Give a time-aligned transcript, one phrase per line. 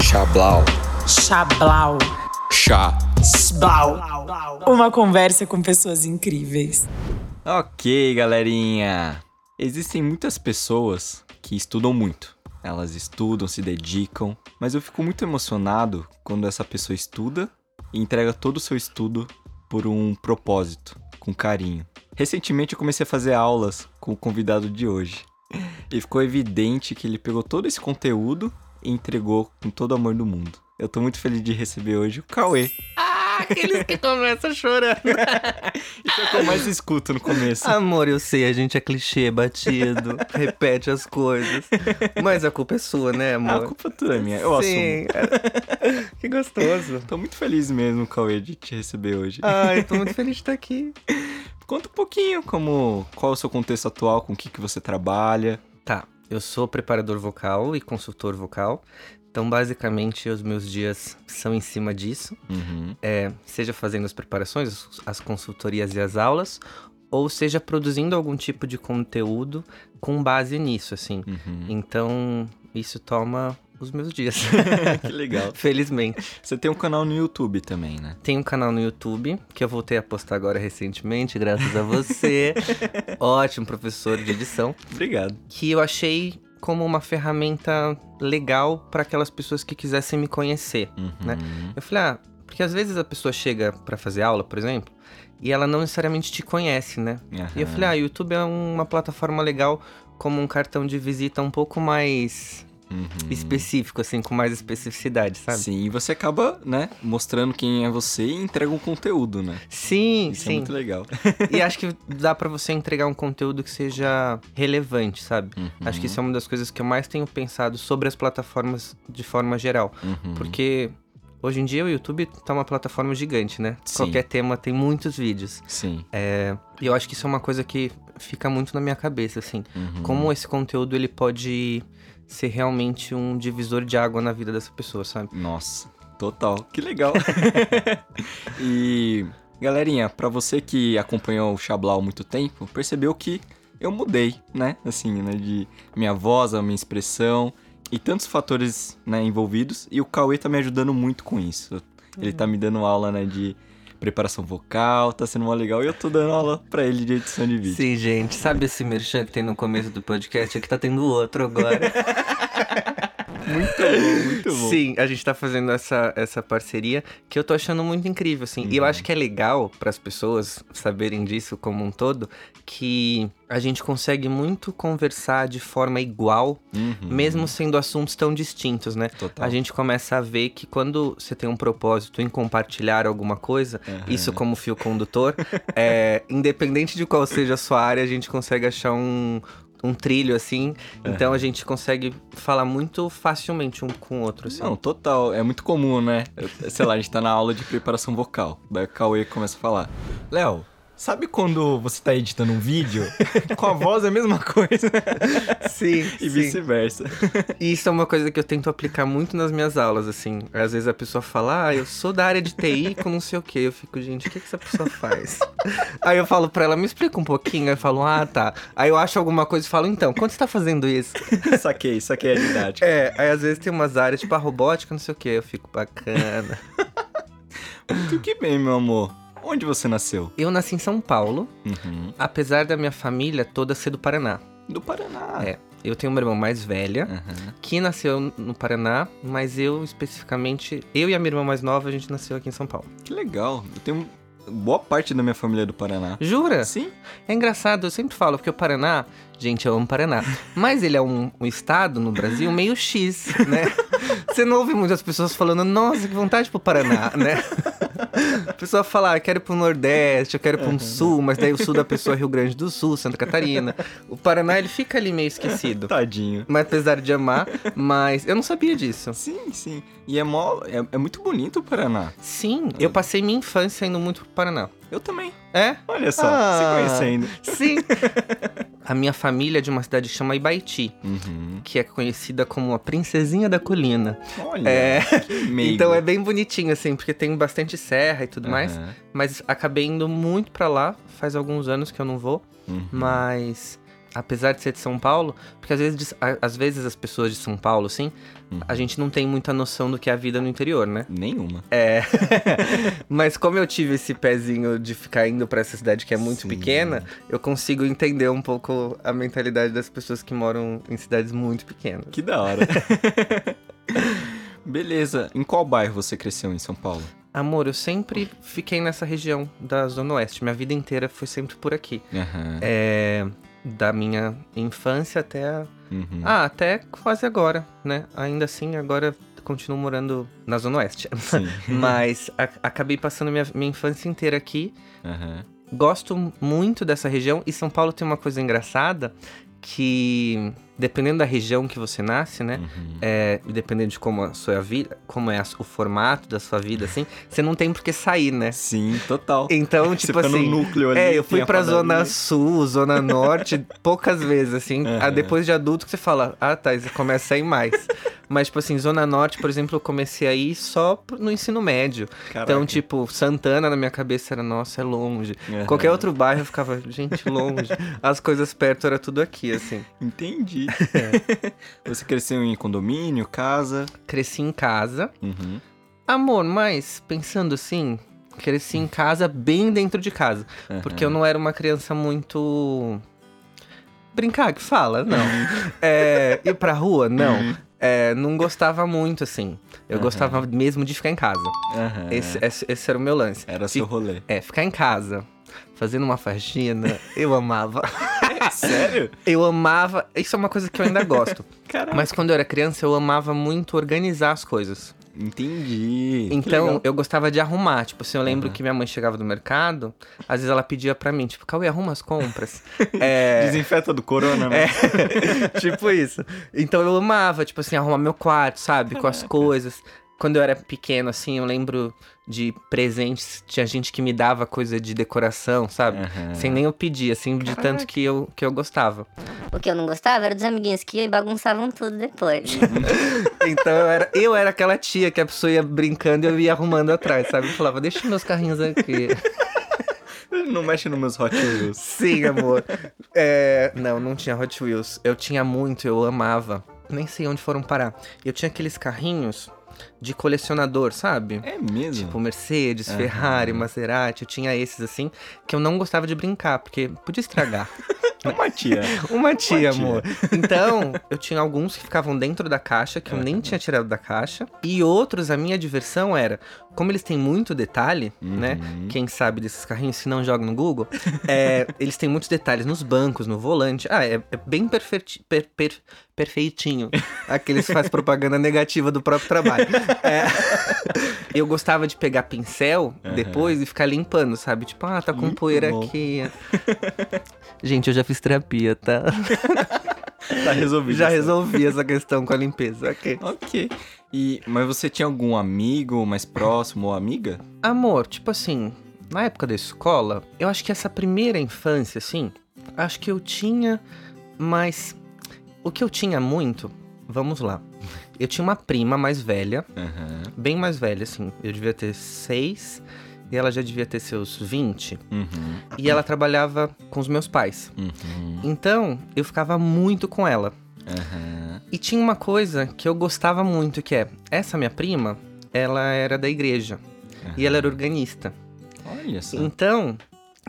[0.00, 0.64] Chablau.
[1.06, 1.98] Chablau.
[2.50, 2.98] Chá.
[3.22, 4.26] Sblau.
[4.66, 6.88] Uma conversa com pessoas incríveis.
[7.44, 9.22] Ok, galerinha.
[9.56, 12.36] Existem muitas pessoas que estudam muito.
[12.64, 17.48] Elas estudam, se dedicam, mas eu fico muito emocionado quando essa pessoa estuda
[17.92, 19.28] e entrega todo o seu estudo
[19.70, 21.86] por um propósito, com carinho.
[22.16, 25.24] Recentemente eu comecei a fazer aulas com o convidado de hoje.
[25.92, 28.52] E ficou evidente que ele pegou todo esse conteúdo
[28.84, 30.52] entregou com todo o amor do mundo.
[30.78, 32.70] Eu tô muito feliz de receber hoje o Cauê.
[33.38, 35.00] Aqueles que começam chorando.
[36.04, 37.68] Isso é o que eu mais escuto no começo.
[37.68, 41.64] Amor, eu sei, a gente é clichê, batido, repete as coisas.
[42.22, 43.64] Mas a culpa é sua, né, amor?
[43.64, 45.06] a culpa toda é minha, eu Sim.
[45.08, 46.08] assumo.
[46.20, 47.00] que gostoso.
[47.06, 49.40] Tô muito feliz mesmo, Cauê, de te receber hoje.
[49.42, 50.92] Ai, tô muito feliz de estar aqui.
[51.66, 54.80] Conta um pouquinho como qual é o seu contexto atual, com o que, que você
[54.80, 55.60] trabalha.
[55.84, 58.82] Tá, eu sou preparador vocal e consultor vocal.
[59.30, 62.36] Então, basicamente, os meus dias são em cima disso.
[62.50, 62.94] Uhum.
[63.00, 66.60] É, seja fazendo as preparações, as- as consultorias e as aulas,
[67.10, 69.64] ou seja produzindo algum tipo de conteúdo
[70.00, 71.24] com base nisso, assim.
[71.26, 71.64] Uhum.
[71.68, 74.36] Então, isso toma os meus dias.
[75.02, 75.52] que legal.
[75.54, 76.22] Felizmente.
[76.42, 78.16] Você tem um canal no YouTube também, né?
[78.22, 82.54] Tem um canal no YouTube que eu voltei a postar agora recentemente, graças a você.
[83.18, 84.74] Ótimo professor de edição.
[84.90, 85.36] Obrigado.
[85.48, 90.88] Que eu achei como uma ferramenta legal para aquelas pessoas que quisessem me conhecer.
[90.96, 91.12] Uhum.
[91.26, 91.38] Né?
[91.74, 94.94] Eu falei, ah, porque às vezes a pessoa chega para fazer aula, por exemplo,
[95.40, 97.18] e ela não necessariamente te conhece, né?
[97.56, 99.82] E eu falei, ah, YouTube é uma plataforma legal
[100.18, 103.08] como um cartão de visita um pouco mais Uhum.
[103.30, 105.58] específico, assim, com mais especificidade, sabe?
[105.58, 109.58] Sim, e você acaba, né, mostrando quem é você e entrega um conteúdo, né?
[109.68, 110.56] Sim, Isso é sim.
[110.56, 111.06] muito legal.
[111.50, 115.50] e acho que dá pra você entregar um conteúdo que seja relevante, sabe?
[115.56, 115.70] Uhum.
[115.84, 118.96] Acho que isso é uma das coisas que eu mais tenho pensado sobre as plataformas
[119.08, 119.92] de forma geral.
[120.02, 120.34] Uhum.
[120.34, 120.90] Porque
[121.42, 123.76] hoje em dia o YouTube tá uma plataforma gigante, né?
[123.84, 123.96] Sim.
[124.04, 125.62] Qualquer tema tem muitos vídeos.
[125.66, 126.04] Sim.
[126.12, 129.38] É, E eu acho que isso é uma coisa que fica muito na minha cabeça,
[129.40, 129.64] assim.
[129.74, 130.02] Uhum.
[130.02, 131.82] Como esse conteúdo ele pode
[132.26, 135.28] ser realmente um divisor de água na vida dessa pessoa, sabe?
[135.32, 135.88] Nossa,
[136.18, 136.66] total.
[136.72, 137.12] Que legal.
[138.60, 139.26] e,
[139.60, 143.40] galerinha, pra você que acompanhou o Chablau há muito tempo, percebeu que
[143.80, 144.76] eu mudei, né?
[144.84, 145.32] Assim, né?
[145.32, 145.66] De
[145.96, 147.52] minha voz, a minha expressão
[147.90, 149.86] e tantos fatores né, envolvidos.
[149.90, 151.82] E o Cauê tá me ajudando muito com isso.
[152.18, 153.56] Ele tá me dando aula, né, de
[154.02, 155.80] preparação vocal, tá sendo mó legal.
[155.84, 157.76] E eu tô dando aula pra ele de edição de vídeo.
[157.76, 158.34] Sim, gente.
[158.34, 160.58] Sabe esse merchan que tem no começo do podcast?
[160.58, 161.80] Aqui tá tendo outro agora.
[163.46, 164.68] Muito bom, muito bom.
[164.70, 168.66] Sim, a gente tá fazendo essa, essa parceria que eu tô achando muito incrível, assim.
[168.70, 172.28] E eu acho que é legal para as pessoas saberem disso como um todo,
[172.64, 176.96] que a gente consegue muito conversar de forma igual, Uhum.
[177.10, 179.08] mesmo sendo assuntos tão distintos, né?
[179.08, 179.44] Total.
[179.46, 183.80] A gente começa a ver que quando você tem um propósito em compartilhar alguma coisa,
[183.86, 184.04] Aham.
[184.08, 185.34] isso como fio condutor,
[185.76, 189.40] é, independente de qual seja a sua área, a gente consegue achar um,
[189.82, 190.74] um trilho assim.
[191.04, 194.62] Então a gente consegue falar muito facilmente um com o outro, assim.
[194.62, 195.34] Não, total.
[195.34, 196.24] É muito comum, né?
[196.68, 198.60] Sei lá, a gente tá na aula de preparação vocal.
[198.70, 199.90] Daí o Cauê começa a falar:
[200.30, 200.64] Léo,
[201.02, 203.04] sabe quando você tá editando um vídeo?
[203.58, 204.88] Com a voz é a mesma coisa.
[205.68, 207.04] Sim, E vice-versa.
[207.58, 210.42] E isso é uma coisa que eu tento aplicar muito nas minhas aulas, assim.
[210.52, 213.36] Às vezes a pessoa fala, ah, eu sou da área de TI com não sei
[213.36, 213.58] o quê.
[213.60, 215.40] Eu fico, gente, o que, que essa pessoa faz?
[216.02, 217.64] Aí eu falo pra ela, me explica um pouquinho.
[217.64, 218.54] Aí eu falo, ah, tá.
[218.76, 221.14] Aí eu acho alguma coisa e falo, então, quando você tá fazendo isso?
[221.58, 222.86] saquei, saquei a didática.
[222.86, 225.30] É, aí às vezes tem umas áreas, tipo a robótica, não sei o quê.
[225.30, 226.56] Eu fico, bacana.
[227.90, 229.21] Muito que bem, meu amor.
[229.42, 230.32] Onde você nasceu?
[230.38, 232.12] Eu nasci em São Paulo, Uhum.
[232.18, 234.40] apesar da minha família toda ser do Paraná.
[234.68, 235.42] Do Paraná.
[235.44, 235.58] É.
[235.84, 237.52] Eu tenho uma irmã mais velha, Uhum.
[237.60, 241.92] que nasceu no Paraná, mas eu especificamente, eu e a minha irmã mais nova, a
[241.92, 242.86] gente nasceu aqui em São Paulo.
[243.04, 243.64] Que legal.
[243.74, 244.08] Eu tenho
[244.48, 246.16] boa parte da minha família é do Paraná.
[246.20, 246.64] Jura?
[246.64, 246.90] Sim?
[247.26, 249.04] É engraçado, eu sempre falo, porque o Paraná,
[249.42, 253.64] gente, eu amo Paraná, mas ele é um, um estado no Brasil meio X, né?
[254.28, 257.42] Você não ouve muitas pessoas falando, nossa, que vontade pro Paraná, né?
[258.48, 261.36] A pessoa fala, ah, eu quero ir pro Nordeste, eu quero ir pro Sul, mas
[261.38, 263.74] daí o Sul da pessoa é Rio Grande do Sul, Santa Catarina.
[264.08, 265.88] O Paraná, ele fica ali meio esquecido.
[265.88, 266.44] Tadinho.
[266.48, 269.12] Mas apesar de amar, mas eu não sabia disso.
[269.14, 269.82] Sim, sim.
[270.06, 272.12] E é, mó, é, é muito bonito o Paraná.
[272.20, 274.68] Sim, eu passei minha infância indo muito pro Paraná.
[274.90, 275.32] Eu também.
[275.54, 275.76] É?
[275.88, 276.58] Olha só, Ah.
[276.58, 277.28] se conhecendo.
[277.42, 277.76] Sim.
[278.84, 280.92] A minha família é de uma cidade que chama Ibaiti.
[281.04, 281.60] Uhum.
[281.64, 284.18] que é conhecida como a Princesinha da Colina.
[284.38, 285.00] Olha, É.
[285.72, 288.76] Então é bem bonitinho, assim, porque tem bastante serra e tudo mais.
[288.76, 288.88] Aham.
[289.12, 292.42] Mas acabei indo muito pra lá, faz alguns anos que eu não vou.
[292.66, 292.86] Uhum.
[292.92, 293.78] Mas
[294.14, 297.56] apesar de ser de São Paulo, porque às vezes, às vezes as pessoas de São
[297.56, 298.12] Paulo, assim,
[298.68, 301.06] a gente não tem muita noção do que é a vida no interior, né?
[301.08, 301.64] Nenhuma.
[301.70, 302.02] É.
[303.08, 306.42] Mas como eu tive esse pezinho de ficar indo pra essa cidade que é muito
[306.42, 306.48] Sim.
[306.48, 311.64] pequena, eu consigo entender um pouco a mentalidade das pessoas que moram em cidades muito
[311.64, 312.06] pequenas.
[312.10, 312.66] Que da hora.
[314.64, 315.30] Beleza.
[315.34, 317.02] Em qual bairro você cresceu em São Paulo?
[317.34, 320.44] Amor, eu sempre fiquei nessa região da Zona Oeste.
[320.44, 322.02] Minha vida inteira foi sempre por aqui.
[322.12, 322.58] Aham.
[322.60, 323.26] É.
[323.64, 326.22] Da minha infância até a Uhum.
[326.24, 328.06] Ah, até quase agora, né?
[328.16, 329.14] Ainda assim, agora
[329.44, 331.06] continuo morando na Zona Oeste.
[331.68, 334.72] Mas a- acabei passando minha, minha infância inteira aqui.
[335.04, 335.44] Aham.
[335.70, 337.42] Gosto muito dessa região.
[337.46, 339.12] E São Paulo tem uma coisa engraçada
[339.60, 342.56] que, dependendo da região que você nasce, né?
[342.58, 342.96] Uhum.
[343.00, 347.06] É, dependendo de como a sua vida, como é o formato da sua vida, assim,
[347.28, 348.50] você não tem por que sair, né?
[348.50, 349.46] Sim, total.
[349.48, 350.50] Então, Você tipo fica no assim.
[350.50, 351.62] núcleo ali, É, eu fui pra.
[351.62, 354.82] Zona Sul, Zona Norte, poucas vezes, assim.
[355.00, 357.86] Ah, Depois de adulto que você fala, ah, tá, você começa a ir mais.
[358.28, 362.08] Mas, tipo assim, Zona Norte, por exemplo, eu comecei a ir só no ensino médio.
[362.32, 362.50] Caraca.
[362.50, 365.34] Então, tipo, Santana na minha cabeça era, nossa, é longe.
[365.50, 365.66] Aham.
[365.66, 367.68] Qualquer outro bairro eu ficava, gente, longe.
[368.02, 369.84] As coisas perto era tudo aqui, assim.
[370.00, 370.66] Entendi.
[370.94, 371.52] É.
[371.88, 373.86] Você cresceu em condomínio, casa?
[374.06, 375.10] Cresci em casa.
[375.22, 375.60] Uhum.
[376.06, 377.98] Amor, mas pensando assim,
[378.38, 380.46] cresci em casa, bem dentro de casa.
[380.82, 383.00] Porque eu não era uma criança muito.
[384.14, 385.16] Brincar que fala, não.
[385.80, 387.56] é, ir pra rua, não.
[387.80, 389.58] É, não gostava muito, assim.
[389.88, 390.02] Eu Aham.
[390.04, 391.42] gostava mesmo de ficar em casa.
[392.10, 393.44] Esse, esse, esse era o meu lance.
[393.48, 394.22] Era Fi- seu rolê.
[394.28, 395.24] É, ficar em casa,
[395.74, 397.82] fazendo uma faxina, eu amava.
[398.52, 399.10] Sério?
[399.26, 400.06] Eu amava.
[400.14, 401.44] Isso é uma coisa que eu ainda gosto.
[401.68, 401.94] Caraca.
[401.94, 404.94] Mas quando eu era criança, eu amava muito organizar as coisas.
[405.14, 406.28] Entendi.
[406.30, 407.84] Então, eu gostava de arrumar.
[407.84, 408.54] Tipo, assim, eu lembro Aham.
[408.54, 409.94] que minha mãe chegava do mercado,
[410.26, 412.62] às vezes ela pedia pra mim, tipo, Cauê, arruma as compras.
[412.98, 414.64] é, Desinfeta do corona, né?
[414.64, 416.24] é, tipo isso.
[416.54, 418.94] Então eu amava, tipo assim, arrumar meu quarto, sabe?
[418.94, 419.82] Com as coisas.
[420.22, 421.92] Quando eu era pequeno, assim, eu lembro
[422.28, 425.98] de presentes, tinha gente que me dava coisa de decoração, sabe?
[425.98, 426.32] Aham.
[426.36, 429.04] Sem nem eu pedir, assim, de tanto que eu, que eu gostava.
[429.52, 432.56] O que eu não gostava era dos amiguinhos que bagunçavam tudo depois.
[433.44, 436.52] Então eu era, eu era aquela tia que a pessoa ia brincando e eu ia
[436.52, 437.48] arrumando atrás, sabe?
[437.48, 439.08] Eu falava, deixa meus carrinhos aqui.
[440.30, 441.76] Não mexe nos meus Hot Wheels.
[441.76, 442.64] Sim, amor.
[443.12, 445.00] É, não, não tinha Hot Wheels.
[445.02, 446.64] Eu tinha muito, eu amava.
[446.88, 447.94] Nem sei onde foram parar.
[448.24, 449.50] Eu tinha aqueles carrinhos
[450.00, 451.40] de colecionador, sabe?
[451.44, 452.06] É mesmo?
[452.06, 452.90] Tipo Mercedes.
[452.90, 454.22] Ferrari, Maserati.
[454.22, 455.10] Eu tinha esses assim,
[455.46, 457.68] que eu não gostava de brincar, porque podia estragar.
[458.34, 458.80] Uma tia.
[459.10, 459.70] Uma tia, tia.
[459.72, 460.02] amor.
[460.32, 463.98] Então, eu tinha alguns que ficavam dentro da caixa, que eu nem tinha tirado da
[463.98, 464.46] caixa.
[464.62, 466.38] E outros, a minha diversão era,
[466.74, 468.58] como eles têm muito detalhe, né?
[468.60, 468.88] Uhum.
[468.88, 470.86] Quem sabe desses carrinhos, se não joga no Google,
[471.26, 473.88] é, eles têm muitos detalhes nos bancos, no volante.
[473.90, 474.82] Ah, é, é bem per-
[475.56, 475.80] per-
[476.14, 476.90] perfeitinho.
[477.28, 479.66] Aqueles que faz propaganda negativa do próprio trabalho.
[480.02, 480.24] É,
[481.34, 483.14] eu gostava de pegar pincel Aham.
[483.14, 484.64] depois e ficar limpando, sabe?
[484.66, 485.82] Tipo, ah, tá com Muito poeira bom.
[485.84, 486.22] aqui.
[487.62, 489.04] Gente, eu já fiz terapia, tá?
[490.44, 490.96] Tá resolvido.
[490.96, 493.18] Já essa- resolvi essa questão com a limpeza, ok.
[493.20, 493.70] Ok.
[494.12, 497.40] E, mas você tinha algum amigo mais próximo ou amiga?
[497.60, 498.72] Amor, tipo assim,
[499.10, 502.30] na época da escola, eu acho que essa primeira infância, assim,
[502.76, 503.80] acho que eu tinha,
[504.38, 504.94] mas
[505.64, 506.70] o que eu tinha muito,
[507.08, 507.60] vamos lá.
[508.18, 510.22] Eu tinha uma prima mais velha, Aham.
[510.36, 512.80] bem mais velha, assim, eu devia ter seis
[513.32, 515.26] e ela já devia ter seus 20, Uhum.
[515.78, 517.72] e ela trabalhava com os meus pais.
[517.78, 518.40] Uhum.
[518.44, 520.52] Então, eu ficava muito com ela.
[520.86, 521.62] Aham.
[521.72, 525.16] E tinha uma coisa que eu gostava muito, que é, essa minha prima,
[525.52, 526.78] ela era da igreja,
[527.36, 528.34] e ela era organista.
[528.84, 529.38] Olha só.
[529.38, 529.96] Então,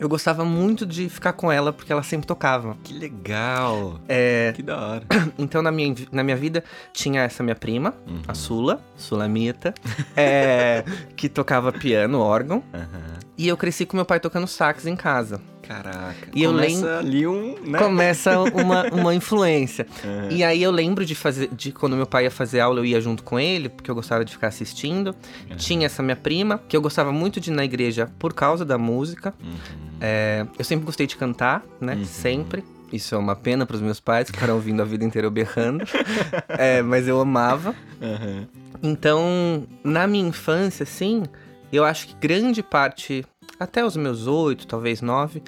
[0.04, 2.78] eu gostava muito de ficar com ela porque ela sempre tocava.
[2.84, 4.00] Que legal.
[4.08, 5.04] É, Que da hora.
[5.40, 8.22] então, na minha, na minha vida, tinha essa minha prima, Uhum.
[8.28, 9.74] a Sula, Sulamita,
[10.16, 10.84] é,
[11.16, 12.64] que tocava piano, órgão.
[12.74, 13.14] Aham.
[13.38, 15.42] E eu cresci com meu pai tocando sax em casa.
[15.68, 16.28] Caraca.
[16.36, 17.80] E eu Começa lembro- ali um, né?
[17.80, 19.88] Começa uma, uma influência.
[20.04, 20.28] Aham.
[20.32, 23.00] E aí eu lembro de fazer, de quando meu pai ia fazer aula, eu ia
[23.02, 25.16] junto com ele, porque eu gostava de ficar assistindo.
[25.58, 28.78] Tinha essa minha prima, que eu gostava muito de ir na igreja por causa da
[28.78, 29.34] música.
[29.42, 29.54] Uhum.
[30.02, 31.96] É, eu sempre gostei de cantar, né?
[31.96, 32.06] Uhum.
[32.06, 32.64] Sempre.
[32.92, 35.84] Isso é uma pena pros meus pais, que ficaram ouvindo a vida inteira eu berrando.
[36.50, 37.74] É, mas eu amava.
[38.82, 41.24] Então, na minha infância, assim,
[41.72, 43.26] eu acho que grande parte,
[43.60, 45.42] até os meus oito, talvez nove,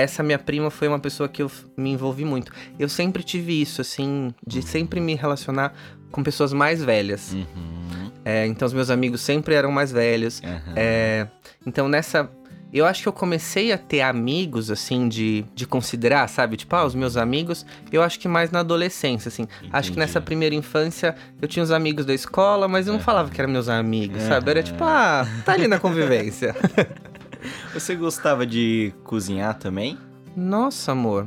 [0.00, 2.52] essa minha prima foi uma pessoa que eu me envolvi muito.
[2.78, 5.74] Eu sempre tive isso, assim, de sempre me relacionar
[6.10, 7.32] com pessoas mais velhas.
[7.32, 8.10] Uhum.
[8.24, 10.42] É, então, os meus amigos sempre eram mais velhos.
[10.42, 10.74] Aham.
[10.76, 11.26] É,
[11.66, 12.30] então, nessa.
[12.72, 16.56] Eu acho que eu comecei a ter amigos, assim, de, de considerar, sabe?
[16.56, 19.42] Tipo, ah, os meus amigos, eu acho que mais na adolescência, assim.
[19.72, 19.98] Acho que Entendi.
[19.98, 23.50] nessa primeira infância eu tinha os amigos da escola, mas eu não falava que eram
[23.50, 24.52] meus amigos, sabe?
[24.52, 26.54] Era tipo, ah, tá ali na convivência.
[27.72, 29.98] Você gostava de cozinhar também?
[30.36, 31.26] Nossa, amor.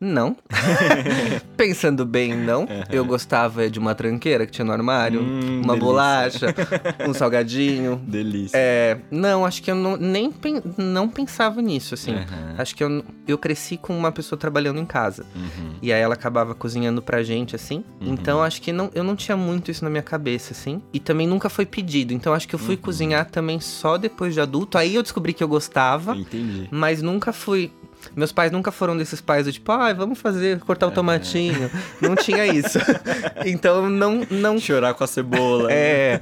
[0.00, 0.34] Não.
[1.56, 2.66] Pensando bem, não.
[2.90, 5.76] Eu gostava de uma tranqueira que tinha no armário, Hum, uma delícia.
[5.78, 6.46] bolacha,
[7.06, 8.00] um salgadinho.
[8.06, 8.56] Delícia.
[8.56, 12.14] É, não, acho que eu não, nem pen- não pensava nisso, assim.
[12.14, 12.54] Aham.
[12.56, 15.24] Acho que eu, eu cresci com uma pessoa trabalhando em casa.
[15.34, 15.74] Uhum.
[15.82, 17.84] E aí ela acabava cozinhando pra gente, assim.
[18.00, 20.80] Então acho que não, eu não tinha muito isso na minha cabeça, assim.
[20.92, 22.12] E também nunca foi pedido.
[22.14, 24.78] Então acho que eu fui cozinhar também só depois de adulto.
[24.78, 26.16] Aí eu descobri que eu gostava.
[26.16, 26.68] Entendi.
[26.70, 27.70] Mas nunca fui.
[28.14, 31.70] Meus pais nunca foram desses pais do tipo, ah, vamos fazer, cortar o tomatinho.
[32.00, 32.78] Não tinha isso.
[33.44, 34.58] então não, não.
[34.58, 35.72] Chorar com a cebola.
[35.72, 36.20] É.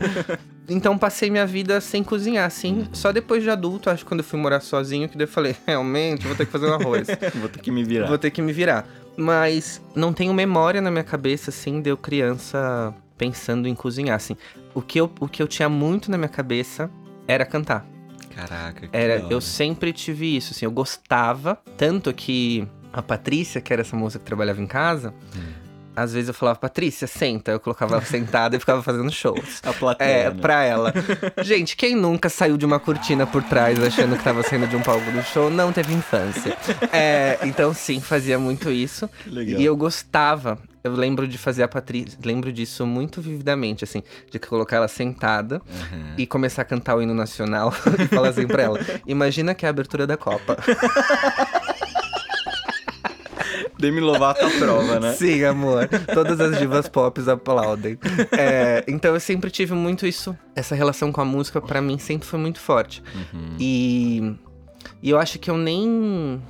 [0.68, 2.86] Então passei minha vida sem cozinhar, assim.
[2.92, 5.56] Só depois de adulto, acho que quando eu fui morar sozinho, que daí eu falei,
[5.66, 7.08] realmente, vou ter que fazer um arroz.
[7.36, 8.06] Vou ter que me virar.
[8.06, 8.86] Vou ter que me virar.
[9.16, 14.36] Mas não tenho memória na minha cabeça, assim, de eu criança pensando em cozinhar, assim.
[14.74, 16.90] O que eu, o que eu tinha muito na minha cabeça
[17.26, 17.86] era cantar.
[18.38, 23.72] Caraca, que Era, eu sempre tive isso, assim, eu gostava, tanto que a Patrícia, que
[23.72, 25.57] era essa moça que trabalhava em casa, Hum.
[25.98, 29.60] Às vezes eu falava, Patrícia, senta, eu colocava ela sentada e ficava fazendo shows.
[29.66, 30.40] A plateia, É, né?
[30.40, 30.92] pra ela.
[31.42, 34.82] Gente, quem nunca saiu de uma cortina por trás achando que tava saindo de um
[34.82, 36.56] palco do show, não teve infância.
[36.92, 39.08] É, então, sim, fazia muito isso.
[39.26, 39.60] Legal.
[39.60, 40.58] E eu gostava.
[40.84, 45.56] Eu lembro de fazer a Patrícia, lembro disso muito vividamente, assim, de colocar ela sentada
[45.68, 46.14] Aham.
[46.16, 49.68] e começar a cantar o hino nacional e falar assim pra ela: Imagina que é
[49.68, 50.56] a abertura da Copa.
[53.78, 55.12] Demi Lovato à prova, né?
[55.12, 55.88] Sim, amor.
[56.12, 57.98] Todas as divas pop aplaudem.
[58.32, 60.36] É, então eu sempre tive muito isso.
[60.56, 63.02] Essa relação com a música, pra mim, sempre foi muito forte.
[63.14, 63.56] Uhum.
[63.58, 64.34] E,
[65.02, 66.42] e eu acho que eu nem.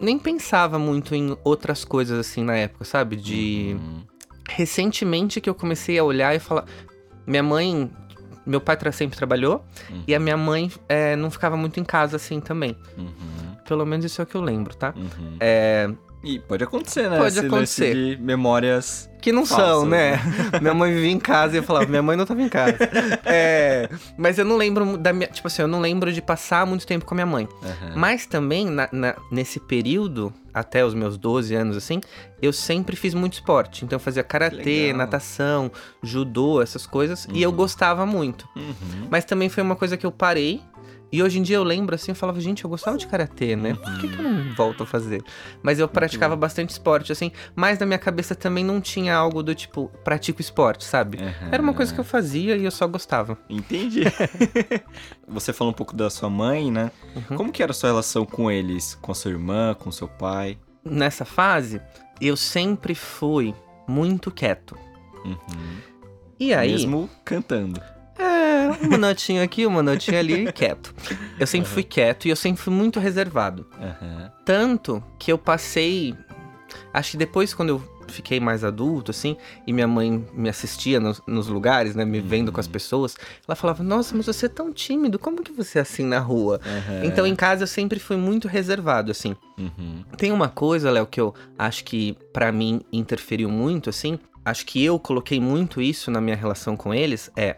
[0.00, 3.16] Nem pensava muito em outras coisas assim na época, sabe?
[3.16, 3.76] De.
[3.78, 4.02] Uhum.
[4.48, 6.64] Recentemente que eu comecei a olhar e falar.
[7.26, 7.90] Minha mãe.
[8.46, 10.02] Meu pai sempre trabalhou Uhum.
[10.06, 12.76] e a minha mãe é, não ficava muito em casa assim também.
[12.98, 13.56] Uhum.
[13.66, 14.92] Pelo menos isso é o que eu lembro, tá?
[14.94, 15.36] Uhum.
[15.40, 15.90] É,
[16.24, 17.18] E pode acontecer, né?
[17.18, 17.94] Pode Esse acontecer.
[18.16, 19.10] de memórias.
[19.20, 20.20] Que não Falsas, são, né?
[20.60, 22.76] minha mãe vivia em casa e eu falava, minha mãe não tava em casa.
[23.24, 23.88] É,
[24.18, 25.28] mas eu não lembro da minha.
[25.28, 27.48] Tipo assim, eu não lembro de passar muito tempo com a minha mãe.
[27.62, 27.92] Aham.
[27.96, 32.00] Mas também, na- na- nesse período, até os meus 12 anos, assim,
[32.42, 33.84] eu sempre fiz muito esporte.
[33.84, 35.70] Então eu fazia karatê, natação,
[36.02, 37.26] judô, essas coisas.
[37.32, 37.56] E eu Uhum.
[37.56, 38.46] gostava muito.
[38.54, 39.08] Uhum.
[39.10, 40.60] Mas também foi uma coisa que eu parei.
[41.14, 43.74] E hoje em dia eu lembro assim, eu falava, gente, eu gostava de karatê, né?
[43.74, 45.22] Por que, que eu não volto a fazer?
[45.62, 49.54] Mas eu praticava bastante esporte, assim, mas na minha cabeça também não tinha algo do
[49.54, 51.18] tipo, pratico esporte, sabe?
[51.18, 51.48] Aham.
[51.52, 53.38] Era uma coisa que eu fazia e eu só gostava.
[53.48, 54.02] Entendi.
[55.28, 56.90] Você falou um pouco da sua mãe, né?
[57.14, 57.36] Uhum.
[57.36, 58.96] Como que era a sua relação com eles?
[59.00, 60.58] Com a sua irmã, com seu pai?
[60.84, 61.80] Nessa fase,
[62.20, 63.54] eu sempre fui
[63.86, 64.76] muito quieto.
[65.24, 65.76] Uhum.
[66.40, 67.80] E aí, Mesmo cantando.
[68.18, 70.94] É, uma notinha aqui, uma notinha ali, quieto.
[71.38, 73.66] Eu sempre fui quieto e eu sempre fui muito reservado.
[73.80, 74.32] Aham.
[74.44, 76.14] Tanto que eu passei.
[76.92, 81.20] Acho que depois, quando eu fiquei mais adulto, assim, e minha mãe me assistia nos,
[81.26, 83.16] nos lugares, né, me vendo com as pessoas,
[83.46, 86.60] ela falava: Nossa, mas você é tão tímido, como que você é assim na rua?
[87.02, 89.36] Então em casa eu sempre fui muito reservado, assim.
[89.58, 90.04] Uhum.
[90.16, 94.18] Tem uma coisa, Léo, que eu acho que pra mim interferiu muito, assim.
[94.44, 97.30] Acho que eu coloquei muito isso na minha relação com eles.
[97.34, 97.56] É.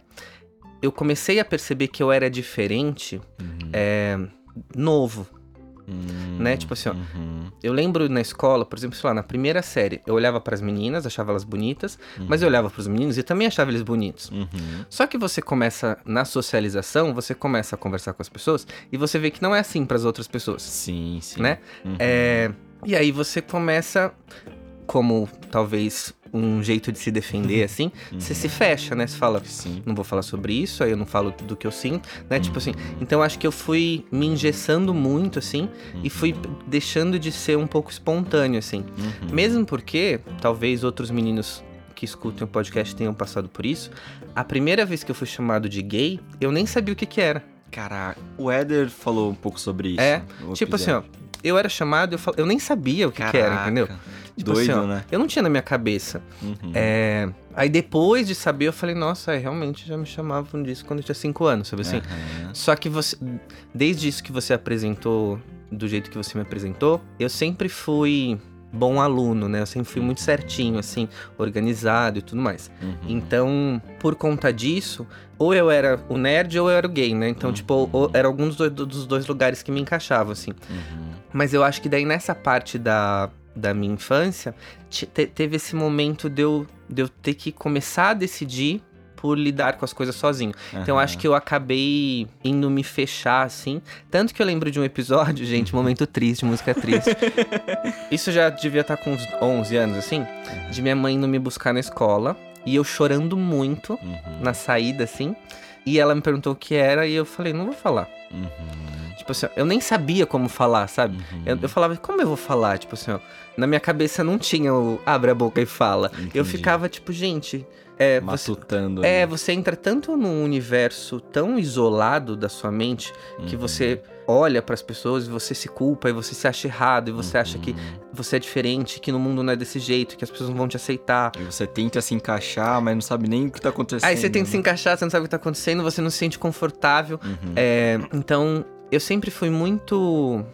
[0.83, 3.71] Eu comecei a perceber que eu era diferente, Uhum.
[3.73, 4.19] é,
[4.75, 5.27] novo.
[5.89, 6.39] Uhum.
[6.41, 6.57] né?
[6.57, 7.47] Tipo assim, ó, Uhum.
[7.63, 11.07] Eu lembro na escola, por exemplo, sei lá, na primeira série, eu olhava pras meninas,
[11.07, 14.29] achava elas bonitas, mas eu olhava pros meninos e também achava eles bonitos.
[14.31, 14.49] Uhum.
[14.91, 19.17] Só que você começa na socialização, você começa a conversar com as pessoas e você
[19.17, 21.41] vê que não é assim pras outras pessoas, Sim, sim.
[21.41, 21.59] né?
[21.85, 21.95] Uhum.
[22.01, 22.51] É,
[22.85, 24.13] e aí você começa
[24.87, 29.07] como talvez um jeito de se defender assim, você se fecha, né?
[29.07, 29.83] Você fala, Sim.
[29.87, 32.39] não vou falar sobre isso, aí eu não falo do que eu sinto, né?
[32.39, 35.69] Tipo assim, então eu acho que eu fui me engessando muito, assim,
[36.03, 36.35] e fui
[36.67, 38.85] deixando de ser um pouco espontâneo, assim.
[38.99, 39.35] Uhum.
[39.35, 41.65] Mesmo porque, talvez outros meninos
[41.95, 43.91] que escutem o podcast tenham passado por isso,
[44.35, 47.21] a primeira vez que eu fui chamado de gay, eu nem sabia o que que
[47.21, 47.43] era.
[47.71, 50.01] Caraca, o Éder falou um pouco sobre isso.
[50.01, 50.23] É,
[50.55, 51.21] Tipo assim, ó, episódio.
[51.43, 52.35] eu era chamado, eu, fal...
[52.37, 53.89] eu nem sabia o que, que era, entendeu?
[54.37, 55.05] Tipo Doido, assim, ó, né?
[55.11, 56.23] Eu não tinha na minha cabeça.
[56.43, 56.73] Uhum.
[56.75, 57.29] É...
[57.55, 61.05] Aí depois de saber, eu falei, nossa, é, realmente já me chamavam disso quando eu
[61.05, 61.97] tinha 5 anos, sabe assim?
[61.97, 62.51] Aham.
[62.55, 63.17] Só que você,
[63.75, 65.41] desde isso que você apresentou,
[65.73, 68.39] do jeito que você me apresentou, eu sempre fui
[68.71, 69.63] bom aluno, né?
[69.63, 72.71] Eu sempre fui muito certinho, assim, organizado e tudo mais.
[72.83, 72.95] Uhum.
[73.09, 75.07] Então, por conta disso,
[75.39, 77.29] ou eu era o nerd ou eu era o gay, né?
[77.31, 80.51] Então, tipo, ou- era algum dos dois, dos dois lugares que me encaixavam, assim.
[80.69, 81.11] Uhum.
[81.33, 84.55] Mas eu acho que daí nessa parte da, da minha infância,
[84.91, 88.83] te- te- teve esse momento de eu, de eu ter que começar a decidir
[89.17, 90.53] por lidar com as coisas sozinho.
[90.75, 93.81] Então eu acho que eu acabei indo me fechar, assim.
[94.11, 97.11] Tanto que eu lembro de um episódio, gente, momento triste, música triste.
[98.13, 100.25] Isso já devia estar com uns 11 anos, assim,
[100.71, 102.37] de minha mãe indo me buscar na escola.
[102.65, 104.41] E eu chorando muito Uhum.
[104.43, 105.35] na saída, assim.
[105.87, 108.09] E ela me perguntou o que era e eu falei, não vou falar.
[108.31, 109.06] Uhum.
[109.27, 111.17] Tipo assim, eu nem sabia como falar, sabe?
[111.33, 111.43] Uhum.
[111.45, 112.79] Eu, eu falava, como eu vou falar?
[112.79, 113.19] Tipo assim, ó,
[113.57, 116.13] na minha cabeça não tinha o abre a boca e fala.
[116.17, 116.45] Eu Entendi.
[116.49, 117.67] ficava tipo, gente,
[117.99, 119.05] é, você, Matutando.
[119.05, 119.31] é, ali.
[119.31, 123.13] você entra tanto num universo tão isolado da sua mente
[123.49, 123.61] que Uhum.
[123.63, 127.39] você olha pras pessoas e você se culpa e você se acha errado e você
[127.39, 127.77] acha que Uhum.
[128.13, 130.69] você é diferente, que no mundo não é desse jeito, que as pessoas não vão
[130.69, 131.33] te aceitar.
[131.41, 134.09] E você tenta se encaixar, mas não sabe nem o que tá acontecendo.
[134.09, 134.61] Aí você tenta se né?
[134.61, 137.19] encaixar, você não sabe o que tá acontecendo, você não se sente confortável.
[137.25, 137.53] Uhum.
[137.57, 140.45] É, então, eu sempre fui muito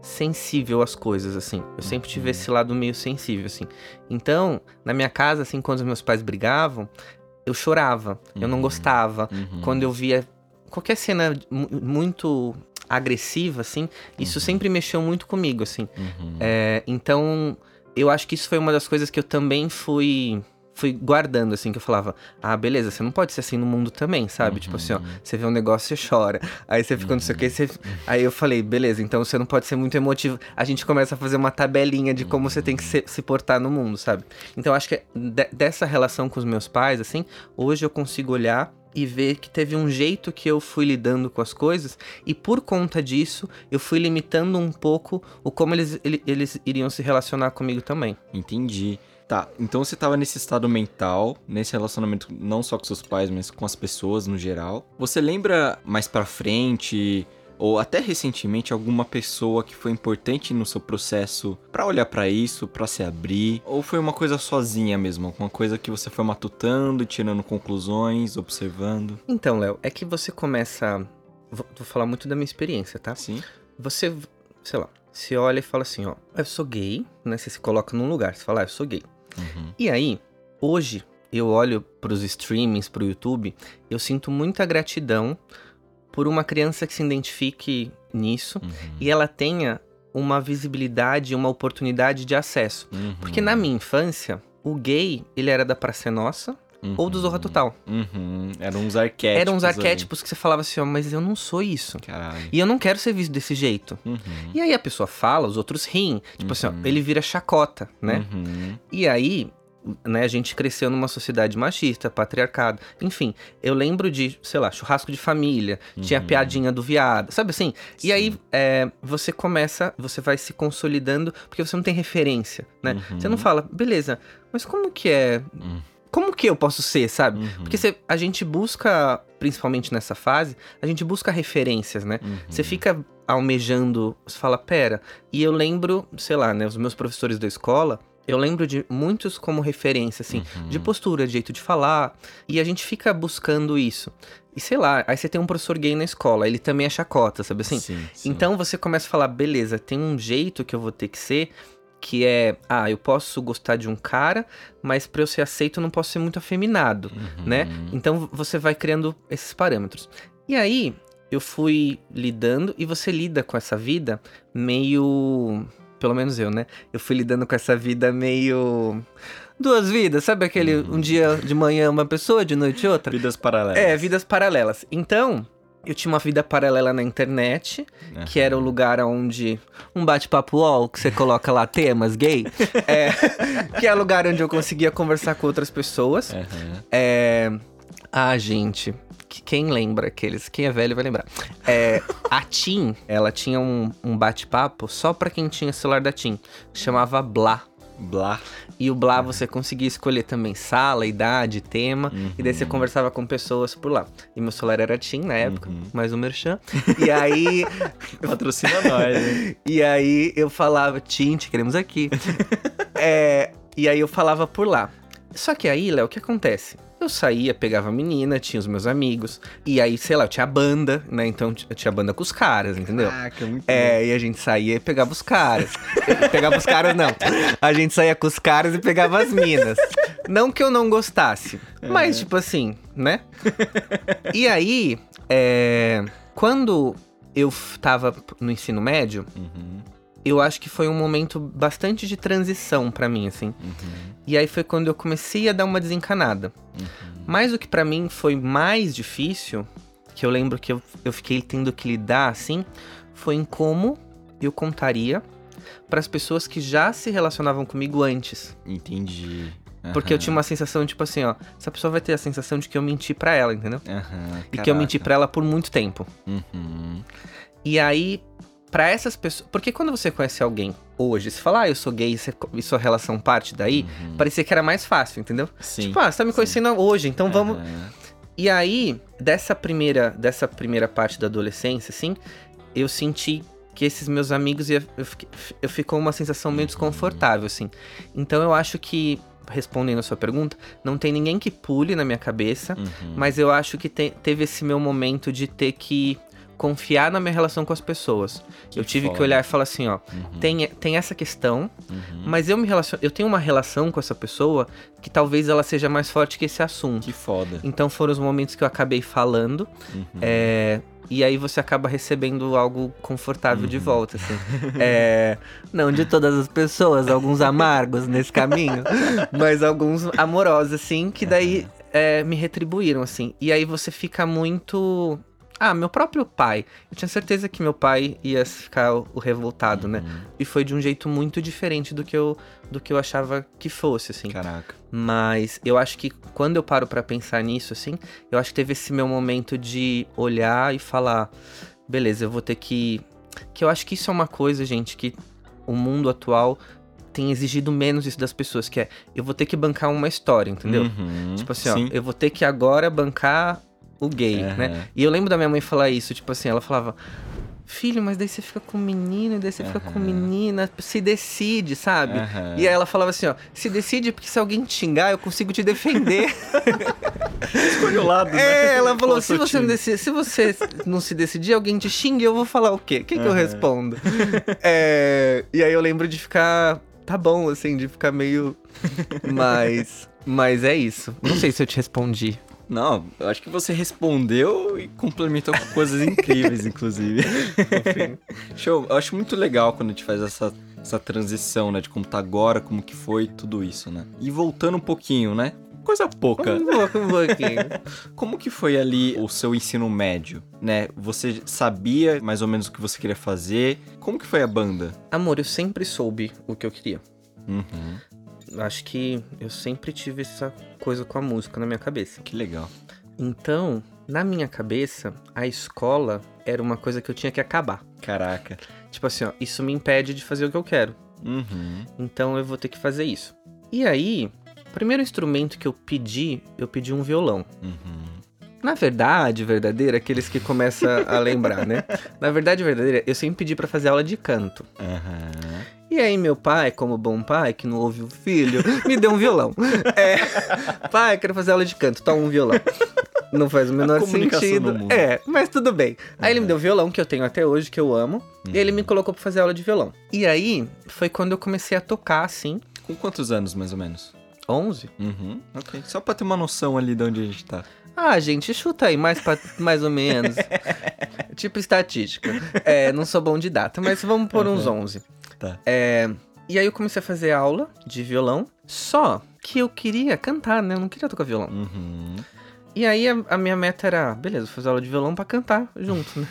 [0.00, 1.62] sensível às coisas, assim.
[1.76, 2.30] Eu sempre tive Uhum.
[2.30, 3.64] esse lado meio sensível, assim.
[4.10, 6.88] Então, na minha casa, assim, quando os meus pais brigavam,
[7.46, 8.62] eu chorava, eu não Uhum.
[8.62, 9.28] gostava.
[9.32, 9.60] Uhum.
[9.62, 10.26] Quando eu via
[10.70, 12.54] qualquer cena mu- muito
[12.88, 13.88] agressiva, assim,
[14.18, 15.88] isso sempre mexeu muito comigo, assim.
[15.96, 16.36] Uhum.
[16.40, 17.56] É, então,
[17.94, 20.42] eu acho que isso foi uma das coisas que eu também fui
[20.82, 23.88] fui guardando, assim, que eu falava, ah, beleza, você não pode ser assim no mundo
[23.90, 24.58] também, sabe?
[24.58, 25.04] Tipo assim, ó, Uhum.
[25.22, 26.40] você vê um negócio, você chora.
[26.66, 27.70] Aí você fica não sei o que, você...
[28.06, 30.40] Aí eu falei, beleza, então você não pode ser muito emotivo.
[30.56, 33.60] A gente começa a fazer uma tabelinha de como você tem que se, se portar
[33.60, 34.24] no mundo, sabe?
[34.56, 37.24] Então, acho que de- dessa relação com os meus pais, assim,
[37.56, 41.40] hoje eu consigo olhar e ver que teve um jeito que eu fui lidando com
[41.40, 41.96] as coisas
[42.26, 46.90] e por conta disso eu fui limitando um pouco o como eles, ele- eles iriam
[46.90, 48.16] se relacionar comigo também.
[48.34, 48.98] Entendi.
[49.32, 53.50] Tá, então você tava nesse estado mental, nesse relacionamento não só com seus pais, mas
[53.50, 54.86] com as pessoas no geral.
[54.98, 60.82] Você lembra mais pra frente ou até recentemente alguma pessoa que foi importante no seu
[60.82, 65.48] processo pra olhar pra isso, pra se abrir, ou foi uma coisa sozinha mesmo, uma
[65.48, 69.18] coisa que você foi matutando, tirando conclusões, observando?
[69.26, 71.08] Então, Léo, é que você começa.
[71.50, 73.14] Vou, vou falar muito da minha experiência, tá?
[73.14, 73.42] Sim.
[73.78, 74.14] Você,
[74.62, 77.38] sei lá, se olha e fala assim, ó, eu sou gay, né?
[77.38, 79.02] Você se coloca num lugar, você fala, ah, eu sou gay.
[79.38, 79.72] Uhum.
[79.78, 80.20] E aí,
[80.60, 83.54] hoje, eu olho pros streamings, pro YouTube,
[83.90, 85.36] eu sinto muita gratidão
[86.12, 88.70] por uma criança que se identifique nisso Uhum.
[89.00, 89.80] e ela tenha
[90.12, 92.86] uma visibilidade, uma oportunidade de acesso.
[92.92, 93.14] Uhum.
[93.20, 96.12] Porque na minha infância, o gay, ele era da Praça é
[96.82, 97.74] Nossa ou do Zorra Total.
[97.86, 98.50] Uhum.
[98.58, 99.40] Eram uns arquétipos.
[99.40, 99.76] Eram uns ali.
[99.76, 101.96] arquétipos que você falava assim, ó, mas eu não sou isso.
[102.04, 102.48] Caralho.
[102.52, 103.96] E eu não quero ser visto desse jeito.
[104.04, 104.18] Uhum.
[104.52, 106.20] E aí a pessoa fala, os outros riem.
[106.36, 106.80] Tipo assim, ó, Uhum.
[106.84, 108.26] ele vira chacota, né?
[108.32, 108.76] Uhum.
[108.90, 109.52] E aí,
[110.04, 112.80] né, a gente cresceu numa sociedade machista, patriarcado.
[113.00, 116.26] Enfim, eu lembro de, sei lá, churrasco de família, tinha a Uhum.
[116.26, 117.72] piadinha do viado, sabe assim?
[117.98, 118.12] E Sim.
[118.12, 122.94] aí, é, você começa, você vai se consolidando, porque você não tem referência, né?
[123.10, 123.20] Uhum.
[123.20, 124.18] Você não fala, beleza,
[124.52, 125.42] mas como que é...
[126.14, 126.22] Uhum.
[126.24, 127.40] Como que eu posso ser, sabe?
[127.40, 127.48] Uhum.
[127.64, 132.20] Porque você- a gente busca, principalmente nessa fase, a gente busca referências, né?
[132.22, 132.36] Uhum.
[132.48, 135.00] Você fica almejando, você fala, pera.
[135.32, 139.36] E eu lembro, sei lá, né, os meus professores da escola, eu lembro de muitos
[139.36, 140.68] como referência, assim, Uhum.
[140.68, 142.16] de postura, de jeito de falar.
[142.48, 144.12] E a gente fica buscando isso.
[144.54, 147.42] E sei lá, aí você tem um professor gay na escola, ele também é chacota,
[147.42, 147.80] sabe assim?
[147.80, 148.28] Sim, sim.
[148.28, 151.50] Então você começa a falar, beleza, tem um jeito que eu vou ter que ser,
[152.02, 154.44] que é, ah, eu posso gostar de um cara,
[154.82, 157.44] mas pra eu ser aceito eu não posso ser muito afeminado Uhum.
[157.46, 157.68] né?
[157.92, 160.10] Então você vai criando esses parâmetros.
[160.48, 160.92] E aí
[161.30, 164.20] eu fui lidando e você lida com essa vida
[164.52, 165.64] meio,
[166.00, 166.66] pelo menos eu, né?
[166.92, 169.00] Eu fui lidando com essa vida meio
[169.58, 173.12] duas vidas, sabe aquele um dia de manhã uma pessoa, de noite outra?
[173.12, 173.78] Vidas paralelas.
[173.78, 174.84] É, vidas paralelas.
[174.90, 175.46] Então,
[175.84, 178.24] eu tinha uma vida paralela na internet, Aham.
[178.24, 179.58] que era o lugar onde
[179.94, 182.44] um bate-papo UOL, que você coloca lá temas gay,
[182.86, 183.10] é,
[183.80, 186.32] que é o lugar onde eu conseguia conversar com outras pessoas.
[186.32, 186.82] Aham.
[186.90, 187.50] É.
[188.10, 188.94] Ah, gente.
[189.28, 190.48] que- Quem lembra aqueles?
[190.48, 191.24] Quem é velho vai lembrar.
[191.66, 196.38] É, a TIM, ela tinha um, um bate-papo só pra quem tinha celular da TIM.
[196.74, 197.62] Chamava Blá.
[198.02, 198.40] Blá.
[198.78, 202.12] E o Blá você conseguia escolher também sala, idade, tema.
[202.36, 204.06] E daí você conversava com pessoas por lá.
[204.36, 205.82] E meu celular era TIM na época, Uhum.
[205.92, 206.58] mais um merchan.
[206.98, 207.64] E aí.
[208.20, 209.56] Patrocina nós, hein?
[209.66, 212.10] E aí eu falava, Tim, te queremos aqui.
[213.04, 214.88] É, e aí eu falava por lá.
[215.34, 216.76] Só que aí, Léo, o que acontece?
[217.02, 220.46] Eu saía, pegava a menina, tinha os meus amigos, e aí, sei lá, eu tinha
[220.46, 221.26] banda, né?
[221.26, 223.10] Então eu tinha banda com os caras, entendeu?
[223.10, 225.72] Caraca, muito É, e a gente saía e pegava os caras.
[226.30, 227.08] pegava os caras, não.
[227.60, 229.76] A gente saía com os caras e pegava as minas.
[230.28, 233.22] Não que eu não gostasse, mas tipo assim, né?
[234.32, 234.96] E aí,
[235.28, 236.04] é,
[236.36, 236.94] quando
[237.34, 239.80] eu tava no ensino médio, Uhum,
[240.24, 243.46] eu acho que foi um momento bastante de transição pra mim, assim.
[243.48, 246.52] uhum, E aí foi quando eu comecei a dar uma desencanada.
[246.78, 246.86] uhum.
[247.26, 249.66] Mas o que pra mim foi mais difícil,
[250.14, 252.64] que eu lembro que eu, eu fiquei tendo que lidar assim,
[253.14, 253.96] foi em como
[254.40, 255.22] eu contaria
[255.88, 258.56] para as pessoas que já se relacionavam comigo antes.
[258.66, 259.52] Entendi.
[259.92, 262.68] Porque eu tinha uma sensação, tipo assim, ó, essa pessoa vai ter a sensação de
[262.68, 263.80] que eu menti pra ela, entendeu?
[263.88, 266.06] aham, E que eu menti pra ela por muito tempo.
[266.26, 267.02] Uhum,
[267.64, 268.22] E aí,
[268.72, 269.48] pra essas pessoas.
[269.52, 272.18] Porque quando você conhece alguém hoje, você fala, ah, eu sou gay
[272.54, 274.16] e sua relação parte daí, uhum.
[274.16, 275.48] parecia que era mais fácil, entendeu?
[275.60, 275.82] Sim.
[275.82, 277.58] Tipo, ah, você tá me conhecendo hoje, então vamos.
[277.58, 277.90] Aham.
[278.36, 282.16] E aí, dessa primeira, dessa primeira parte da adolescência, assim,
[282.74, 285.28] eu senti que esses meus amigos ia, eu, fiquei-
[285.60, 287.70] eu ficou uma sensação meio desconfortável, assim.
[288.14, 292.18] Então eu acho que, respondendo a sua pergunta, não tem ninguém que pule na minha
[292.18, 293.14] cabeça, Uhum.
[293.16, 296.18] mas eu acho que te- teve esse meu momento de ter que
[296.62, 298.40] confiar na minha relação com as pessoas.
[298.70, 299.24] Que eu tive que foda.
[299.24, 302.22] olhar e falar assim, ó, Uhum, tem, tem essa questão, uhum.
[302.24, 304.68] mas eu me relaciono, eu tenho uma relação com essa pessoa
[305.00, 307.02] que talvez ela seja mais forte que esse assunto.
[307.04, 307.58] Que foda.
[307.64, 309.66] Então foram os momentos que eu acabei falando.
[309.92, 310.04] Uhum.
[310.20, 313.82] é, e aí você acaba recebendo algo confortável de Uhum.
[313.82, 314.34] volta, assim.
[314.78, 315.36] É,
[315.72, 318.84] não de todas as pessoas, alguns amargos nesse caminho,
[319.36, 323.34] mas alguns amorosos, assim, que daí é, me retribuíram, assim.
[323.40, 325.18] E aí você fica muito.
[325.64, 326.64] Ah, meu próprio pai.
[326.90, 330.00] Eu tinha certeza que meu pai ia ficar o o revoltado, né?
[330.00, 330.20] Uhum.
[330.40, 332.36] E foi de um jeito muito diferente do que eu,
[332.68, 334.28] do que eu achava que fosse, assim.
[334.28, 334.74] Caraca.
[334.90, 337.96] Mas eu acho que quando eu paro pra pensar nisso, assim,
[338.30, 341.30] eu acho que teve esse meu momento de olhar e falar,
[341.88, 343.00] beleza, eu vou ter que.
[343.54, 345.14] Que eu acho que isso é uma coisa, gente, que
[345.64, 346.58] o mundo atual
[347.12, 350.50] tem exigido menos isso das pessoas, que é eu vou ter que bancar uma história,
[350.50, 350.82] entendeu?
[350.82, 351.36] Uhum.
[351.36, 351.84] Tipo assim, Sim.
[351.84, 353.62] ó, eu vou ter que agora bancar
[354.02, 354.56] o gay, Aham.
[354.56, 354.84] né?
[354.96, 356.96] E eu lembro da minha mãe falar isso, tipo assim, ela falava.
[357.64, 361.76] Filho, mas daí você fica com menino, e daí você fica com menina, se decide,
[361.76, 362.18] sabe?
[362.18, 362.56] Aham.
[362.58, 365.52] E aí ela falava assim, ó, se decide porque se alguém te xingar, eu consigo
[365.52, 366.34] te defender.
[367.54, 368.42] Escolhe o lado, né?
[368.42, 372.24] é, ela falou, se você, não decide, se você não se decidir, alguém te xinga,
[372.24, 372.98] eu vou falar o quê?
[372.98, 373.96] O que, que eu respondo?
[374.60, 378.56] É, e aí eu lembro de ficar, tá bom, assim, de ficar meio...
[379.32, 381.16] Mas, mas é isso.
[381.22, 382.38] Não sei se eu te respondi.
[382.68, 387.22] Não, eu acho que você respondeu e complementou com coisas incríveis, inclusive.
[388.56, 388.86] Show.
[388.88, 391.80] Eu acho muito legal quando a gente faz essa, essa transição, né?
[391.80, 394.06] De como tá agora, como que foi, tudo isso, né?
[394.20, 395.52] E voltando um pouquinho, né?
[395.84, 396.54] Coisa pouca.
[396.54, 397.58] Um pouco, um pouquinho.
[398.14, 400.88] Como que foi ali o seu ensino médio, né?
[400.96, 403.78] Você sabia mais ou menos o que você queria fazer?
[403.98, 404.92] Como que foi a banda?
[405.10, 407.00] Amor, eu sempre soube o que eu queria.
[407.48, 407.98] Uhum,
[408.58, 412.22] Acho que eu sempre tive essa coisa com a música na minha cabeça.
[412.22, 412.68] que legal.
[413.18, 417.84] Então, na minha cabeça, a escola era uma coisa que eu tinha que acabar.
[418.00, 418.58] Caraca.
[418.90, 420.94] Tipo assim, ó, isso me impede de fazer o que eu quero.
[421.24, 421.84] Uhum.
[421.98, 423.34] Então eu vou ter que fazer isso.
[423.70, 424.30] E aí,
[424.66, 427.44] o primeiro instrumento que eu pedi, eu pedi um violão.
[427.62, 428.01] Uhum.
[428.62, 431.82] Na verdade, verdadeira, aqueles que começam a lembrar, né?
[432.20, 434.64] Na verdade, verdadeira, eu sempre pedi pra fazer aula de canto.
[434.78, 435.62] Aham.
[435.90, 439.18] E aí, meu pai, como bom pai, que não ouve o filho, me deu um
[439.18, 439.52] violão.
[439.94, 440.16] É,
[440.88, 442.58] pai, quero fazer aula de canto, toma um violão.
[443.30, 444.74] Não faz o menor sentido.
[444.90, 445.96] É, mas tudo bem.
[446.18, 448.22] Aí ele me deu violão, que eu tenho até hoje, que eu amo.
[448.52, 449.92] E ele me colocou pra fazer aula de violão.
[450.12, 454.14] E aí, foi quando eu comecei a tocar, assim, Com quantos anos, mais ou menos?
[454.48, 454.90] 11.
[454.98, 455.40] Uhum.
[455.54, 455.82] Ok.
[455.84, 457.64] Só pra ter uma noção ali de onde a gente tá.
[457.96, 460.36] Ah, gente, chuta aí, mais, pra, mais ou menos.
[461.36, 462.30] tipo estatística.
[462.64, 465.02] É, não sou bom de data, mas vamos por uns 11.
[465.38, 465.58] Tá.
[465.66, 466.10] É,
[466.48, 470.74] e aí eu comecei a fazer aula de violão, só que eu queria cantar, né?
[470.74, 471.48] Eu não queria tocar violão.
[471.48, 472.16] Uhum.
[472.74, 476.20] E aí a, a minha meta era, beleza, fazer aula de violão pra cantar junto,
[476.20, 476.26] né?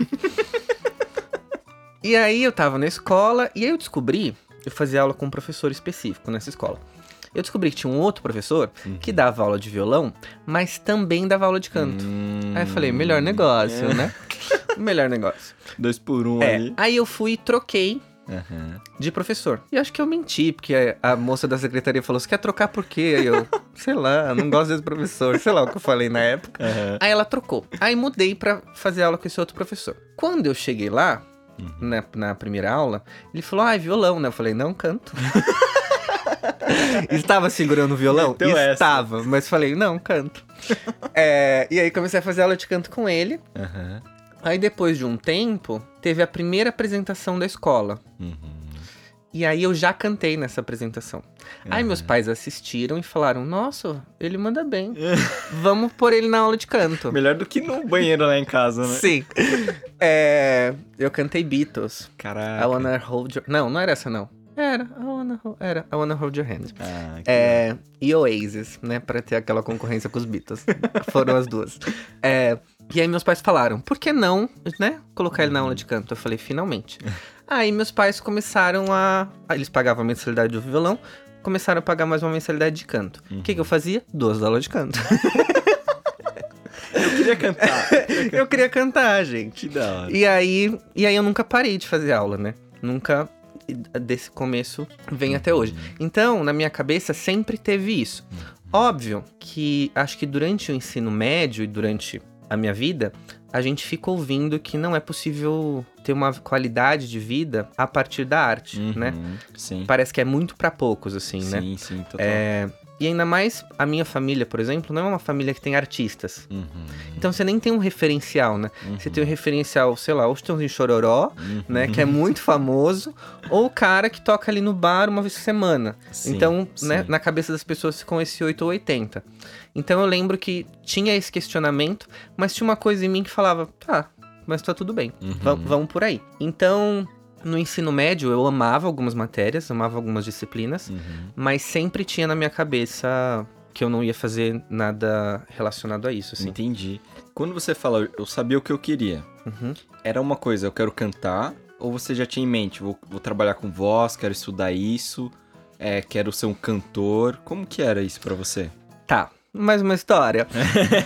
[2.03, 5.29] e aí eu tava na escola, e aí eu descobri, eu fazia aula com um
[5.29, 6.79] professor específico nessa escola.
[7.33, 10.13] Eu descobri que tinha um outro professor que dava aula de violão,
[10.45, 12.03] mas também dava aula de canto.
[12.03, 12.53] Hum.
[12.55, 14.13] Aí eu falei, melhor negócio, né?
[14.77, 15.55] melhor negócio.
[15.77, 16.73] Dois por um É, ali.
[16.75, 18.79] aí eu fui e troquei Aham.
[18.99, 19.61] de professor.
[19.71, 22.83] E acho que eu menti, porque a moça da secretaria falou: Você quer trocar por
[22.85, 23.15] quê?
[23.19, 26.19] Aí eu, sei lá, não gosto desse professor, sei lá o que eu falei na
[26.19, 26.63] época.
[26.63, 26.97] Aham.
[26.99, 27.65] Aí ela trocou.
[27.79, 29.95] Aí mudei pra fazer aula com esse outro professor.
[30.17, 31.23] Quando eu cheguei lá,
[31.79, 34.27] na, na primeira aula, ele falou: Ah, violão, né?
[34.27, 35.13] Eu falei: Não, canto.
[37.11, 38.35] Estava segurando o violão?
[38.39, 38.71] Essa.
[38.73, 40.45] Estava, mas falei, não, canto.
[41.13, 43.39] É, e aí comecei a fazer aula de canto com ele.
[43.55, 44.01] Aham.
[44.43, 47.99] Aí depois de um tempo, teve a primeira apresentação da escola.
[48.19, 48.61] Uhum.
[49.33, 51.23] E aí eu já cantei nessa apresentação.
[51.69, 54.93] Aí meus pais assistiram e falaram: Nossa, ele manda bem.
[55.61, 57.11] Vamos pôr ele na aula de canto.
[57.11, 58.95] Melhor do que no banheiro lá em casa, né?
[58.95, 59.25] Sim.
[59.99, 62.09] É, eu cantei Beatles.
[62.17, 62.63] Caraca.
[62.63, 63.45] I wanna hold your.
[63.47, 64.29] Não, não era essa não.
[64.55, 65.57] Era, I wanna hold...
[65.59, 66.73] era I wanna hold your hand.
[66.79, 68.99] Ah, É, e Oasis, né?
[68.99, 70.65] Pra ter aquela concorrência com os Beatles.
[71.11, 71.79] Foram as duas.
[72.23, 72.57] É,
[72.93, 74.47] e aí meus pais falaram, por que não,
[74.79, 74.99] né?
[75.15, 76.11] Colocar ele na aula de canto.
[76.13, 76.99] Eu falei, finalmente.
[77.47, 79.27] Aí meus pais começaram a.
[79.53, 80.97] Eles pagavam a mensalidade do violão,
[81.43, 83.21] começaram a pagar mais uma mensalidade de canto.
[83.29, 84.01] O que, que eu fazia?
[84.13, 84.97] Duas aulas de canto.
[86.93, 87.89] Eu queria cantar.
[88.33, 89.67] eu queria cantar, gente.
[89.67, 90.11] que da hora.
[90.11, 92.53] E aí, e aí eu nunca parei de fazer aula, né?
[92.81, 93.29] Nunca
[93.73, 95.75] desse começo vem até hoje.
[95.99, 98.25] Então, na minha cabeça sempre teve isso.
[98.73, 103.11] Óbvio que acho que durante o ensino médio e durante a minha vida,
[103.51, 108.25] a gente fica ouvindo que não é possível ter uma qualidade de vida a partir
[108.25, 109.13] da arte, né?
[109.15, 109.37] Uhum.
[109.55, 109.83] Sim.
[109.85, 111.61] Parece que é muito pra poucos assim, né?
[111.61, 112.19] Sim, sim, total.
[112.19, 112.69] É,
[113.01, 116.47] e ainda mais a minha família, por exemplo, não é uma família que tem artistas.
[116.49, 116.63] Uhum.
[117.17, 118.69] Então você nem tem um referencial, né?
[118.99, 121.63] Você tem um referencial, sei lá, o Chitãozinho Chororó, Uhum.
[121.67, 121.87] né?
[121.87, 123.13] Que é muito famoso,
[123.49, 125.95] ou o cara que toca ali no bar uma vez por semana.
[126.11, 127.05] Sim, então, né, sim.
[127.09, 129.23] na cabeça das pessoas ficam esse 8 ou 80.
[129.73, 133.67] Então eu lembro que tinha esse questionamento, mas tinha uma coisa em mim que falava,
[133.85, 134.09] tá,
[134.45, 135.33] mas tá tudo bem, Uhum.
[135.41, 136.21] va- vamos por aí.
[136.39, 137.07] Então,
[137.43, 140.97] no ensino médio, eu amava algumas matérias, amava algumas disciplinas, Uhum.
[141.35, 146.35] mas sempre tinha na minha cabeça que eu não ia fazer nada relacionado a isso,
[146.35, 146.49] assim.
[146.49, 146.99] Entendi.
[147.33, 149.73] Quando você fala, eu sabia o que eu queria, Uhum.
[150.03, 153.53] era uma coisa, eu quero cantar, ou você já tinha em mente, vou, vou trabalhar
[153.55, 155.31] com voz, quero estudar isso,
[155.79, 157.37] é, quero ser um cantor.
[157.43, 158.69] Como que era isso pra você?
[159.07, 160.47] Tá, mais uma história.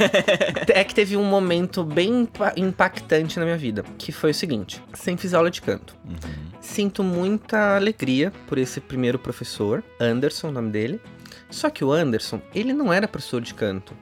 [0.69, 4.81] é que teve um momento bem impa- impactante na minha vida, que foi o seguinte:
[4.93, 5.95] sempre fiz aula de canto.
[6.61, 11.01] Sinto muita alegria por esse primeiro professor, Anderson, o nome dele.
[11.49, 13.95] Só que o Anderson, ele não era professor de canto.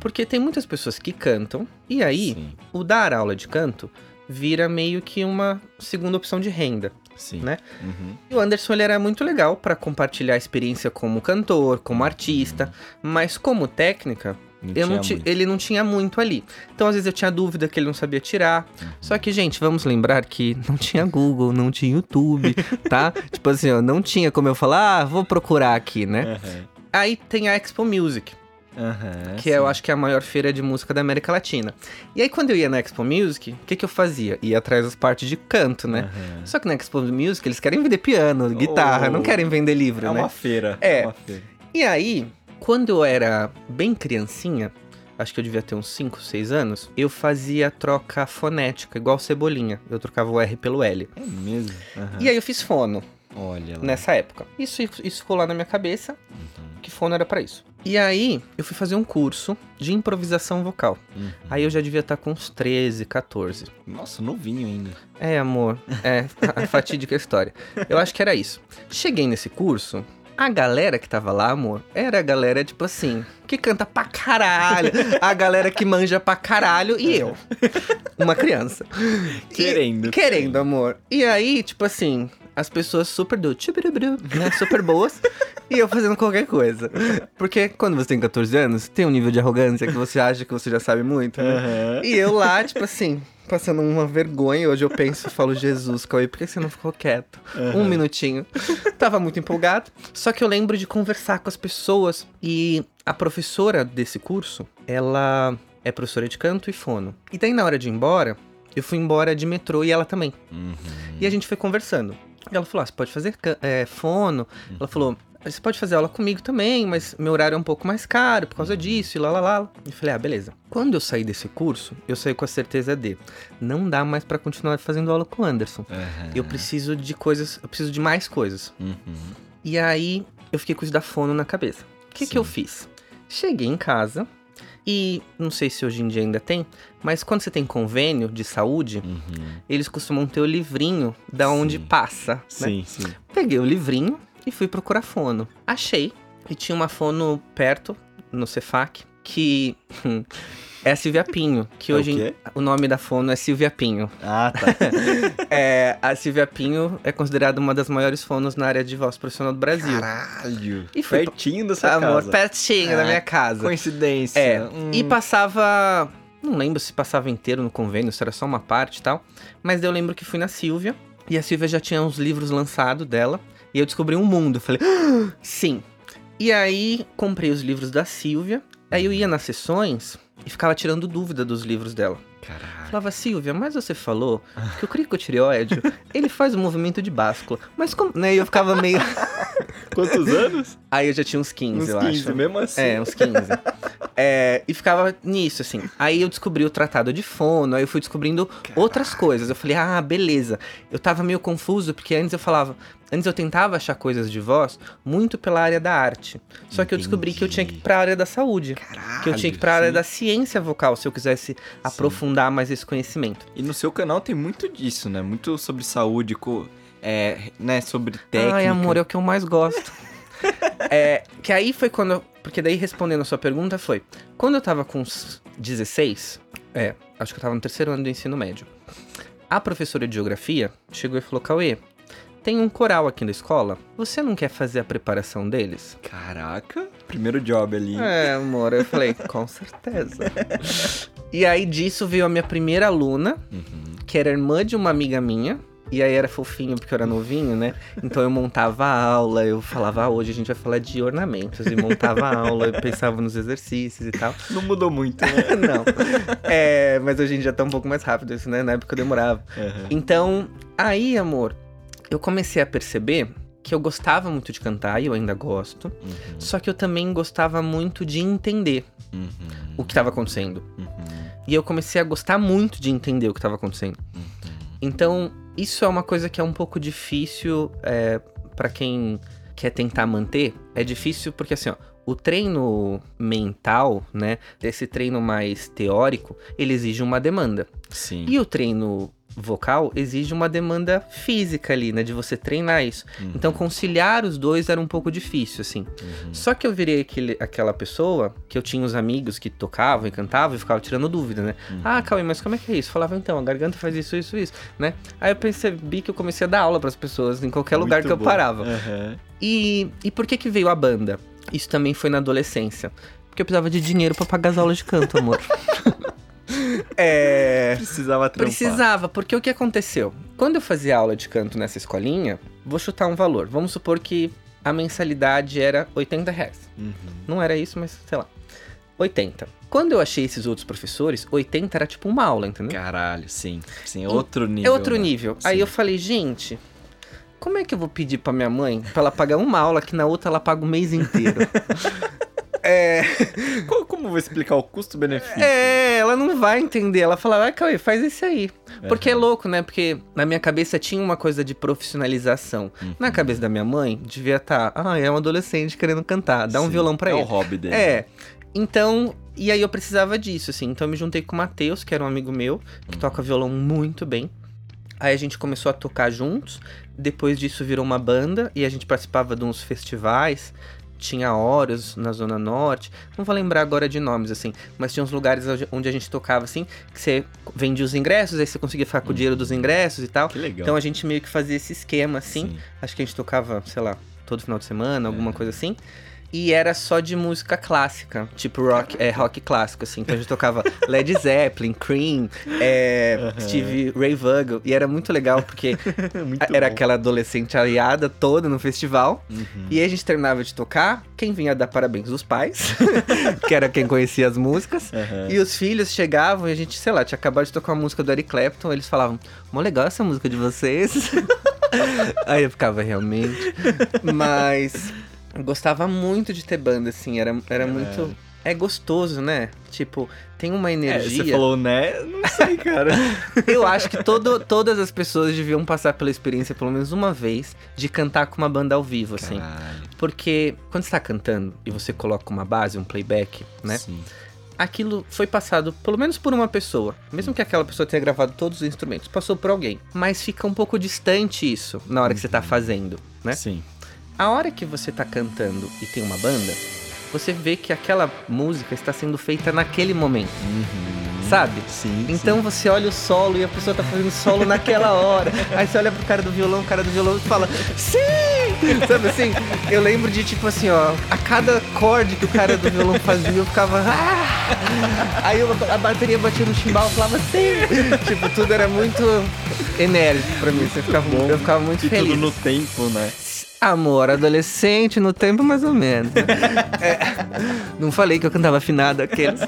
[0.00, 3.88] Porque tem muitas pessoas que cantam, e aí Sim, o dar aula de canto
[4.28, 6.92] vira meio que uma segunda opção de renda.
[7.16, 7.40] sim.
[7.40, 7.58] Né?
[7.82, 8.14] Uhum.
[8.30, 12.72] E o Anderson ele era muito legal para compartilhar a experiência como cantor, como artista,
[13.02, 16.42] mas como técnica, Não não ti- ele não tinha muito ali.
[16.74, 18.66] Então às vezes eu tinha dúvida que ele não sabia tirar.
[18.80, 18.88] Uhum.
[19.00, 22.54] Só que, gente, vamos lembrar que não tinha Google, não tinha YouTube,
[22.88, 23.12] tá?
[23.30, 26.38] tipo assim, ó, não tinha como eu falar, ah, vou procurar aqui, né?
[26.42, 26.64] Aham.
[26.92, 28.34] Aí tem a Expo Music,
[28.76, 31.74] Aham, que é, eu acho que é a maior feira de música da América Latina.
[32.16, 34.38] E aí quando eu ia na Expo Music, o que que eu fazia?
[34.42, 36.00] Ia atrás das partes de canto, né?
[36.12, 36.46] Aham.
[36.46, 39.12] Só que na Expo Music eles querem vender piano, guitarra, Oh.
[39.12, 40.20] não querem vender livro, É né?
[40.20, 40.78] uma feira.
[40.80, 41.02] É.
[41.02, 41.42] uma feira.
[41.74, 42.26] E aí,
[42.60, 44.72] quando eu era bem criancinha,
[45.18, 49.80] acho que eu devia ter uns 5, 6 anos, eu fazia troca fonética, igual cebolinha.
[49.90, 51.08] Eu trocava o R pelo L.
[51.16, 51.74] É mesmo?
[51.96, 52.18] Aham.
[52.20, 53.02] E aí eu fiz fono
[53.34, 53.82] Olha lá.
[53.84, 54.46] nessa época.
[54.58, 56.68] Isso, isso ficou lá na minha cabeça, Uhum.
[56.82, 57.64] que fono era pra isso.
[57.84, 60.96] E aí, eu fui fazer um curso de improvisação vocal.
[61.16, 61.30] Uhum.
[61.50, 63.64] Aí eu já devia estar com uns 13, 14.
[63.86, 64.90] Nossa, novinho ainda.
[65.18, 65.76] É, amor.
[66.04, 67.52] É, a fatídica história.
[67.88, 68.60] Eu acho que era isso.
[68.88, 70.04] Cheguei nesse curso,
[70.36, 74.92] a galera que tava lá, amor, era a galera, tipo assim, que canta pra caralho.
[75.20, 77.36] A galera que manja pra caralho e eu.
[78.16, 78.86] Uma criança.
[78.96, 80.10] E- Querendo.
[80.12, 80.98] querendo, amor.
[81.10, 84.50] E aí, tipo assim, as pessoas super do né?
[84.58, 85.20] Super boas.
[85.70, 86.90] e eu fazendo qualquer coisa.
[87.36, 90.52] Porque quando você tem 14 anos, tem um nível de arrogância que você acha que
[90.52, 91.56] você já sabe muito, né?
[91.56, 92.00] Aham.
[92.04, 94.68] E eu lá, tipo assim, passando uma vergonha.
[94.68, 97.40] Hoje eu penso e falo, Jesus, Cauê, por que você não ficou quieto?
[97.74, 98.46] Um minutinho.
[98.98, 99.90] Tava muito empolgado.
[100.12, 102.26] Só que eu lembro de conversar com as pessoas.
[102.42, 107.14] E a professora desse curso, ela é professora de canto e fono.
[107.32, 108.36] E daí, na hora de ir embora,
[108.74, 110.32] eu fui embora de metrô e ela também.
[110.50, 110.74] Uhum.
[111.20, 112.16] E a gente foi conversando.
[112.50, 114.46] Ela falou: ah, você pode fazer é, fono.
[114.78, 118.06] Ela falou: você pode fazer aula comigo também, mas meu horário é um pouco mais
[118.06, 119.72] caro por causa disso, e lá lá lá.
[119.84, 120.52] E eu falei: ah, beleza.
[120.70, 123.18] Quando eu saí desse curso, eu saí com a certeza de
[123.60, 125.84] não dá mais pra continuar fazendo aula com o Anderson.
[125.90, 126.30] Aham.
[126.34, 128.72] Eu preciso de coisas, eu preciso de mais coisas.
[128.78, 128.94] Uhum.
[129.64, 131.84] E aí eu fiquei com isso da fono na cabeça.
[132.10, 132.88] O que, que eu fiz?
[133.28, 134.26] Cheguei em casa
[134.86, 136.66] e não sei se hoje em dia ainda tem,
[137.02, 139.20] mas quando você tem convênio de saúde, Uhum.
[139.68, 141.84] eles costumam ter o livrinho da onde Sim.
[141.84, 142.42] passa, né?
[142.48, 143.04] Sim, sim.
[143.32, 145.46] Peguei o livrinho e fui procurar fono.
[145.66, 146.12] Achei
[146.50, 147.96] e tinha uma fono perto
[148.32, 149.76] no Cefac que
[150.84, 152.34] É a Silvia Pinho, que É o hoje quê?
[152.56, 154.10] o nome da fono é Silvia Pinho.
[154.22, 154.66] Ah, tá.
[155.48, 159.52] É, a Silvia Pinho é considerada uma das maiores fonos na área de voz profissional
[159.52, 160.00] do Brasil.
[160.00, 160.86] Caralho.
[160.94, 162.30] E foi Pertinho da sua Amor, casa.
[162.30, 163.60] pertinho da Ah, minha casa.
[163.62, 164.40] Coincidência.
[164.40, 164.90] É, Hum.
[164.92, 166.10] e passava.
[166.42, 169.24] Não lembro se passava inteiro no convênio, se era só uma parte e tal.
[169.62, 170.96] Mas eu lembro que fui na Silvia.
[171.30, 173.38] E a Silvia já tinha uns livros lançados dela.
[173.72, 174.58] E eu descobri um mundo.
[174.58, 175.80] Falei, "Ah, sim.
[176.40, 178.60] E aí comprei os livros da Silvia.
[178.92, 182.18] Aí eu ia nas sessões e ficava tirando dúvida dos livros dela.
[182.42, 182.90] Caralho.
[182.90, 184.42] Falava, Silvia, mas você falou
[184.78, 185.80] que o cricotireoide,
[186.12, 187.58] ele faz o movimento de báscula.
[187.74, 188.12] Mas como.
[188.14, 188.34] Né?
[188.34, 188.98] E eu ficava meio.
[189.94, 190.78] Quantos anos?
[190.90, 192.34] Aí eu já tinha uns 15, Uns eu 15, acho.
[192.36, 192.80] mesmo assim.
[192.80, 193.34] É, uns 15.
[194.16, 195.82] É, e ficava nisso, assim.
[195.98, 199.48] Aí eu descobri o tratado de fono, aí eu fui descobrindo outras coisas.
[199.48, 200.58] Eu falei, ah, beleza.
[200.90, 202.76] Eu tava meio confuso, porque antes eu falava.
[203.14, 206.40] Antes eu tentava achar coisas de voz muito pela área da arte.
[206.70, 208.74] Só que eu descobri que eu tinha que ir pra área da saúde.
[208.74, 209.22] Caralho.
[209.22, 209.92] Que eu tinha que ir pra área sim.
[209.94, 213.44] da ciência vocal, se eu quisesse aprofundar mais esse conhecimento.
[213.54, 215.20] E no seu canal tem muito disso, né?
[215.20, 216.66] Muito sobre saúde, co-
[217.02, 217.80] é, né?
[217.80, 218.56] Sobre técnica.
[218.56, 219.92] Ai, amor, é o que eu mais gosto.
[220.90, 222.12] é, que aí foi quando.
[222.14, 224.02] eu- Porque daí respondendo a sua pergunta foi.
[224.36, 226.40] Quando eu tava com uns 16,
[226.74, 228.66] é, acho que eu tava no terceiro ano do ensino médio.
[229.50, 231.76] A professora de geografia chegou e falou: Cauê,
[232.42, 233.78] tem um coral aqui na escola.
[233.96, 235.96] Você não quer fazer a preparação deles?
[236.02, 236.88] Caraca.
[237.06, 237.96] Primeiro job ali.
[238.00, 240.24] É, amor, eu falei, com certeza.
[241.32, 243.94] e aí disso veio a minha primeira aluna, Uhum.
[244.06, 245.60] que era irmã de uma amiga minha.
[245.92, 247.74] E aí era fofinho porque eu era novinho, né?
[248.02, 251.66] Então eu montava a aula, eu falava, ah, hoje a gente vai falar de ornamentos.
[251.66, 254.34] E montava a aula, eu pensava nos exercícios e tal.
[254.50, 255.32] Não mudou muito, né?
[255.54, 255.84] Não.
[256.44, 258.62] É, mas hoje em dia tá um pouco mais rápido isso, né?
[258.62, 259.44] Na época eu demorava.
[259.54, 259.86] Uhum.
[259.90, 261.54] Então, aí, amor,
[262.10, 263.28] eu comecei a perceber
[263.62, 265.86] que eu gostava muito de cantar, e eu ainda gosto.
[266.02, 266.10] Uhum.
[266.38, 269.28] Só que eu também gostava muito de entender Uhum.
[269.76, 270.62] o que estava acontecendo.
[270.78, 270.86] Uhum.
[271.46, 273.98] E eu comecei a gostar muito de entender o que estava acontecendo.
[274.14, 274.22] Uhum.
[274.80, 278.20] Então, isso é uma coisa que é um pouco difícil é,
[278.56, 279.20] para quem
[279.54, 280.54] quer tentar manter.
[280.74, 287.02] É difícil porque, assim, ó, o treino mental, né, esse treino mais teórico, ele exige
[287.02, 287.66] uma demanda.
[287.90, 288.26] Sim.
[288.28, 293.04] E o treino vocal exige uma demanda física ali, né, de você treinar isso.
[293.20, 293.32] Uhum.
[293.34, 295.80] Então, conciliar os dois era um pouco difícil, assim.
[295.80, 296.34] Uhum.
[296.34, 300.10] Só que eu virei aquele, aquela pessoa que eu tinha os amigos que tocavam e
[300.10, 301.54] cantavam e ficavam tirando dúvida, né?
[301.70, 301.80] Uhum.
[301.84, 302.90] Ah, Cauê, mas como é que é isso?
[302.90, 304.94] Falava, então, a garganta faz isso, isso, isso, né?
[305.20, 308.06] Aí eu percebi que eu comecei a dar aula pras pessoas em qualquer lugar Muito
[308.06, 308.24] que eu bom.
[308.24, 308.62] parava.
[308.62, 309.16] Uhum.
[309.40, 311.18] E, e por que que veio a banda?
[311.52, 312.92] Isso também foi na adolescência.
[313.28, 315.40] Porque eu precisava de dinheiro pra pagar as aulas de canto, amor.
[316.96, 317.74] é...
[317.76, 318.54] Precisava trampar.
[318.54, 320.12] Precisava, porque o que aconteceu?
[320.36, 323.46] Quando eu fazia aula de canto nessa escolinha, vou chutar um valor.
[323.46, 324.32] Vamos supor que
[324.64, 326.68] a mensalidade era 80 reais.
[326.78, 326.92] Uhum.
[327.26, 328.26] Não era isso, mas sei lá.
[328.98, 329.48] 80.
[329.68, 332.80] Quando eu achei esses outros professores, 80 era tipo uma aula, entendeu?
[332.80, 333.60] Caralho, sim.
[333.84, 334.70] Sim, outro nível.
[334.70, 335.00] é outro né?
[335.00, 335.36] nível.
[335.38, 335.48] Sim.
[335.48, 336.58] Aí eu falei, gente,
[337.40, 339.96] como é que eu vou pedir pra minha mãe pra ela pagar uma aula que
[339.96, 341.40] na outra ela paga o mês inteiro?
[342.62, 343.02] é,
[343.66, 345.42] Co- Como eu vou explicar o custo-benefício?
[345.42, 347.00] é, ela não vai entender.
[347.00, 348.50] Ela fala, vai, Cauê, faz esse aí.
[348.88, 349.62] Porque é louco, né?
[349.62, 352.72] Porque na minha cabeça tinha uma coisa de profissionalização.
[352.82, 352.94] Uhum.
[352.98, 356.64] Na cabeça da minha mãe, devia estar, ah, é um adolescente querendo cantar, dá um
[356.66, 357.22] Sim, violão pra é ele.
[357.22, 357.74] o hobby dele.
[357.74, 358.04] É.
[358.54, 360.66] Então, e aí eu precisava disso, assim.
[360.70, 363.48] Então eu me juntei com o Matheus, que era um amigo meu, que toca violão
[363.48, 364.30] muito bem.
[365.00, 366.60] Aí a gente começou a tocar juntos.
[366.96, 370.52] Depois disso virou uma banda e a gente participava de uns festivais.
[371.02, 372.90] Tinha Horus na Zona Norte.
[373.18, 374.52] Não vou lembrar agora de nomes, assim.
[374.78, 377.24] Mas tinha uns lugares onde- a gente tocava, assim, que você
[377.56, 380.28] vendia os ingressos, aí você conseguia ficar com o dinheiro dos ingressos e tal.
[380.28, 380.62] Que legal.
[380.62, 382.50] Então a gente meio que fazia esse esquema, assim.
[382.50, 382.58] Sim.
[382.80, 385.76] Acho que a gente tocava, sei lá, todo final de semana, alguma coisa assim.
[386.32, 390.00] E era só de música clássica, tipo rock, é, rock clássico, assim.
[390.00, 392.28] Então a gente tocava Led Zeppelin, Cream,
[392.60, 393.34] é.
[393.38, 394.60] Steve Ray Vaughan.
[394.64, 395.76] E era muito legal, porque
[396.26, 396.72] Muito era bom.
[396.72, 399.24] aquela adolescente aliada toda no festival.
[399.28, 399.66] Uhum.
[399.70, 402.08] E aí a gente terminava de tocar, quem vinha dar parabéns?
[402.08, 402.74] Os pais,
[403.46, 404.90] que era quem conhecia as músicas.
[405.28, 408.02] E os filhos chegavam e a gente, sei lá, tinha acabado de tocar uma música
[408.02, 409.20] do Eric Clapton, eles falavam,
[409.52, 411.10] mó legal essa música de vocês.
[412.26, 413.54] Aí eu ficava realmente.
[414.02, 414.92] Mas
[415.34, 418.14] eu gostava muito de ter banda, assim, era, era muito.
[418.44, 419.50] É gostoso, né?
[419.70, 421.24] Tipo, tem uma É, energia.
[421.24, 421.92] você falou, né?
[422.00, 422.90] Não sei, cara.
[423.46, 427.54] Eu acho que todo, todas as pessoas deviam passar pela experiência, pelo menos uma vez,
[427.76, 429.38] de cantar com uma banda ao vivo, assim.
[429.38, 429.82] Caralho.
[429.96, 433.78] Porque quando você tá cantando e você coloca uma base, um playback, né?
[433.78, 434.02] Sim.
[434.58, 438.60] aquilo foi passado pelo menos por uma pessoa, mesmo que aquela pessoa tenha gravado todos
[438.60, 442.28] os instrumentos, passou por alguém, mas fica um pouco distante isso na hora que você
[442.28, 443.34] tá fazendo, né?
[443.36, 443.62] Sim.
[444.18, 446.52] A hora que você tá cantando e tem uma banda,
[447.12, 451.28] você vê que aquela música está sendo feita naquele momento, Uhum.
[451.28, 451.60] sabe?
[451.68, 452.06] Sim.
[452.08, 455.32] Então você olha o solo e a pessoa tá fazendo solo naquela hora.
[455.56, 457.98] Aí você olha pro cara do violão, o cara do violão fala, sim!
[458.86, 459.32] Sabe assim?
[459.70, 463.32] Eu lembro de tipo assim, ó, a cada acorde que o cara do violão fazia,
[463.32, 463.80] eu ficava.
[463.84, 467.54] "Ah!" Aí eu- a bateria batia no chimbal e falava sim!
[468.06, 469.02] tipo, tudo era muito
[469.80, 470.68] enérgico pra mim.
[470.72, 472.10] Você ficava, eu ficava muito E feliz.
[472.12, 473.10] tudo no tempo, né?
[473.62, 476.10] Amor, adolescente, no tempo mais ou menos.
[476.16, 476.98] É,
[477.78, 479.40] não falei que eu cantava afinado aqueles.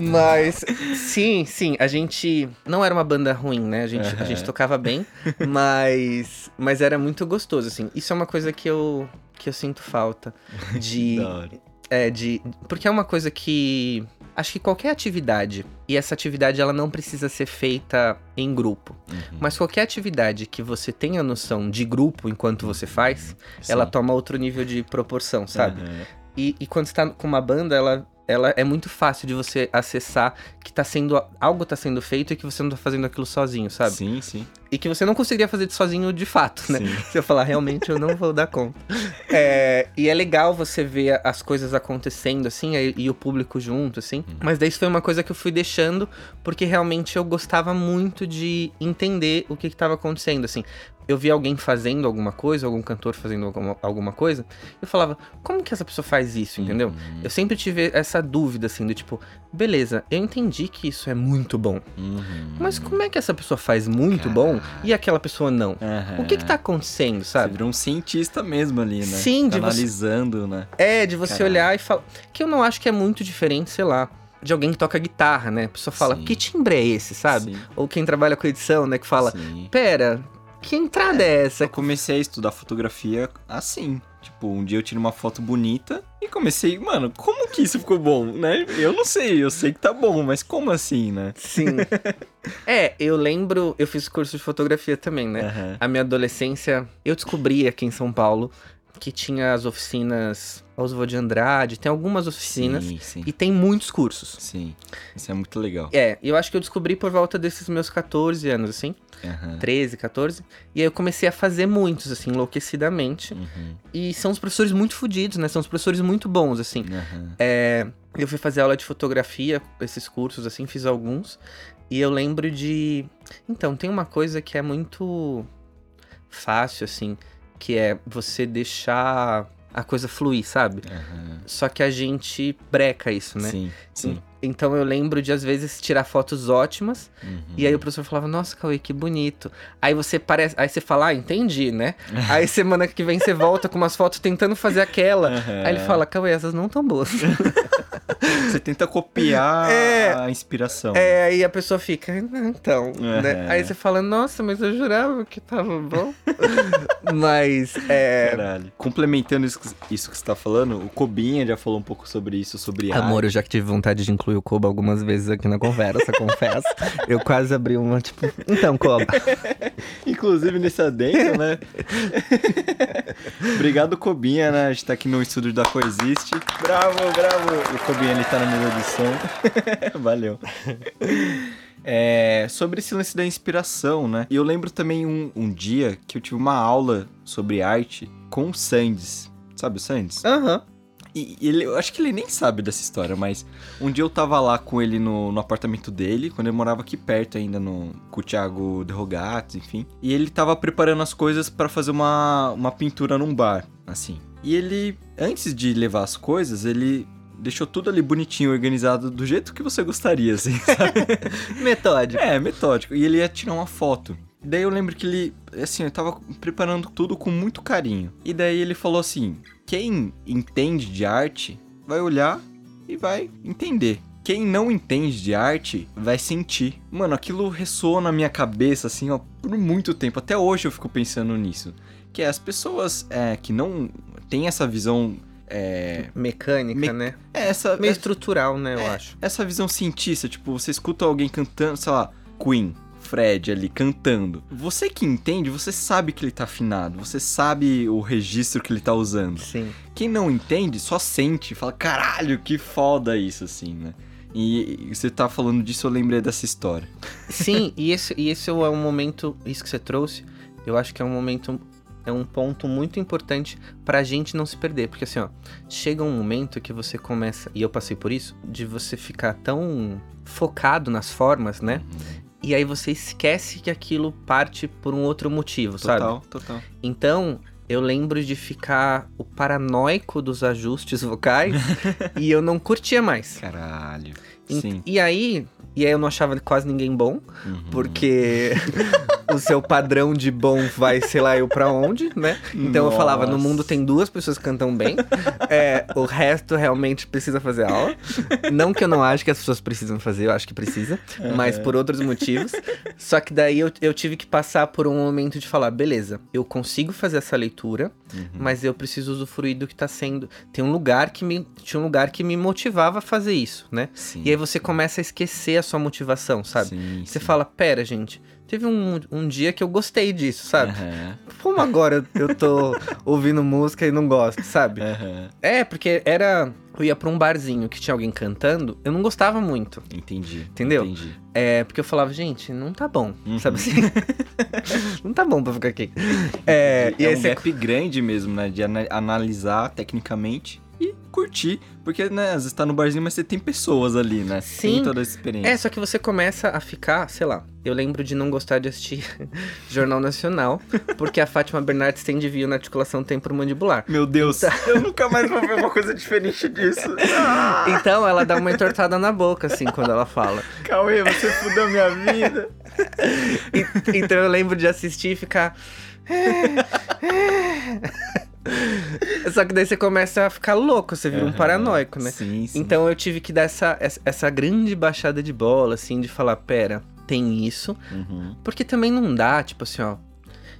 [0.00, 0.64] Mas,
[0.96, 3.82] sim, sim, a gente não era uma banda ruim, né?
[3.82, 5.04] A gente, a gente tocava bem,
[5.46, 7.90] mas, mas era muito gostoso, assim.
[7.94, 9.06] Isso é uma coisa que eu,
[9.38, 10.32] que eu sinto falta.
[10.80, 11.18] De,
[11.90, 12.40] é, de.
[12.66, 14.02] Porque é uma coisa que.
[14.34, 19.38] Acho que qualquer atividade, e essa atividade ela não precisa ser feita em grupo, Uhum.
[19.40, 23.72] mas qualquer atividade que você tenha noção de grupo enquanto você faz, Sim.
[23.72, 25.82] ela toma outro nível de proporção, sabe?
[25.82, 26.06] Aham.
[26.34, 29.68] E, e quando você tá com uma banda, ela, ela é muito fácil de você
[29.72, 31.20] acessar que tá sendo.
[31.40, 33.94] Algo tá sendo feito e que você não tá fazendo aquilo sozinho, sabe?
[33.96, 34.46] Sim, sim.
[34.70, 36.78] E que você não conseguiria fazer sozinho de fato, né?
[36.78, 36.96] Sim.
[37.10, 38.78] Se eu falar, realmente eu não vou dar conta.
[39.34, 43.98] É, e é legal você ver as coisas acontecendo, assim, e, e o público junto,
[43.98, 44.22] assim.
[44.42, 46.06] Mas daí isso foi uma coisa que eu fui deixando,
[46.44, 50.62] porque realmente eu gostava muito de entender o que estava acontecendo, assim.
[51.08, 54.46] Eu via alguém fazendo alguma coisa, algum cantor fazendo alguma, alguma coisa,
[54.80, 56.88] eu falava, como que essa pessoa faz isso, entendeu?
[56.88, 57.20] Uhum.
[57.24, 59.20] Eu sempre tive essa dúvida, assim, do tipo,
[59.52, 62.54] beleza, eu entendi que isso é muito bom, Uhum.
[62.58, 65.76] mas como é que essa pessoa faz muito bom e aquela pessoa não?
[65.82, 66.22] Aham.
[66.22, 67.52] O que que tá acontecendo, Você sabe?
[67.52, 69.04] virou um cientista mesmo ali, né?
[69.06, 70.68] Sim, de Tá você- analisando, né?
[70.78, 71.50] É, de você Caralho.
[71.52, 72.02] olhar e falar.
[72.32, 74.08] Que eu não acho que é muito diferente, sei lá,
[74.42, 75.64] de alguém que toca guitarra, né?
[75.64, 76.24] A pessoa fala, Sim.
[76.24, 77.54] que timbre é esse, sabe?
[77.54, 78.98] Sim, Ou quem trabalha com edição, né?
[78.98, 79.68] Que fala, sim.
[79.70, 80.20] pera,
[80.62, 81.64] que entrada é essa?
[81.64, 84.00] Eu comecei a estudar fotografia assim.
[84.22, 87.98] Tipo, um dia eu tirei uma foto bonita e comecei, mano, como que isso ficou
[87.98, 88.64] bom, né?
[88.78, 91.34] Eu não sei, eu sei que tá bom, mas como assim, né?
[91.34, 91.76] Sim.
[92.64, 95.40] é, eu lembro, eu fiz curso de fotografia também, né?
[95.40, 95.76] Aham.
[95.80, 98.52] A minha adolescência, eu descobri aqui em São Paulo
[99.00, 103.22] que tinha as oficinas Oswald de Andrade, tem algumas oficinas Sim, sim.
[103.26, 104.36] e tem muitos cursos.
[104.38, 104.74] Sim,
[105.14, 105.90] isso é muito legal.
[105.92, 108.94] É, eu acho que eu descobri por volta desses meus 14 anos, assim,
[109.24, 109.58] Aham.
[109.58, 110.44] 13, 14,
[110.74, 113.34] e aí eu comecei a fazer muitos, assim, enlouquecidamente.
[113.34, 113.76] Uhum.
[113.92, 115.48] E são os professores muito fodidos, né?
[115.48, 116.84] São os professores muito bons, assim.
[116.90, 117.34] Aham.
[117.38, 121.38] É, eu fui fazer aula de fotografia, esses cursos, assim, fiz alguns.
[121.90, 123.04] E eu lembro de.
[123.48, 125.44] Então, tem uma coisa que é muito
[126.28, 127.16] fácil, assim,
[127.58, 130.82] que é você deixar a coisa fluir, sabe?
[130.90, 131.40] Aham.
[131.46, 133.50] Só que a gente breca isso, né?
[133.50, 134.22] Sim, sim.
[134.42, 137.10] Então eu lembro de, às vezes, tirar fotos ótimas.
[137.22, 137.38] Uhum.
[137.56, 139.50] E aí o professor falava, nossa, Cauê, que bonito.
[139.80, 140.54] Aí você parece.
[140.58, 141.94] Aí você fala, ah, entendi, né?
[142.28, 145.28] aí semana que vem você volta com umas fotos tentando fazer aquela.
[145.30, 145.62] Aham.
[145.64, 147.10] Aí ele fala, Cauê, essas não tão boas.
[148.50, 150.14] Você tenta copiar É.
[150.14, 150.94] a inspiração.
[150.94, 153.46] É, aí a pessoa fica, "Ah, então, né?
[153.46, 153.50] É.
[153.50, 156.12] Aí você fala, nossa, mas eu jurava que tava bom.
[157.14, 158.28] mas, é...
[158.30, 158.72] Caralho.
[158.76, 162.36] Complementando isso, que- isso que você tá falando, o Cobinha já falou um pouco sobre
[162.36, 165.48] isso, sobre Amor, eu já que tive vontade de incluir o Koba algumas vezes aqui
[165.48, 166.66] na conversa, confesso.
[167.08, 169.06] Eu quase abri uma, tipo, então, Koba.
[170.06, 171.58] Inclusive nesse adendo, né?
[173.56, 174.66] Obrigado, Cobinha, né?
[174.66, 176.34] A gente tá aqui no estúdio da Coexiste.
[176.60, 177.74] Bravo, bravo.
[177.74, 179.98] O Cobinha, ele tá na mesa de som.
[179.98, 180.38] Valeu.
[181.84, 184.26] É, sobre esse lance da inspiração, né?
[184.30, 188.50] E eu lembro também um, um dia que eu tive uma aula sobre arte com
[188.50, 189.30] o Sandes.
[189.56, 190.24] Sabe o Sandes?
[190.24, 190.62] Aham.
[190.66, 190.71] E
[191.14, 193.44] e ele, eu acho que ele nem sabe dessa história, mas
[193.80, 196.96] um dia eu tava lá com ele no, no apartamento dele, quando ele morava aqui
[196.96, 199.86] perto ainda, no, com o Thiago Derrogatos, enfim.
[200.00, 204.18] E ele tava preparando as coisas pra fazer uma, uma pintura num bar, assim.
[204.42, 207.06] E ele, antes de levar as coisas, ele
[207.38, 211.62] deixou tudo ali bonitinho, organizado, do jeito que você gostaria, assim, sabe?
[211.62, 212.22] Metódico.
[212.22, 212.94] É, metódico.
[212.94, 214.16] E ele ia tirar uma foto.
[214.44, 218.12] Daí eu lembro que ele, assim, eu tava preparando tudo com muito carinho.
[218.24, 219.36] E daí ele falou assim:
[219.72, 222.38] quem entende de arte vai olhar
[222.86, 224.02] e vai entender.
[224.22, 226.78] Quem não entende de arte vai sentir.
[226.90, 230.18] Mano, aquilo ressoa na minha cabeça, assim, ó, por muito tempo.
[230.18, 231.74] Até hoje eu fico pensando nisso.
[232.12, 233.88] Que é as pessoas é, que não
[234.28, 235.16] têm essa visão.
[235.48, 237.14] É, Mecânica, Me- né?
[237.32, 239.16] é essa, Meio estrutural, né, eu acho.
[239.22, 242.74] essa visão cientista, tipo, você escuta alguém cantando, sei lá, Queen,
[243.12, 244.42] Fred ali cantando.
[244.50, 248.80] Você que entende, você sabe que ele tá afinado, você sabe o registro que ele
[248.80, 249.38] tá usando.
[249.38, 249.70] Sim.
[249.94, 253.92] Quem não entende, só sente, fala, caralho, que foda isso, assim, né?
[254.34, 256.88] E, você tá falando disso, eu lembrei dessa história.
[257.28, 260.24] Sim, e esse, e esse é um momento, isso que você trouxe,
[260.64, 261.60] eu acho que é um momento
[262.04, 264.88] é um ponto muito importante pra gente não se perder.
[264.88, 265.28] Porque assim, ó,
[265.68, 270.00] chega um momento que você começa, e eu passei por isso, de você ficar tão
[270.24, 271.82] focado nas formas, né?
[272.42, 276.00] E aí você esquece que aquilo parte por um outro motivo, sabe?
[276.00, 276.62] Total, total.
[276.82, 277.38] Então,
[277.68, 281.54] eu lembro de ficar o paranoico dos ajustes vocais
[282.18, 283.38] e eu não curtia mais.
[283.38, 284.14] Caralho.
[284.48, 284.82] E- Sim.
[284.84, 285.46] E aí,
[285.76, 287.62] e aí eu não achava quase ninguém bom, Uhum.
[287.70, 288.52] porque
[289.32, 292.38] o seu padrão de bom vai, sei lá, eu pra onde, né?
[292.54, 293.42] Então eu falava, no Nossa.
[293.48, 294.96] mundo tem duas pessoas que cantam bem,
[295.48, 297.94] é, o resto realmente precisa fazer aula.
[298.52, 300.98] Não que eu não acho que as pessoas precisam fazer, eu acho que precisa,
[301.36, 302.52] mas por outros motivos.
[302.98, 306.44] Só que daí eu, eu tive que passar por um momento de falar, beleza, eu
[306.44, 308.26] consigo fazer essa leitura, Uhum.
[308.34, 310.28] mas eu preciso usufruir do que tá sendo.
[310.52, 311.46] Tem um lugar que me.
[311.62, 313.88] Tinha um lugar que me motivava a fazer isso, né?
[313.94, 314.20] Sim.
[314.22, 316.70] E aí você começa a esquecer a sua motivação, sabe?
[316.70, 317.24] Sim, Você sim.
[317.24, 320.72] fala, pera, gente, teve um, um dia que eu gostei disso, sabe?
[320.72, 324.80] Aham, Como agora eu tô ouvindo música e não gosto, sabe?
[324.82, 325.28] aham.
[325.40, 326.52] É, porque era.
[326.78, 329.82] Eu ia pra um barzinho que tinha alguém cantando, eu não gostava muito.
[329.92, 330.46] Entendi.
[330.50, 330.84] Entendeu?
[330.84, 331.14] Entendi.
[331.34, 333.38] É, porque eu falava, gente, não tá bom, Uhum.
[333.38, 333.72] sabe assim?
[335.04, 335.90] não tá bom pra ficar aqui.
[336.46, 337.28] É, e é aí um você.
[337.28, 338.48] gap grande mesmo, né?
[338.48, 341.60] De ana- analisar tecnicamente e curtir.
[341.84, 344.40] Porque, né, às vezes tá no barzinho, mas você tem pessoas ali, né?
[344.40, 344.74] Sim.
[344.74, 345.50] Tem toda essa experiência.
[345.50, 347.44] É, só que você começa a ficar, sei lá.
[347.64, 349.04] Eu lembro de não gostar de assistir
[349.70, 350.60] Jornal Nacional,
[350.96, 353.84] porque a Fátima Bernardes tem desvio na articulação temporomandibular.
[353.88, 356.94] Meu Deus, eu nunca mais vou ver uma coisa diferente disso.
[357.16, 360.42] Ah, Então ela dá uma entortada na boca, assim, quando ela fala.
[360.64, 362.48] Cauê, você fudeu minha vida.
[363.94, 365.56] Então eu lembro de assistir e ficar.
[369.32, 371.36] Só que daí você começa a ficar louco, você vira um Aham.
[371.36, 372.10] paranoico, né?
[372.10, 372.58] Sim, sim.
[372.58, 376.82] Então eu tive que dar essa, essa, grande baixada de bola, assim, de falar, pera,
[377.06, 377.76] tem isso.
[377.90, 378.34] Uhum.
[378.42, 379.96] Porque também não dá, tipo assim, ó.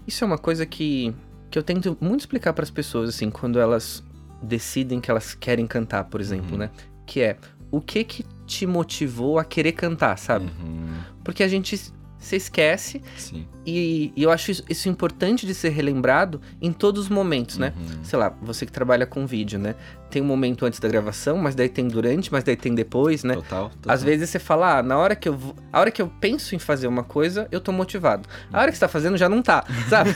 [0.07, 1.14] Isso é uma coisa que,
[1.51, 4.03] que eu tento muito explicar pras pessoas, assim, quando elas
[4.43, 6.59] decidem que elas querem cantar, por exemplo, Uhum.
[6.59, 6.70] né?
[7.07, 7.37] Que é,
[7.70, 10.47] o que que te motivou a querer cantar, sabe?
[10.61, 10.95] Uhum.
[11.24, 11.93] Porque a gente
[12.23, 13.47] se esquece Sim.
[13.66, 17.73] e, e eu acho isso, isso importante de ser relembrado em todos os momentos, né?
[17.77, 18.05] Uhum.
[18.05, 19.75] Sei lá, você que trabalha com vídeo, né?
[20.09, 23.35] Tem um momento antes da gravação, mas daí tem durante, mas daí tem depois, né?
[23.35, 23.93] Total, total.
[23.95, 26.55] Às vezes você fala, ah, na hora que eu vou- a hora que eu penso
[26.55, 28.29] em fazer uma coisa, eu tô motivado.
[28.53, 30.11] A hora que você tá fazendo já não tá, sabe?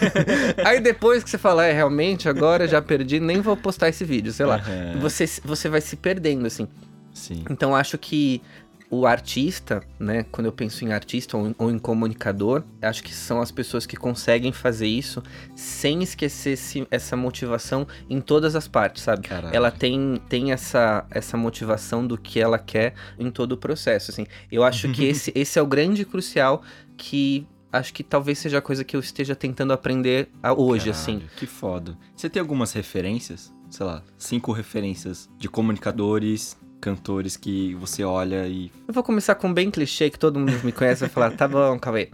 [0.64, 4.32] Aí depois que você fala, é, realmente, agora já perdi, nem vou postar esse vídeo,
[4.32, 4.56] sei lá.
[4.56, 5.00] Aham.
[5.00, 6.68] Você, você vai se perdendo, assim.
[7.12, 7.42] Sim.
[7.50, 8.42] Então acho que
[8.88, 13.12] o artista, né, quando eu penso em artista ou em, ou em comunicador, acho que
[13.12, 15.22] são as pessoas que conseguem fazer isso
[15.56, 19.26] sem esquecer esse- essa motivação em todas as partes, sabe?
[19.26, 19.54] Caralho.
[19.54, 24.26] Ela tem, tem essa, essa motivação do que ela quer em todo o processo, assim.
[24.52, 26.62] Eu acho que esse, esse é o grande crucial
[26.96, 31.22] que acho que talvez seja a coisa que eu esteja tentando aprender hoje, Caralho, assim.
[31.36, 31.98] Que foda.
[32.14, 33.52] Você tem algumas referências?
[33.68, 38.70] Sei lá, cinco referências de comunicadores, cantores que você olha e.
[38.86, 41.48] Eu vou começar com um bem clichê que todo mundo me conhece vai falar, tá
[41.48, 42.08] bom, Cauê.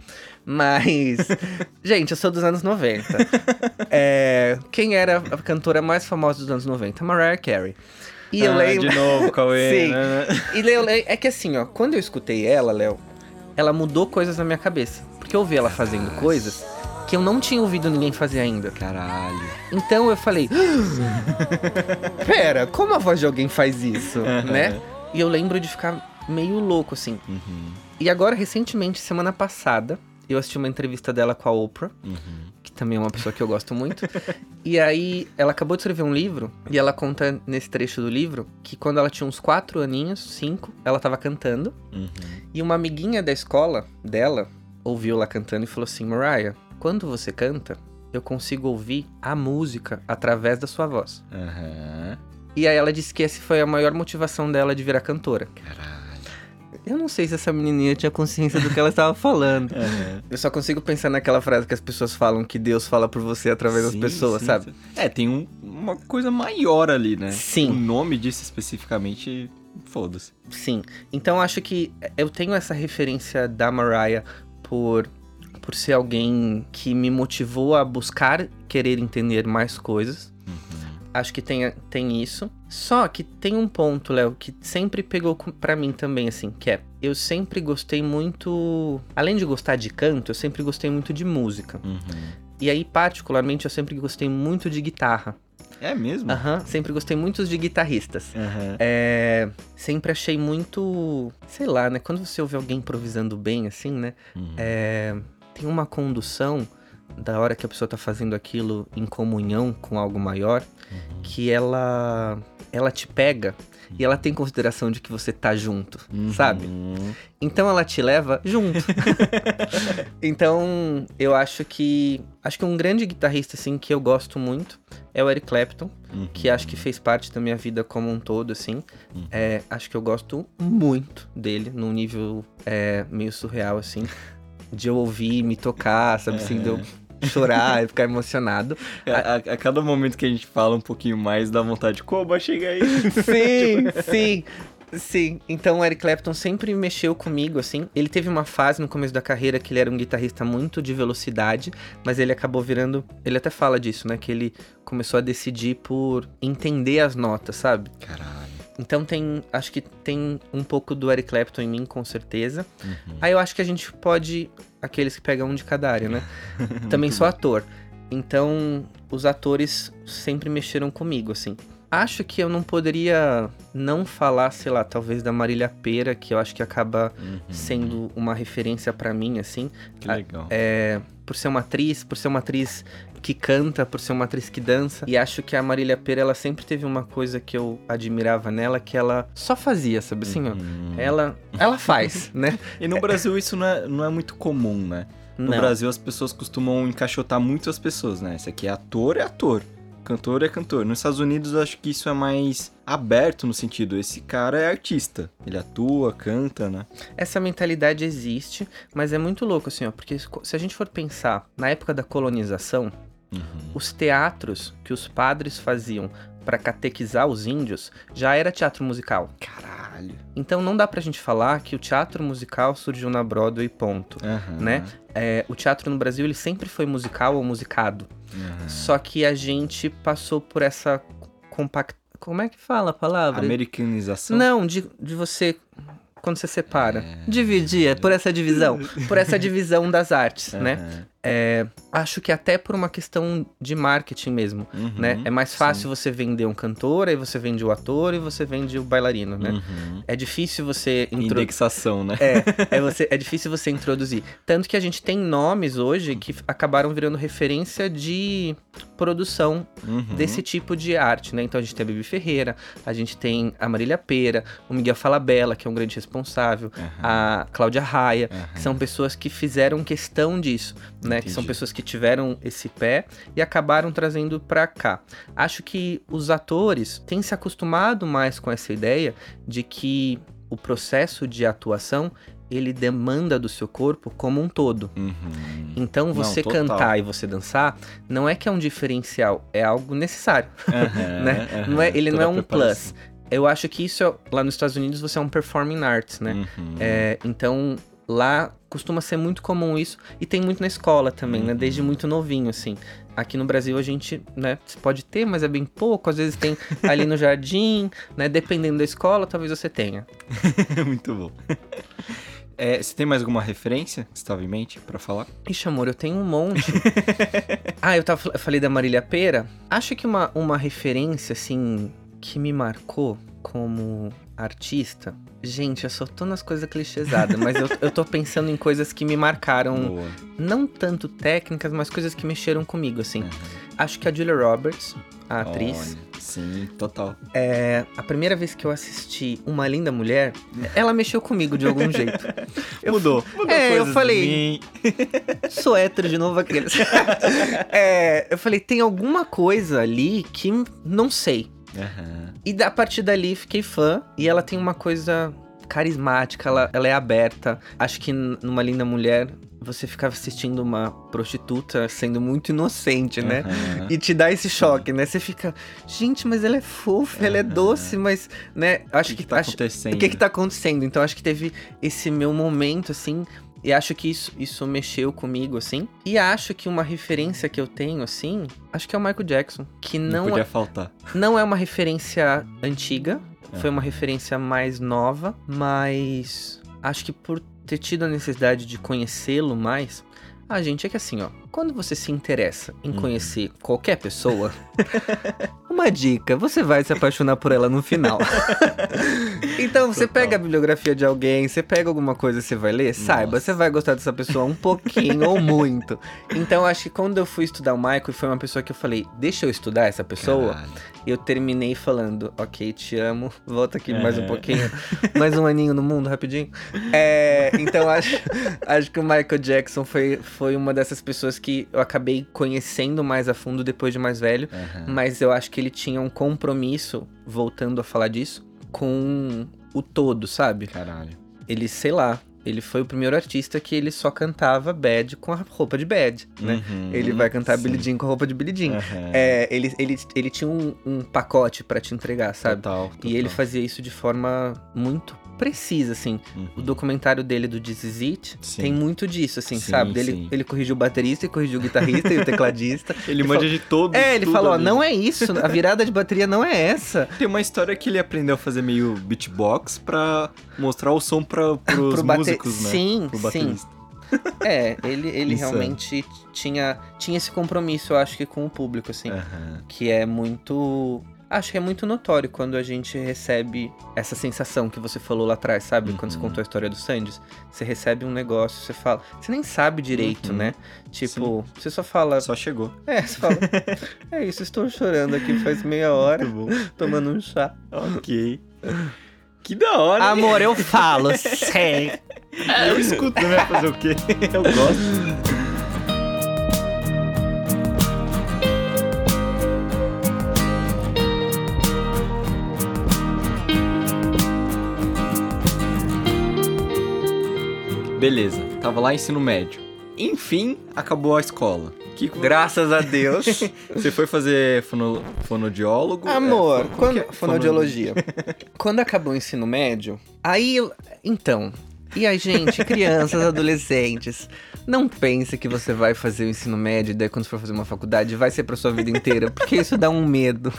[0.45, 1.27] Mas,
[1.83, 3.03] gente, eu sou dos anos 90.
[3.95, 7.03] É, quem era a cantora mais famosa dos anos 90?
[7.03, 7.75] Mariah Carey.
[8.31, 8.89] E eu Ah, lembro.
[8.89, 9.69] De novo, Cauê.
[9.85, 9.91] Sim.
[9.91, 10.27] né?
[10.55, 12.97] E eu le- é que assim, ó, quando eu escutei ela, Léo,
[13.55, 15.03] ela mudou coisas na minha cabeça.
[15.19, 16.65] Porque eu ouvi ela fazendo coisas
[17.07, 18.71] que eu não tinha ouvido ninguém fazer ainda.
[18.71, 19.39] Caralho.
[19.71, 24.79] Então eu falei, "Ah, pera, como a voz de alguém faz isso, né?
[25.13, 27.19] E eu lembro de ficar meio louco, assim.
[27.27, 32.15] Uhum, E agora, recentemente, semana passada, eu assisti uma entrevista dela com a Oprah, uhum.
[32.63, 34.07] que também é uma pessoa que eu gosto muito.
[34.65, 38.47] e aí, ela acabou de escrever um livro, e ela conta nesse trecho do livro
[38.63, 42.09] que quando ela tinha uns quatro aninhos, cinco, ela tava cantando, Uhum.
[42.53, 44.47] e uma amiguinha da escola dela
[44.83, 47.77] ouviu ela cantando e falou assim: Mariah, quando você canta,
[48.11, 51.23] eu consigo ouvir a música através da sua voz.
[51.31, 52.17] Aham.
[52.57, 55.47] E aí ela disse que essa foi a maior motivação dela de virar cantora.
[55.55, 56.03] Caralho.
[56.85, 59.71] Eu não sei se essa menininha tinha consciência do que ela estava falando.
[59.79, 60.21] Aham.
[60.29, 63.49] Eu só consigo pensar naquela frase que as pessoas falam que Deus fala por você
[63.49, 64.65] através das Sim, pessoas, sim, sabe?
[64.65, 64.73] sim.
[64.97, 67.31] É, tem um- uma coisa maior ali, né?
[67.31, 67.69] Sim.
[67.69, 69.49] O nome disso especificamente,
[69.85, 70.33] foda-se.
[70.49, 70.81] Sim.
[71.13, 74.25] Então acho que eu tenho essa referência da Mariah
[74.61, 75.07] por
[75.63, 80.31] por ser alguém que me motivou a buscar querer entender mais coisas.
[80.45, 80.89] Uhum.
[81.13, 82.51] Acho que tem, tem isso.
[82.67, 86.81] Só que tem um ponto, Léo, que sempre pegou pra mim também, assim, que é...
[87.01, 88.99] Eu sempre gostei muito...
[89.15, 91.79] Além de gostar de canto, eu sempre gostei muito de música.
[91.83, 91.99] Uhum.
[92.59, 95.35] E aí, particularmente, eu sempre gostei muito de guitarra.
[95.83, 96.31] É mesmo?
[96.31, 98.33] Aham, sempre gostei muito de guitarristas.
[98.33, 98.77] Aham.
[98.79, 101.99] É, sempre achei muito, sei lá, né?
[101.99, 104.13] Quando você ouve alguém improvisando bem, assim, né?
[104.33, 104.53] Uhum.
[104.57, 105.13] É,
[105.53, 106.67] tem uma condução
[107.17, 110.63] da hora que a pessoa tá fazendo aquilo em comunhão com algo maior,
[111.21, 112.37] que ela
[112.71, 113.53] ela te pega
[113.99, 115.99] e ela tem consideração de que você tá junto,
[116.33, 116.65] sabe?
[116.65, 117.13] Uhum.
[117.39, 118.79] Então ela te leva junto.
[120.21, 124.79] então, eu acho que acho que um grande guitarrista assim que eu gosto muito
[125.13, 126.27] é o Eric Clapton, Uhum.
[126.31, 128.83] que acho que fez parte da minha vida como um todo assim.
[129.15, 129.27] Uhum.
[129.31, 134.03] É, acho que eu gosto muito dele num nível é, meio surreal assim,
[134.73, 136.81] de eu ouvir, me tocar, sabe assim, de eu
[137.29, 138.77] chorar e ficar emocionado.
[139.07, 142.03] A, a- a cada momento que a gente fala um pouquinho mais, dá vontade de
[142.03, 142.81] Koba, chega aí.
[143.11, 144.43] Sim, sim.
[144.95, 147.89] Sim, então o Eric Clapton sempre mexeu comigo, assim.
[147.95, 150.93] Ele teve uma fase no começo da carreira que ele era um guitarrista muito de
[150.93, 151.71] velocidade,
[152.05, 153.03] mas ele acabou virando.
[153.25, 154.17] Ele até fala disso, né?
[154.17, 154.53] Que ele
[154.85, 157.89] começou a decidir por entender as notas, sabe?
[158.05, 158.42] Caralho.
[158.79, 159.43] Então tem.
[159.51, 162.65] Acho que tem um pouco do Eric Clapton em mim, com certeza.
[162.83, 163.15] Uhum.
[163.21, 164.49] Aí eu acho que a gente pode.
[164.81, 166.23] Aqueles que pegam um de cada área, né?
[166.89, 167.63] Também sou ator.
[168.11, 171.55] Então, os atores sempre mexeram comigo, assim.
[171.89, 176.39] Acho que eu não poderia não falar, sei lá, talvez da Marília Pera, que eu
[176.39, 177.39] acho que acaba Uhum.
[177.49, 179.69] sendo uma referência pra mim, assim.
[179.99, 180.47] Que legal.
[180.49, 182.83] É, por ser uma atriz, por ser uma atriz
[183.23, 185.05] que canta, por ser uma atriz que dança.
[185.07, 188.81] E acho que a Marília Pera, ela sempre teve uma coisa que eu admirava nela,
[188.81, 190.51] que ela só fazia, sabe assim, ó.
[190.51, 190.95] Uhum.
[190.97, 192.59] Ela, ela faz, né?
[192.81, 195.07] E no Brasil isso não é, não é muito comum, né?
[195.37, 195.57] No Não.
[195.57, 198.35] Brasil as pessoas costumam encaixotar muito as pessoas, né?
[198.35, 199.63] Esse aqui é ator, é ator.
[200.03, 200.85] Cantor é cantor.
[200.85, 204.67] Nos Estados Unidos eu acho que isso é mais aberto no sentido, esse cara é
[204.67, 205.31] artista.
[205.47, 206.85] Ele atua, canta, né?
[207.15, 211.49] Essa mentalidade existe, mas é muito louco, assim, ó, porque se a gente for pensar
[211.55, 212.91] na época da colonização,
[213.33, 213.71] Uhum.
[213.73, 216.09] os teatros que os padres faziam
[216.45, 219.29] pra catequizar os índios já era teatro musical.
[219.39, 220.15] Caralho.
[220.35, 224.17] Então não dá pra gente falar que o teatro musical surgiu na Broadway, ponto.
[224.23, 224.57] Aham.
[224.59, 224.85] Né?
[225.15, 228.07] É, o teatro no Brasil ele sempre foi musical ou musicado.
[228.33, 228.69] Aham.
[228.69, 231.01] Só que a gente passou por essa
[231.49, 231.95] compact...
[232.19, 233.41] Como é que fala a palavra?
[233.41, 234.37] Americanização?
[234.37, 235.57] Não, de, de você.
[236.21, 236.99] Quando você separa.
[236.99, 237.17] É.
[237.27, 238.79] Dividir, é por essa divisão.
[239.09, 241.05] por essa divisão das artes, né?
[241.25, 244.91] É, acho que até por uma questão de marketing mesmo, Uhum.
[244.97, 245.21] né?
[245.23, 248.77] É mais fácil você vender um cantor, aí você vende o ator e você vende
[248.77, 249.51] o bailarino, né?
[249.51, 250.03] Uhum.
[250.05, 251.31] É difícil você introduzir.
[251.37, 252.17] Indexação, né?
[252.19, 254.21] É, é, você, é difícil você introduzir.
[254.45, 258.55] Tanto que a gente tem nomes hoje que acabaram virando referência de
[258.97, 260.15] produção Uhum.
[260.15, 261.43] desse tipo de arte, né?
[261.43, 262.55] Então a gente tem a Bibi Ferreira,
[262.85, 266.71] a gente tem a Marília Pera, o Miguel Falabella, que é um grande responsável,
[267.01, 271.12] a Cláudia Raia, que são pessoas que fizeram questão disso, né?
[271.21, 273.05] Que são pessoas que tiveram esse pé
[273.35, 275.01] e acabaram trazendo pra cá.
[275.35, 279.13] Acho que os atores têm se acostumado mais com essa ideia
[279.47, 282.11] de que o processo de atuação
[282.51, 284.91] ele demanda do seu corpo como um todo.
[284.95, 285.13] Uhum.
[285.75, 286.61] Então Não, você total.
[286.67, 287.75] cantar e você dançar
[288.07, 290.49] não é que é um diferencial, é algo necessário.
[290.67, 291.47] Aham, né?
[291.51, 291.67] aham.
[291.67, 292.93] Não é- ele Toda não é um preparação.
[293.31, 296.33] Eu acho que isso é- lá nos Estados Unidos você é um performing arts, né?
[296.33, 296.75] Uhum.
[296.79, 297.75] É, então
[298.07, 301.53] lá costuma ser muito comum isso e tem muito na escola também, né?
[301.53, 301.57] Uhum.
[301.57, 302.75] Desde muito novinho, assim.
[303.15, 306.09] Aqui no Brasil a gente, né, pode ter, mas é bem pouco.
[306.09, 308.27] Às vezes tem ali no jardim, né?
[308.27, 310.05] Dependendo da escola, talvez você tenha.
[310.85, 311.31] Muito bom.
[312.57, 315.27] É, você tem mais alguma referência que estava em mente pra falar?
[315.49, 316.71] Ixi, amor, eu tenho um monte.
[317.81, 319.47] ah, eu, tava, eu falei da Marília Pera.
[319.69, 321.91] Acho que uma, uma referência, assim,
[322.21, 325.15] que me marcou como artista.
[325.45, 329.03] Gente, eu só tô nas coisas clichêsadas, mas eu, eu tô pensando em coisas que
[329.03, 330.07] me marcaram, Boa.
[330.39, 333.23] não tanto técnicas, mas coisas que mexeram comigo, assim.
[333.23, 333.29] Aham.
[333.77, 334.95] Acho que a Julia Roberts,
[335.29, 337.15] a atriz, Olha, sim, total.
[337.33, 340.31] é a primeira vez que eu assisti Uma Linda Mulher,
[340.75, 342.25] ela mexeu comigo de algum jeito.
[342.81, 343.25] Eu- mudou.
[343.35, 344.59] Mudou É, eu falei-.
[345.49, 346.73] Sou hétero de novo aqueles.
[347.69, 350.51] É, eu falei, tem alguma coisa ali que
[350.85, 351.51] não sei.
[351.77, 352.33] Aham.
[352.45, 354.01] E da- a partir dali fiquei fã.
[354.17, 355.33] E ela tem uma coisa
[355.67, 357.59] carismática, ela, ela é aberta.
[357.79, 359.27] Acho que numa linda mulher
[359.65, 363.45] você ficava assistindo uma prostituta sendo muito inocente, né?
[363.45, 363.87] Aham.
[363.89, 365.05] E te dá esse choque, né?
[365.05, 365.55] Você fica,
[365.87, 368.81] gente, mas ela é fofa, ela é doce, mas, né?
[368.91, 369.93] Acho O que, que, tá acho, acontecendo?
[369.93, 370.83] o que que tá acontecendo?
[370.83, 373.25] Então acho que teve esse meu momento, assim,
[373.63, 375.87] e acho que isso, isso mexeu comigo, assim.
[376.05, 379.65] E acho que uma referência que eu tenho, assim, acho que é o Michael Jackson,
[379.79, 380.91] que Não não, podia é, faltar.
[381.15, 383.21] não é uma referência antiga,
[383.53, 383.71] foi É.
[383.71, 390.03] uma referência mais nova, mas acho que por ter tido a necessidade de conhecê-lo mais,
[390.49, 392.95] a gente é que assim, ó, quando você se interessa em Uhum.
[392.97, 394.51] conhecer qualquer pessoa,
[395.73, 398.19] uma dica, você vai se apaixonar por ela no final.
[399.59, 400.23] então, você Total.
[400.23, 403.45] pega a bibliografia de alguém, você pega alguma coisa e você vai ler, saiba, Nossa.
[403.45, 405.99] você vai gostar dessa pessoa um pouquinho ou muito.
[406.33, 409.05] Então, acho que quando eu fui estudar o Michael, foi uma pessoa que eu falei,
[409.17, 410.53] deixa eu estudar essa pessoa.
[410.53, 410.92] Caralho.
[411.05, 414.25] Eu terminei falando, ok, te amo, volta aqui mais um É.
[414.25, 414.71] pouquinho,
[415.17, 416.49] mais um aninho no mundo, rapidinho.
[416.93, 418.15] É, então acho,
[418.65, 423.27] acho que o Michael Jackson foi, foi uma dessas pessoas que eu acabei conhecendo mais
[423.27, 424.85] a fundo depois de mais velho, Aham.
[424.87, 430.25] mas eu acho que ele tinha um compromisso, voltando a falar disso, com o todo,
[430.25, 430.67] sabe?
[430.67, 431.11] Caralho.
[431.49, 435.45] Ele, sei lá, ele foi o primeiro artista que ele só cantava bad com a
[435.49, 436.61] roupa de bad, né?
[436.69, 437.63] Uhum, Ele vai cantar sim.
[437.63, 438.77] Billie Jean com a roupa de Billie Jean.
[438.77, 439.11] Aham.
[439.13, 442.61] É, ele, ele, ele tinha um, um pacote pra te entregar, sabe?
[442.61, 443.35] Total, E ele total.
[443.37, 446.19] fazia isso de forma muito precisa, assim.
[446.35, 446.47] Uhum.
[446.57, 448.61] O documentário dele do This Is It Sim.
[448.61, 449.99] tem muito disso, assim, Sim, sabe?
[449.99, 450.27] Ele, sim.
[450.31, 452.95] ele corrigiu o baterista e corrigiu o guitarrista e o tecladista.
[453.07, 453.95] Ele manja de todo.
[453.95, 457.07] É, ele falou, ó, não é isso, a virada de bateria não é essa.
[457.17, 461.57] Tem uma história que ele aprendeu a fazer meio beatbox pra mostrar o som pra,
[461.57, 462.69] pros Pro bate- músicos, né?
[462.69, 463.23] Sim, Pro sim.
[463.23, 463.73] baterista.
[464.41, 465.53] É, ele, ele Insano.
[465.57, 469.09] realmente tinha, tinha esse compromisso, eu acho que com o público, assim.
[469.09, 469.63] Aham.
[469.67, 471.01] que é muito.
[471.35, 475.33] Acho que é muito notório quando a gente recebe essa sensação que você falou lá
[475.33, 475.91] atrás, sabe?
[475.93, 476.23] Quando você Uhum.
[476.23, 477.19] contou a história do Sandes.
[477.51, 479.01] Você recebe um negócio, você fala.
[479.19, 480.37] Você nem sabe direito, Uhum.
[480.37, 480.53] né?
[480.91, 482.21] Tipo, você só fala.
[482.21, 482.71] Só chegou.
[482.85, 483.37] É, você fala.
[484.11, 486.65] é isso, estou chorando aqui faz meia hora, Muito bom.
[486.77, 487.53] tomando um chá.
[487.71, 488.39] ok.
[489.41, 490.03] Que da hora.
[490.03, 490.09] hein?
[490.11, 491.91] Amor, eu falo, sei.
[492.67, 493.45] Eu escuto, né?
[493.45, 493.95] Fazer o quê?
[494.33, 495.22] Eu gosto.
[508.03, 509.61] Beleza, tava lá ensino médio.
[509.97, 511.73] Enfim, acabou a escola.
[511.95, 513.25] Que Graças a Deus.
[513.73, 515.01] Você foi fazer fono...
[515.21, 516.09] fonodiólogo?
[516.09, 516.97] Amor, É, quando...
[516.97, 517.07] é?
[517.13, 517.93] fonoaudiologia.
[518.57, 520.73] quando acabou o ensino médio, aí eu...
[521.01, 521.53] Então,
[521.95, 524.27] e aí, gente, crianças, adolescentes,
[524.67, 527.63] não pense que você vai fazer o ensino médio e daí quando for fazer uma
[527.63, 530.51] faculdade vai ser pra sua vida inteira, porque isso dá um medo.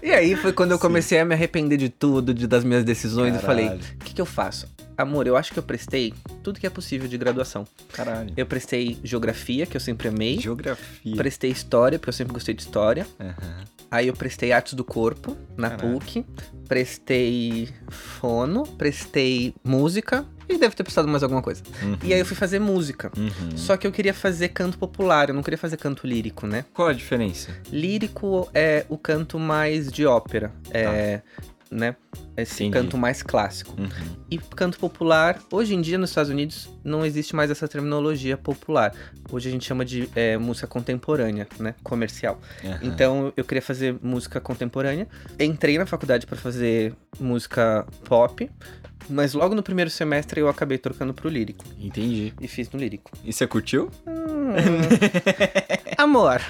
[0.00, 3.34] E aí foi quando eu comecei a me arrepender de tudo, de, das minhas decisões,
[3.34, 3.82] e falei, Caralho.
[4.00, 4.68] o que, que eu faço?
[5.02, 7.66] Amor, eu acho que eu prestei tudo que é possível de graduação.
[7.92, 8.32] Caralho.
[8.36, 10.40] Eu prestei geografia, que eu sempre amei.
[10.40, 11.16] Geografia.
[11.16, 13.06] Prestei história, porque eu sempre gostei de história.
[13.20, 13.64] Aham.
[13.92, 15.98] Aí eu prestei artes do corpo na Caralho.
[15.98, 16.24] PUC,
[16.66, 21.62] prestei fono, prestei música e deve ter prestado mais alguma coisa.
[21.82, 21.98] Uhum.
[22.02, 23.12] E aí eu fui fazer música.
[23.14, 23.54] Uhum.
[23.54, 26.64] Só que eu queria fazer canto popular, eu não queria fazer canto lírico, né?
[26.72, 27.54] Qual a diferença?
[27.70, 31.20] Lírico é o canto mais de ópera, é,
[31.72, 31.96] né?
[32.36, 32.84] Esse Entendi.
[32.84, 33.74] canto mais clássico.
[33.80, 33.88] Uhum.
[34.30, 38.94] E canto popular, hoje em dia nos Estados Unidos não existe mais essa terminologia popular.
[39.30, 41.74] Hoje a gente chama de é, música contemporânea, né?
[41.82, 42.40] Comercial.
[42.64, 42.78] Aham.
[42.82, 45.08] Então eu queria fazer música contemporânea.
[45.40, 48.50] Entrei na faculdade pra fazer música pop,
[49.08, 52.32] mas logo no primeiro semestre eu acabei trocando pro lírico Entendi.
[52.40, 53.10] e fiz no lírico.
[53.24, 53.90] E você curtiu?
[55.98, 56.40] Amor,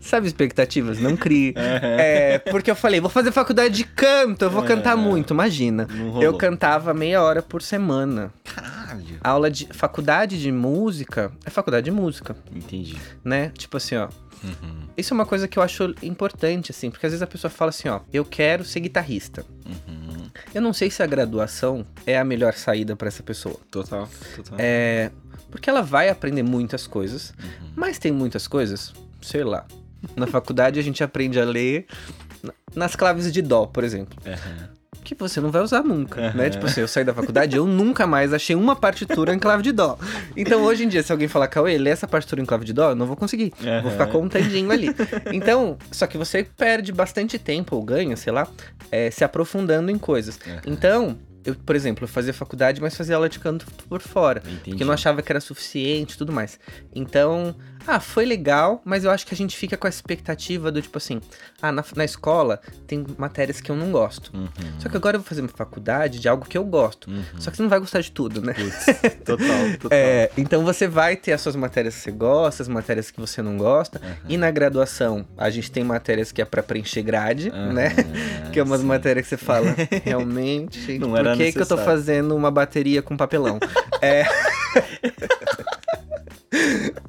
[0.00, 0.98] sabe expectativas?
[0.98, 1.54] Não crie.
[2.00, 5.86] É, porque eu falei, vou fazer faculdade de canto, eu vou cantar muito, imagina.
[6.20, 8.32] Eu cantava meia hora por semana.
[8.44, 9.18] Caralho.
[9.22, 12.96] Aula de faculdade de música é faculdade de música, Entendi.
[13.24, 13.50] né?
[13.56, 14.08] Tipo assim, ó,
[14.42, 14.88] Uhum.
[14.96, 17.68] Isso é uma coisa que eu acho importante, assim, porque às vezes a pessoa fala
[17.70, 19.44] assim, ó, eu quero ser guitarrista.
[19.66, 20.28] Uhum.
[20.54, 23.56] Eu não sei se a graduação é a melhor saída pra essa pessoa.
[23.70, 24.08] Total.
[24.36, 24.56] Total.
[24.60, 25.10] É.
[25.50, 27.70] Porque ela vai aprender muitas coisas, Uhum.
[27.76, 29.66] mas tem muitas coisas, sei lá.
[30.16, 31.86] Na faculdade a gente aprende a ler
[32.42, 34.16] na- nas claves de dó, por exemplo.
[34.26, 34.68] Aham.
[35.04, 36.50] Que você não vai usar nunca, né?
[36.50, 39.72] Tipo assim, eu saí da faculdade, eu nunca mais achei uma partitura em clave de
[39.72, 39.98] dó.
[40.36, 42.90] Então hoje em dia, se alguém falar, Cauê, lê essa partitura em clave de dó,
[42.90, 43.52] eu não vou conseguir.
[43.82, 44.88] Vou ficar contandinho ali.
[45.32, 48.48] Então, só que você perde bastante tempo, ou ganha, sei lá,
[48.90, 50.38] é, se aprofundando em coisas.
[50.46, 50.60] Aham.
[50.66, 54.42] Então, eu, por exemplo, eu fazia faculdade, mas fazia aula de canto por fora.
[54.44, 54.70] Entendi.
[54.70, 56.58] Porque eu não achava que era suficiente e tudo mais.
[56.94, 57.54] Então,
[57.86, 60.98] ah, foi legal, mas eu acho que a gente fica com a expectativa do tipo
[60.98, 61.20] assim,
[61.60, 64.30] ah, na, na escola tem matérias que eu não gosto.
[64.34, 64.48] Uhum.
[64.78, 67.10] Só que agora eu vou fazer uma faculdade de algo que eu gosto.
[67.10, 67.22] Uhum.
[67.38, 68.54] Só que você não vai gostar de tudo, né?
[68.54, 68.86] Putz,
[69.24, 69.46] total,
[69.80, 69.98] total.
[69.98, 73.42] É, então você vai ter as suas matérias que você gosta, as matérias que você
[73.42, 73.98] não gosta.
[74.02, 74.16] Aham.
[74.28, 77.88] E na graduação, a gente tem matérias que é pra preencher grade, Aham, né?
[78.52, 78.86] Que é umas sim.
[78.86, 79.74] matérias que você fala,
[80.04, 83.58] realmente, Não por que, que eu tô fazendo uma bateria com papelão?
[84.00, 84.24] é.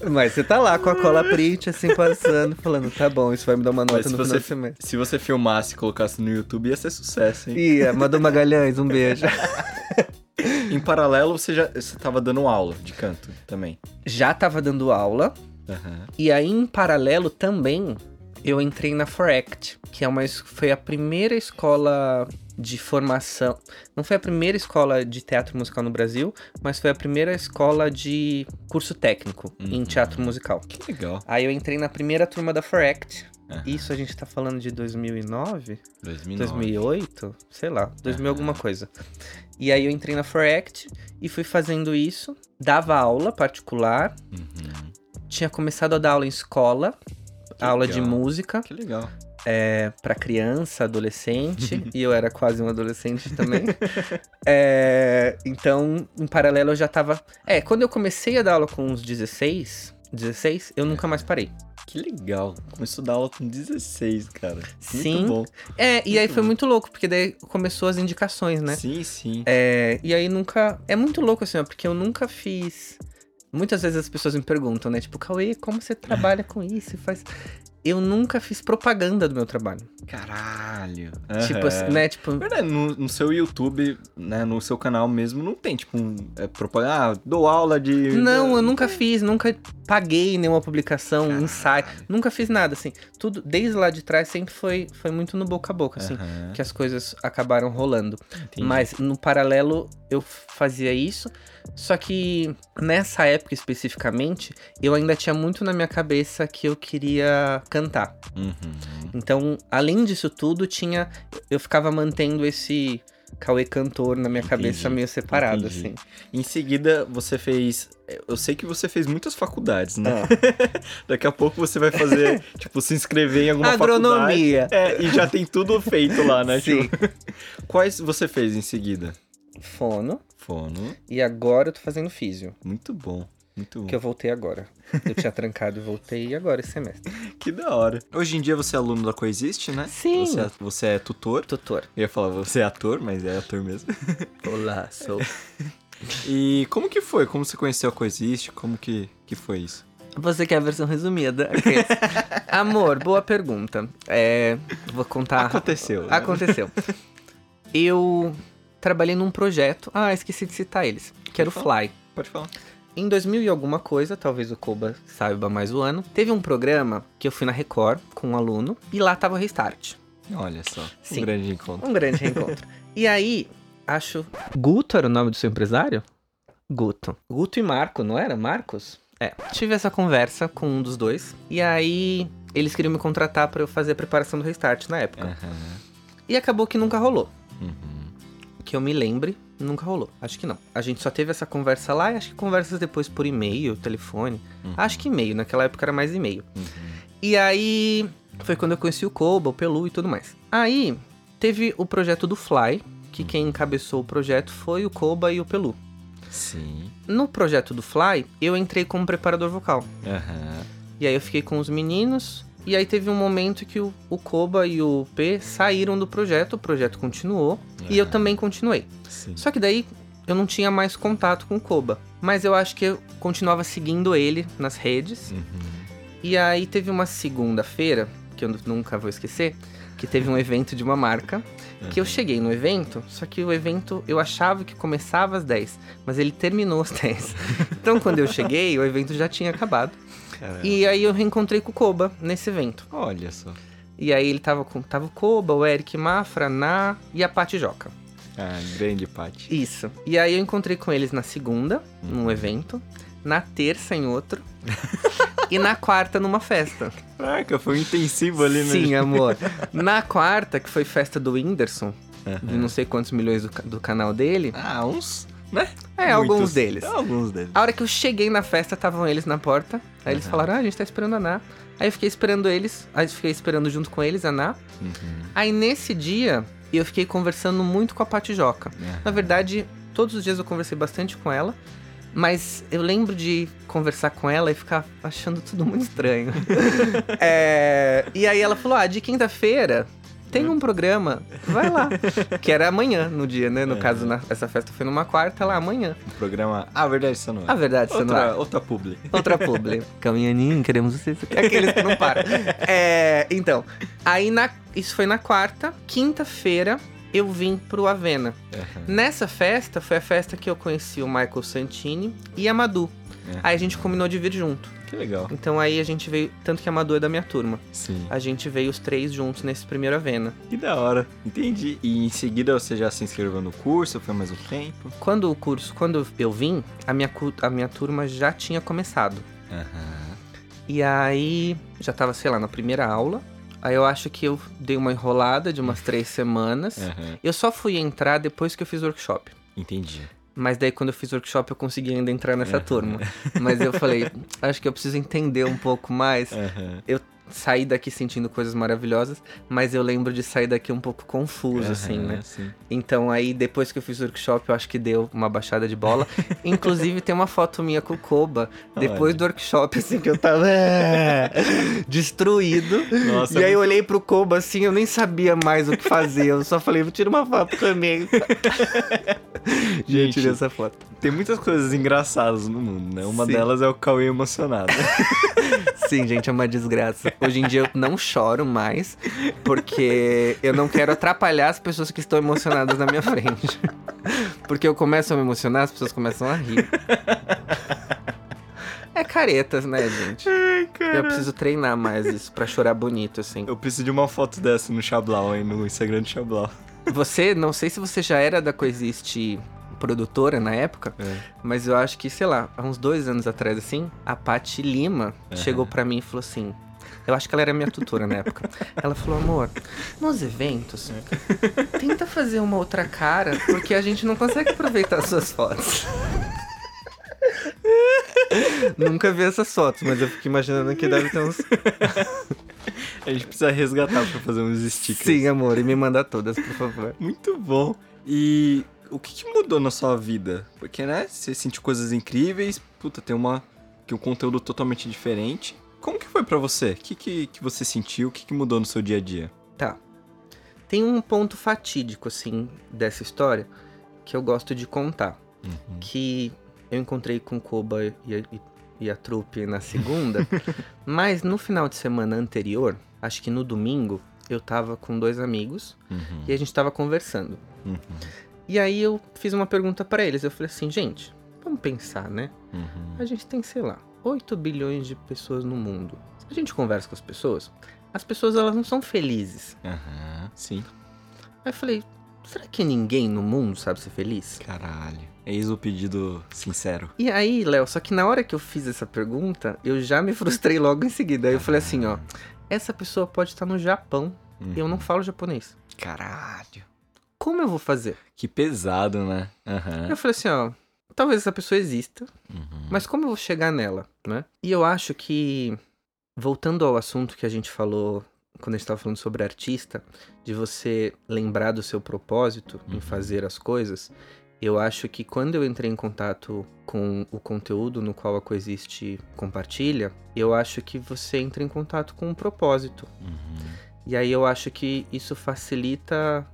[0.09, 3.55] Mas você tá lá com a cola print, assim, passando, falando, tá bom, isso vai
[3.55, 4.87] me dar uma Mas nota se no final você, do semestre.
[4.87, 7.57] se você filmasse e colocasse no YouTube, ia ser sucesso, hein?
[7.57, 9.25] Ia, mandou Magalhães, um beijo.
[10.71, 13.77] Em paralelo, você já você tava dando aula de canto também.
[14.05, 15.33] Já tava dando aula,
[15.69, 16.07] Aham.
[16.17, 17.95] E aí, em paralelo também,
[18.43, 22.27] eu entrei na Foract, que é uma, foi a primeira escola
[22.59, 23.57] de formação.
[23.95, 27.89] Não foi a primeira escola de teatro musical no Brasil, mas foi a primeira escola
[27.89, 29.85] de curso técnico em Uhum.
[29.85, 30.59] teatro musical.
[30.59, 31.19] Que legal.
[31.25, 33.25] Aí eu entrei na primeira turma da Foract.
[33.49, 33.63] Aham.
[33.65, 35.79] Isso a gente tá falando de 2009?
[36.03, 36.37] 2009.
[36.53, 37.35] 2008?
[37.49, 38.29] Sei lá, 2000 Aham.
[38.37, 38.89] alguma coisa.
[39.59, 40.87] E aí eu entrei na Foract
[41.21, 42.35] e fui fazendo isso.
[42.59, 44.15] Dava aula particular.
[44.31, 44.91] Uhum.
[45.27, 46.93] Tinha começado a dar aula em escola.
[47.57, 48.09] Que aula de legal.
[48.09, 49.09] música Que legal.
[49.45, 51.83] É, para criança, adolescente.
[51.93, 53.63] e eu era quase um adolescente também.
[54.45, 57.21] É, então, em paralelo, eu já tava.
[57.45, 61.51] É, quando eu comecei a dar aula com uns 16, 16, eu nunca mais parei.
[61.85, 62.53] Que legal.
[62.71, 64.61] Começou a dar aula com 16, cara.
[64.79, 65.15] Sim.
[65.15, 65.45] Muito bom.
[65.75, 66.47] É, e aí Muito foi bom.
[66.47, 68.75] muito louco, porque daí começou as indicações, né?
[68.75, 69.43] Sim, sim.
[69.45, 70.79] É, e aí nunca.
[70.87, 72.99] É muito louco assim, ó, porque eu nunca fiz.
[73.51, 75.01] Muitas vezes as pessoas me perguntam, né?
[75.01, 76.95] Tipo, Cauê, como você trabalha com isso?
[76.99, 77.23] Faz.
[77.83, 79.79] Eu nunca fiz propaganda do meu trabalho.
[80.05, 81.11] Caralho.
[81.47, 81.67] Tipo Aham.
[81.67, 82.09] assim, né?
[82.09, 82.37] Tipo.
[82.37, 86.47] Verdade, no, no seu YouTube, né, no seu canal mesmo, não tem, tipo, um, é,
[86.47, 87.93] propaganda, ah, dou aula de...
[88.11, 89.55] Não, eu nunca fiz, nunca
[89.87, 91.43] paguei nenhuma publicação, Caralho.
[91.45, 91.85] ensaio.
[92.07, 92.91] Nunca fiz nada, assim.
[93.17, 96.15] Tudo, desde lá de trás, sempre foi, foi muito no boca a boca, assim.
[96.15, 98.17] Aham, Que as coisas acabaram rolando.
[98.43, 98.67] entendi.
[98.67, 101.29] Mas no paralelo eu fazia isso.
[101.75, 107.61] Só que nessa época especificamente, eu ainda tinha muito na minha cabeça que eu queria
[107.69, 108.15] cantar.
[108.35, 109.09] Uhum.
[109.13, 111.09] Então, além disso tudo, tinha.
[111.49, 113.01] Eu ficava mantendo esse
[113.37, 115.79] Cauê cantor na minha cabeça Entendi, meio separado, entendi.
[115.79, 115.95] assim.
[116.33, 117.89] Em seguida, você fez...
[118.27, 120.23] Eu sei que você fez muitas faculdades, né?
[120.23, 120.81] Ah.
[121.07, 124.05] Daqui a pouco você vai fazer, tipo, se inscrever em alguma faculdade.
[124.05, 124.67] Agronomia.
[124.71, 126.59] É, e já tem tudo feito lá, né?
[126.61, 126.83] Sim.
[126.83, 127.09] Tipo,
[127.67, 129.13] quais você fez em seguida?
[129.61, 130.19] Fono.
[130.49, 130.95] Fono.
[131.07, 132.55] E agora eu tô fazendo físio.
[132.65, 133.27] Muito bom.
[133.55, 133.85] Muito bom.
[133.85, 134.67] Que eu voltei agora.
[135.05, 137.13] Eu tinha trancado e voltei agora esse semestre.
[137.39, 137.99] Que da hora.
[138.11, 139.85] Hoje em dia você é aluno da Coexiste, né?
[139.87, 140.25] Sim.
[140.25, 141.45] Você é, você é tutor.
[141.45, 141.83] Tutor.
[141.95, 143.93] Eu ia falar, você é ator, mas é ator mesmo.
[144.51, 145.21] Olá, sou.
[146.27, 147.27] E como que foi?
[147.27, 148.51] Como você conheceu a Coexiste?
[148.51, 149.85] Como que, que foi isso?
[150.17, 151.51] Você quer a versão resumida?
[151.55, 151.85] Aqueles.
[152.47, 153.87] Amor, boa pergunta.
[154.07, 154.57] É,
[154.91, 155.45] vou contar.
[155.45, 156.07] Aconteceu.
[156.07, 156.07] né?
[156.09, 156.71] Aconteceu.
[157.71, 158.35] Eu
[158.79, 159.89] trabalhei num projeto.
[159.93, 161.13] Ah, esqueci de citar eles.
[161.33, 161.91] Que era o Fly.
[162.15, 162.49] Pode falar.
[162.95, 167.05] Em 2000 e alguma coisa, talvez o Koba saiba mais o ano, teve um programa
[167.17, 169.93] que eu fui na Record com um aluno e lá tava o Restart.
[170.35, 170.85] Olha só.
[171.01, 171.19] Sim.
[171.19, 171.89] Um grande encontro.
[171.89, 172.67] Um grande reencontro.
[172.95, 173.47] e aí,
[173.87, 174.25] acho.
[174.55, 176.03] Guto era o nome do seu empresário?
[176.69, 177.15] Guto.
[177.31, 178.35] Guto e Marco, não era?
[178.35, 178.99] Marcos?
[179.19, 179.33] É.
[179.53, 181.35] Tive essa conversa com um dos dois.
[181.49, 185.25] E aí, eles queriam me contratar pra eu fazer a preparação do Restart na época.
[185.25, 185.77] Aham.
[186.27, 187.29] E acabou que nunca rolou.
[187.59, 187.73] Uhum.
[188.69, 190.11] Que eu me lembre, nunca rolou.
[190.21, 190.55] Acho que não.
[190.75, 194.39] A gente só teve essa conversa lá e acho que conversas depois por e-mail, telefone.
[194.63, 194.75] Uhum.
[194.77, 196.43] Acho que e-mail, naquela época era mais e-mail.
[196.55, 196.63] Uhum.
[197.19, 198.07] E aí
[198.43, 200.35] foi quando eu conheci o Koba, o Pelu e tudo mais.
[200.51, 200.95] Aí
[201.39, 205.45] teve o projeto do Fly, que quem encabeçou o projeto foi o Koba e o
[205.45, 205.75] Pelu.
[206.29, 206.91] Sim.
[207.07, 209.83] No projeto do Fly, eu entrei como preparador vocal.
[210.99, 212.45] E aí eu fiquei com os meninos.
[212.67, 216.53] E aí teve um momento que o, o Koba e o P saíram do projeto,
[216.53, 217.59] o projeto continuou.
[217.89, 218.11] E eu Aham.
[218.11, 218.85] também continuei.
[219.09, 219.33] Sim.
[219.35, 219.85] Só que daí
[220.27, 221.99] eu não tinha mais contato com o Koba.
[222.21, 225.31] Mas eu acho que eu continuava seguindo ele nas redes.
[225.31, 225.43] Uhum.
[226.21, 229.55] E aí teve uma segunda-feira, que eu nunca vou esquecer,
[229.97, 231.41] que teve um evento de uma marca,
[231.91, 235.79] que eu cheguei no evento, só que o evento eu achava que começava às 10,
[236.05, 237.35] mas ele terminou às 10.
[237.81, 239.91] Então quando eu cheguei, o evento já tinha acabado.
[240.37, 240.59] Caramba.
[240.67, 242.85] E aí eu reencontrei com o Koba nesse evento.
[242.91, 243.53] Olha só.
[244.01, 247.59] E aí ele tava com tava o Koba, o Eric Mafra, Ná e a Paty
[247.59, 247.91] Joca.
[248.37, 249.53] Ah, grande Paty.
[249.61, 249.91] Isso.
[250.05, 252.81] E aí eu encontrei com eles na segunda, num evento,
[253.25, 254.41] na terça em outro,
[255.51, 256.93] e na quarta numa festa.
[257.17, 258.71] Caraca, foi um intensivo ali, né?
[258.71, 259.35] Sim, amor.
[259.73, 261.93] Na quarta, que foi festa do Whindersson,
[262.25, 262.57] de Aham.
[262.57, 264.53] não sei quantos milhões do, do canal dele.
[264.55, 265.67] Ah, uns, né?
[265.97, 266.53] É, alguns Muitos.
[266.53, 266.83] deles.
[266.85, 267.49] Alguns deles.
[267.53, 269.81] A hora que eu cheguei na festa, estavam eles na porta.
[270.05, 270.31] Aí eles Aham.
[270.31, 271.41] falaram, ah, a gente tá esperando a Ná.
[271.79, 274.55] Aí eu fiquei esperando eles, aí eu fiquei esperando junto com eles a Ná.
[274.81, 274.91] Uhum.
[275.33, 278.69] Aí nesse dia, eu fiquei conversando muito com a Paty Joca.
[278.69, 278.99] Aham.
[279.05, 281.55] Na verdade, todos os dias eu conversei bastante com ela.
[282.11, 286.33] Mas eu lembro de conversar com ela e ficar achando tudo muito estranho.
[287.19, 289.85] É, e aí ela falou: Ah, de quinta-feira
[290.31, 291.89] tem um programa, vai lá.
[292.41, 293.65] Que era amanhã no dia, né?
[293.65, 293.79] No É.
[293.79, 295.95] caso, na- essa festa foi numa quarta, lá amanhã.
[296.07, 296.67] Um programa.
[296.73, 297.45] Ah, verdade, isso não é.
[297.47, 298.33] A verdade, você não outra, é.
[298.33, 298.97] outra publi.
[299.11, 299.81] Outra publi.
[299.99, 301.17] Caminhaninho, queremos vocês.
[301.23, 302.23] Aqueles que não param.
[302.67, 303.63] É, então,
[304.05, 305.73] aí na, isso foi na quarta.
[305.87, 306.79] Quinta-feira
[307.13, 308.33] eu vim pro Avena.
[308.53, 308.83] Aham.
[308.87, 312.89] Nessa festa foi a festa que eu conheci o Michael Santini e a Madu.
[313.27, 313.39] É.
[313.43, 314.69] Aí a gente combinou de vir junto.
[314.87, 315.27] Que legal.
[315.31, 317.59] Então aí a gente veio, tanto que a Madu é da minha turma.
[317.71, 318.07] Sim.
[318.09, 320.33] A gente veio os três juntos nesse primeiro Avena.
[320.49, 321.07] Que da hora.
[321.25, 321.77] Entendi.
[321.83, 323.99] E em seguida você já se inscreveu no curso?
[323.99, 324.91] Foi mais um tempo?
[324.99, 327.09] Quando o curso, quando eu vim, a minha,
[327.41, 329.17] a minha turma já tinha começado.
[329.51, 330.09] Aham.
[330.67, 333.21] E aí, já tava, sei lá, na primeira aula.
[333.61, 336.77] Aí eu acho que eu dei uma enrolada de umas três semanas.
[336.77, 337.17] Aham.
[337.23, 339.31] Eu só fui entrar depois que eu fiz workshop.
[339.57, 340.07] Entendi.
[340.35, 342.99] Mas daí quando eu fiz workshop eu consegui ainda entrar nessa turma.
[343.39, 344.09] Mas eu falei,
[344.41, 346.31] acho que eu preciso entender um pouco mais.
[346.31, 346.81] Aham.
[346.87, 346.99] Eu
[347.29, 351.97] saí daqui sentindo coisas maravilhosas, mas eu lembro de sair daqui um pouco confuso, assim,
[351.97, 352.19] Aham, né?
[352.23, 352.51] Sim.
[352.69, 355.75] Então aí, depois que eu fiz o workshop, eu acho que deu uma baixada de
[355.75, 356.07] bola.
[356.43, 359.13] Inclusive, tem uma foto minha com o Koba, depois Olha.
[359.13, 361.31] do workshop, assim, que eu tava é,
[361.87, 362.85] destruído.
[363.07, 366.27] Nossa, e aí eu olhei pro Koba, assim, eu nem sabia mais o que fazer.
[366.27, 368.07] Eu só falei, vou tirar uma foto também.
[368.13, 370.13] eu Gente.
[370.13, 370.77] tirei essa foto.
[370.99, 373.05] Tem muitas coisas engraçadas no mundo, né?
[373.05, 373.31] Uma Sim.
[373.31, 374.73] delas é o Cauê emocionado.
[375.87, 377.11] Sim, gente, é uma desgraça.
[377.19, 378.97] Hoje em dia eu não choro mais,
[379.43, 383.59] porque eu não quero atrapalhar as pessoas que estão emocionadas na minha frente.
[384.47, 386.67] Porque eu começo a me emocionar, as pessoas começam a rir.
[388.95, 390.27] É caretas, né, gente?
[390.27, 393.45] Eu preciso treinar mais isso pra chorar bonito, assim.
[393.47, 395.43] Eu preciso de uma foto dessa no Xablau, hein?
[395.43, 396.49] No Instagram do Xablau.
[396.91, 399.39] Você, não sei se você já era da Coexiste
[399.79, 401.17] produtora na época, É.
[401.41, 405.13] mas eu acho que, sei lá, há uns dois anos atrás, assim, a Paty Lima
[405.35, 406.53] chegou pra mim e falou assim.
[407.07, 408.47] Eu acho que ela era minha tutora na época.
[408.77, 409.49] Ela falou, amor,
[409.99, 410.91] nos eventos,
[411.79, 415.87] tenta fazer uma outra cara, porque a gente não consegue aproveitar as suas fotos.
[418.77, 421.37] Nunca vi essas fotos, mas eu fico imaginando que deve ter uns.
[423.05, 425.05] A gente precisa resgatar pra fazer uns stickers.
[425.05, 426.93] Sim, amor, e me manda todas, por favor.
[426.99, 427.73] Muito bom.
[428.05, 430.47] E o que, que mudou na sua vida?
[430.59, 433.43] Porque, né, você sentiu coisas incríveis, puta, tem uma.
[433.87, 435.55] que um conteúdo totalmente diferente.
[435.81, 436.71] Como que foi pra você?
[436.71, 438.09] O que, que, que você sentiu?
[438.09, 439.31] O que, que mudou no seu dia a dia?
[439.57, 439.77] Tá.
[440.67, 443.47] Tem um ponto fatídico, assim, dessa história
[444.05, 445.19] que eu gosto de contar.
[445.79, 446.31] Que
[446.69, 448.41] eu encontrei com o Koba e a, e-
[448.81, 450.27] e a trupe na segunda,
[450.85, 455.75] mas no final de semana anterior, acho que no domingo, eu tava com dois amigos
[455.89, 456.23] Uhum.
[456.27, 457.37] e a gente tava conversando.
[457.65, 457.77] Uhum.
[458.49, 460.23] E aí eu fiz uma pergunta pra eles.
[460.23, 462.31] Eu falei assim, gente, vamos pensar, né?
[462.51, 462.95] Uhum.
[462.97, 465.95] A gente tem, sei lá, 8 bilhões de pessoas no mundo.
[466.17, 467.51] Se a gente conversa com as pessoas,
[467.93, 469.55] as pessoas elas não são felizes.
[469.63, 470.31] Aham.
[470.33, 470.63] Sim.
[471.45, 471.83] Aí eu falei,
[472.23, 474.39] será que ninguém no mundo sabe ser feliz?
[474.43, 475.07] Caralho.
[475.27, 476.89] Eis o pedido sincero.
[476.97, 480.11] E aí, Léo, só que na hora que eu fiz essa pergunta, eu já me
[480.11, 481.27] frustrei logo em seguida.
[481.27, 481.99] Aí eu falei assim, ó,
[482.49, 484.11] essa pessoa pode estar no Japão
[484.55, 485.55] e eu não falo japonês.
[485.77, 486.68] Caralho.
[487.19, 487.97] Como eu vou fazer?
[488.15, 489.29] Que pesado, né?
[489.45, 489.87] Aham.
[489.89, 490.51] Eu falei assim, ó,
[490.95, 492.67] talvez essa pessoa exista, Uhum.
[492.71, 494.23] mas como eu vou chegar nela, né?
[494.41, 495.55] E eu acho que,
[496.15, 498.03] voltando ao assunto que a gente falou
[498.39, 499.83] quando a gente estava falando sobre artista,
[500.23, 502.81] de você lembrar do seu propósito em Uhum.
[502.81, 503.91] fazer as coisas,
[504.41, 508.97] eu acho que quando eu entrei em contato com o conteúdo no qual a Coexiste
[509.17, 512.87] compartilha, eu acho que você entra em contato com um propósito.
[513.01, 513.49] Uhum.
[513.85, 516.25] E aí eu acho que isso facilita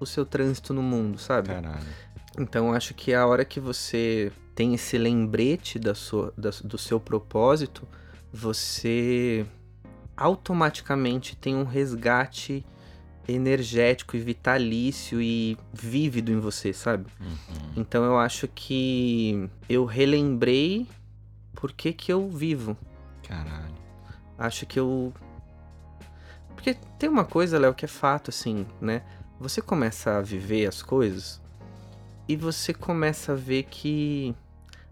[0.00, 1.48] o seu trânsito no mundo, sabe?
[1.48, 1.86] Caralho.
[2.38, 6.78] Então eu acho que a hora que você tem esse lembrete da sua, da- do
[6.78, 7.86] seu propósito,
[8.32, 9.44] você
[10.16, 12.64] automaticamente tem um resgate
[13.26, 17.06] energético e vitalício e vívido em você, sabe?
[17.20, 17.72] Uhum.
[17.76, 20.86] Então eu acho que eu relembrei
[21.54, 22.76] por que que eu vivo.
[23.26, 23.74] Caralho.
[24.38, 25.12] Acho que eu.
[26.54, 29.02] Porque tem uma coisa, Léo, que é fato, assim, né?
[29.40, 31.40] Você começa a viver as coisas
[32.28, 34.34] e você começa a ver que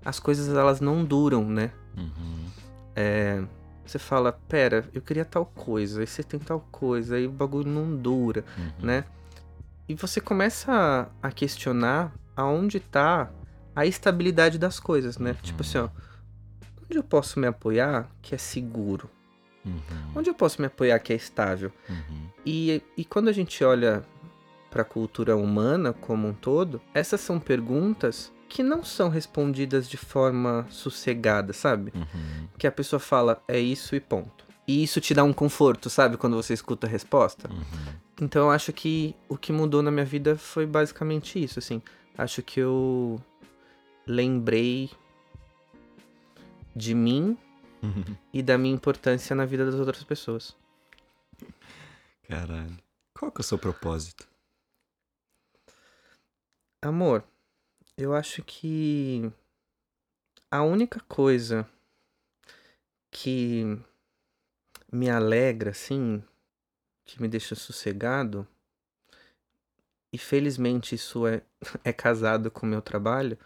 [0.04, 1.72] as coisas elas não duram, né?
[1.96, 2.46] Uhum.
[2.94, 3.42] É,
[3.84, 7.68] você fala, pera, eu queria tal coisa, aí você tem tal coisa, aí o bagulho
[7.70, 8.86] não dura, Uhum.
[8.86, 9.04] né?
[9.88, 13.30] E você começa a, a questionar aonde tá
[13.74, 15.30] a estabilidade das coisas, né?
[15.30, 15.36] Uhum.
[15.42, 15.88] Tipo assim, ó,
[16.84, 19.10] onde eu posso me apoiar que é seguro?
[19.64, 19.80] Uhum.
[20.14, 21.70] Onde eu posso me apoiar que é estável?
[21.88, 22.28] Uhum.
[22.44, 24.02] E, e quando a gente olha
[24.76, 29.96] para a cultura humana como um todo, essas são perguntas que não são respondidas de
[29.96, 31.94] forma sossegada, sabe?
[31.94, 32.46] Uhum.
[32.58, 34.44] Que a pessoa fala, é isso e ponto.
[34.68, 36.18] E isso te dá um conforto, sabe?
[36.18, 37.50] Quando você escuta a resposta.
[37.50, 37.94] Uhum.
[38.20, 41.80] Então eu acho que o que mudou na minha vida foi basicamente isso, assim.
[42.18, 43.18] Acho que eu
[44.06, 44.90] lembrei
[46.74, 47.38] de mim
[47.82, 48.14] Uhum.
[48.30, 50.54] e da minha importância na vida das outras pessoas.
[52.28, 52.76] Caralho.
[53.14, 54.35] Qual que é o seu propósito?
[56.82, 57.24] Amor,
[57.98, 59.30] eu acho que
[60.50, 61.68] A única coisa
[63.10, 63.64] que
[64.92, 66.22] me alegra, assim,
[67.04, 68.46] que me deixa sossegado,
[70.12, 71.42] e felizmente isso é,
[71.84, 73.38] é casado com o meu trabalho,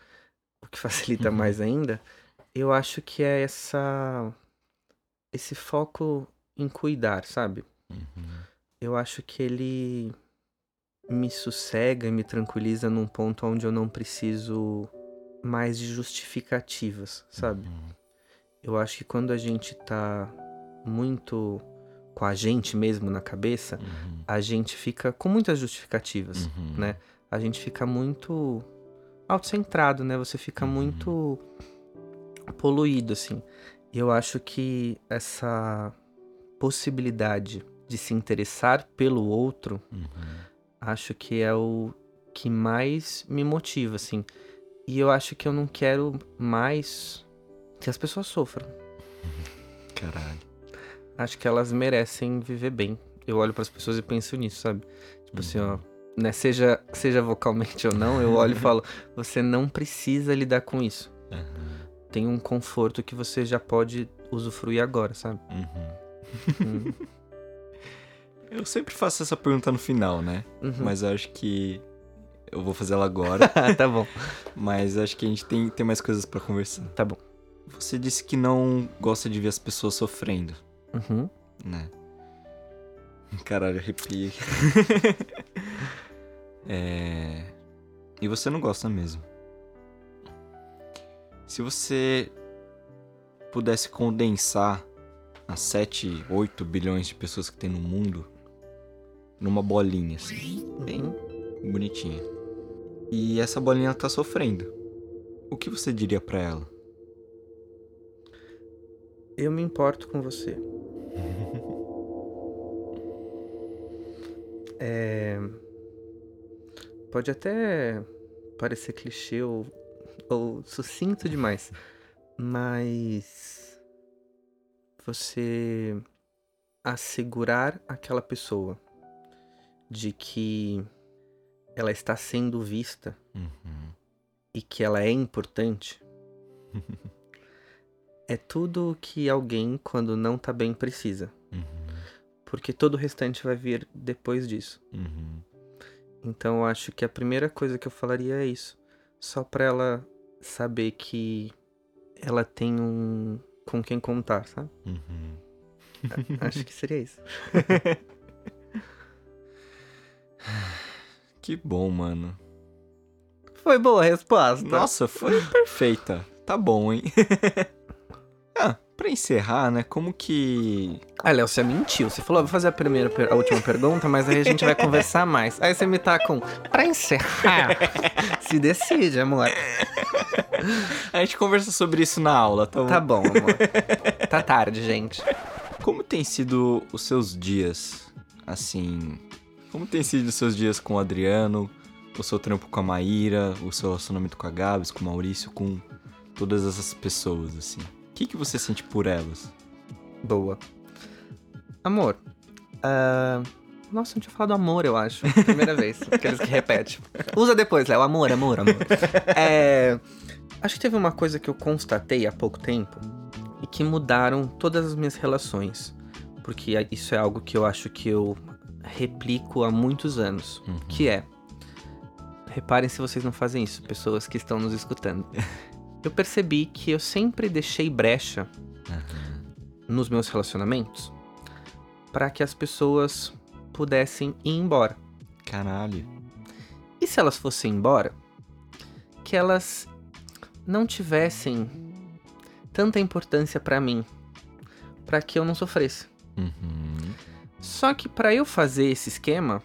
[0.62, 1.36] o que facilita Uhum.
[1.36, 2.00] mais ainda,
[2.54, 4.34] eu acho que é essa
[5.32, 6.26] esse foco
[6.56, 7.64] em cuidar, sabe?
[7.90, 8.46] Uhum.
[8.80, 10.12] Eu acho que ele
[11.10, 14.88] me sossega e me tranquiliza num ponto onde eu não preciso
[15.42, 17.66] mais de justificativas, sabe?
[17.66, 17.88] Uhum.
[18.62, 20.32] Eu acho que quando a gente tá
[20.84, 21.60] muito
[22.14, 24.18] com a gente mesmo na cabeça, Uhum.
[24.26, 26.74] a gente fica com muitas justificativas, Uhum.
[26.78, 26.96] né?
[27.30, 28.62] A gente fica muito
[29.28, 30.16] autocentrado, né?
[30.18, 30.70] Você fica Uhum.
[30.72, 31.38] muito
[32.58, 33.42] poluído, assim.
[33.92, 35.92] E eu acho que essa
[36.58, 40.04] possibilidade de se interessar pelo outro, Uhum.
[40.80, 41.92] Acho que é o
[42.34, 44.24] que mais me motiva, assim.
[44.86, 47.24] E eu acho que eu não quero mais
[47.80, 48.66] que as pessoas sofram.
[49.94, 50.38] Caralho.
[51.18, 52.98] Acho que elas merecem viver bem.
[53.26, 54.80] Eu olho pras pessoas e penso nisso, sabe?
[55.26, 55.78] Tipo assim, ó,
[56.16, 58.82] né, seja, seja vocalmente ou não, eu olho e falo,
[59.14, 61.12] você não precisa lidar com isso.
[61.30, 61.86] Uhum.
[62.10, 65.38] Tem um conforto que você já pode usufruir agora, sabe?
[65.50, 66.66] Uhum.
[66.66, 66.92] Hum,
[68.50, 70.44] Eu sempre faço essa pergunta no final, né?
[70.60, 70.72] uhum.
[70.80, 71.80] Mas eu acho que
[72.50, 73.50] eu vou fazer ela agora.
[73.54, 74.06] Ah, tá bom,
[74.56, 76.82] mas acho que a gente tem, tem mais coisas pra conversar.
[76.88, 77.16] tá bom.
[77.68, 80.54] Você disse que não gosta de ver as pessoas sofrendo,
[80.92, 81.30] Uhum.
[81.64, 81.88] né?
[83.44, 84.32] Caralho, arrepiei.
[86.68, 87.44] é...
[88.20, 89.22] E você não gosta mesmo.
[91.46, 92.30] Se você
[93.52, 94.84] pudesse condensar
[95.48, 98.29] as 7, 8 bilhões de pessoas que tem no mundo
[99.40, 101.02] numa bolinha, assim, bem
[101.72, 102.22] bonitinha.
[103.10, 104.72] E essa bolinha ela tá sofrendo.
[105.50, 106.70] O que você diria pra ela?
[109.36, 110.56] Eu me importo com você.
[114.82, 115.38] É...
[117.12, 118.02] Pode até
[118.58, 119.66] parecer clichê ou,
[120.26, 121.70] ou sucinto demais,
[122.38, 123.78] mas
[125.04, 126.00] você
[126.82, 128.78] assegurar aquela pessoa
[129.90, 130.84] de que
[131.74, 133.92] ela está sendo vista Uhum.
[134.54, 136.00] e que ela é importante
[138.28, 141.32] é tudo o que alguém, quando não tá bem, precisa.
[141.52, 141.62] Uhum.
[142.44, 144.80] Porque todo o restante vai vir depois disso.
[144.92, 145.40] Uhum.
[146.24, 148.78] Então eu acho que a primeira coisa que eu falaria é isso.
[149.18, 150.06] Só pra ela
[150.40, 151.52] saber que
[152.20, 154.70] ela tem um com quem contar, sabe?
[154.86, 155.36] Uhum.
[156.40, 157.20] Acho que seria isso.
[161.42, 162.36] Que bom, mano.
[163.62, 164.66] Foi boa a resposta.
[164.66, 166.24] Nossa, foi perfeita.
[166.46, 167.02] Tá bom, hein?
[168.58, 169.82] ah, pra encerrar, né?
[169.82, 171.00] Como que.
[171.22, 172.10] Ah, Léo, você mentiu.
[172.10, 175.24] Você falou, vou fazer a primeira, a última pergunta, mas aí a gente vai conversar
[175.24, 175.60] mais.
[175.60, 177.76] Aí você me tá com, pra encerrar,
[178.40, 179.48] se decide, amor.
[181.12, 182.86] A gente conversa sobre isso na aula, tá bom?
[182.86, 183.54] Tá bom, amor.
[184.28, 185.22] Tá tarde, gente.
[185.82, 188.12] Como tem sido os seus dias?
[188.46, 189.18] Assim.
[189.70, 191.70] Como tem sido os seus dias com o Adriano,
[192.18, 195.50] o seu trampo com a Maíra, o seu relacionamento com a Gabs, com o Maurício,
[195.50, 195.80] com
[196.34, 197.80] todas essas pessoas, assim?
[197.80, 199.52] O que, que você sente por elas?
[200.24, 200.58] Boa.
[201.84, 202.16] Amor.
[202.82, 203.42] ah,
[203.90, 205.24] Nossa, não tinha falado amor, eu acho.
[205.44, 206.00] Primeira vez.
[206.10, 206.98] Aqueles que repetem.
[207.36, 208.02] Usa depois, Léo.
[208.02, 208.76] Amor, amor, amor.
[209.34, 209.98] É,
[210.62, 213.00] Acho que teve uma coisa que eu constatei há pouco tempo
[213.62, 215.96] e que mudaram todas as minhas relações.
[216.42, 218.36] Porque isso é algo que eu acho que eu
[218.82, 220.62] replico há muitos anos.
[220.66, 220.78] Uhum.
[220.88, 221.24] Que é.
[222.48, 225.26] Reparem se vocês não fazem isso, pessoas que estão nos escutando.
[226.02, 228.48] Eu percebi que eu sempre deixei brecha
[229.86, 231.12] nos meus relacionamentos
[232.10, 233.34] para que as pessoas
[233.70, 234.96] pudessem ir embora.
[235.44, 236.06] Caralho.
[237.00, 238.14] E se elas fossem embora,
[239.22, 239.86] que elas
[240.66, 241.70] não tivessem
[242.72, 244.04] tanta importância para mim,
[245.04, 246.06] para que eu não sofresse.
[246.36, 247.12] Uhum.
[247.60, 249.62] Só que para eu fazer esse esquema,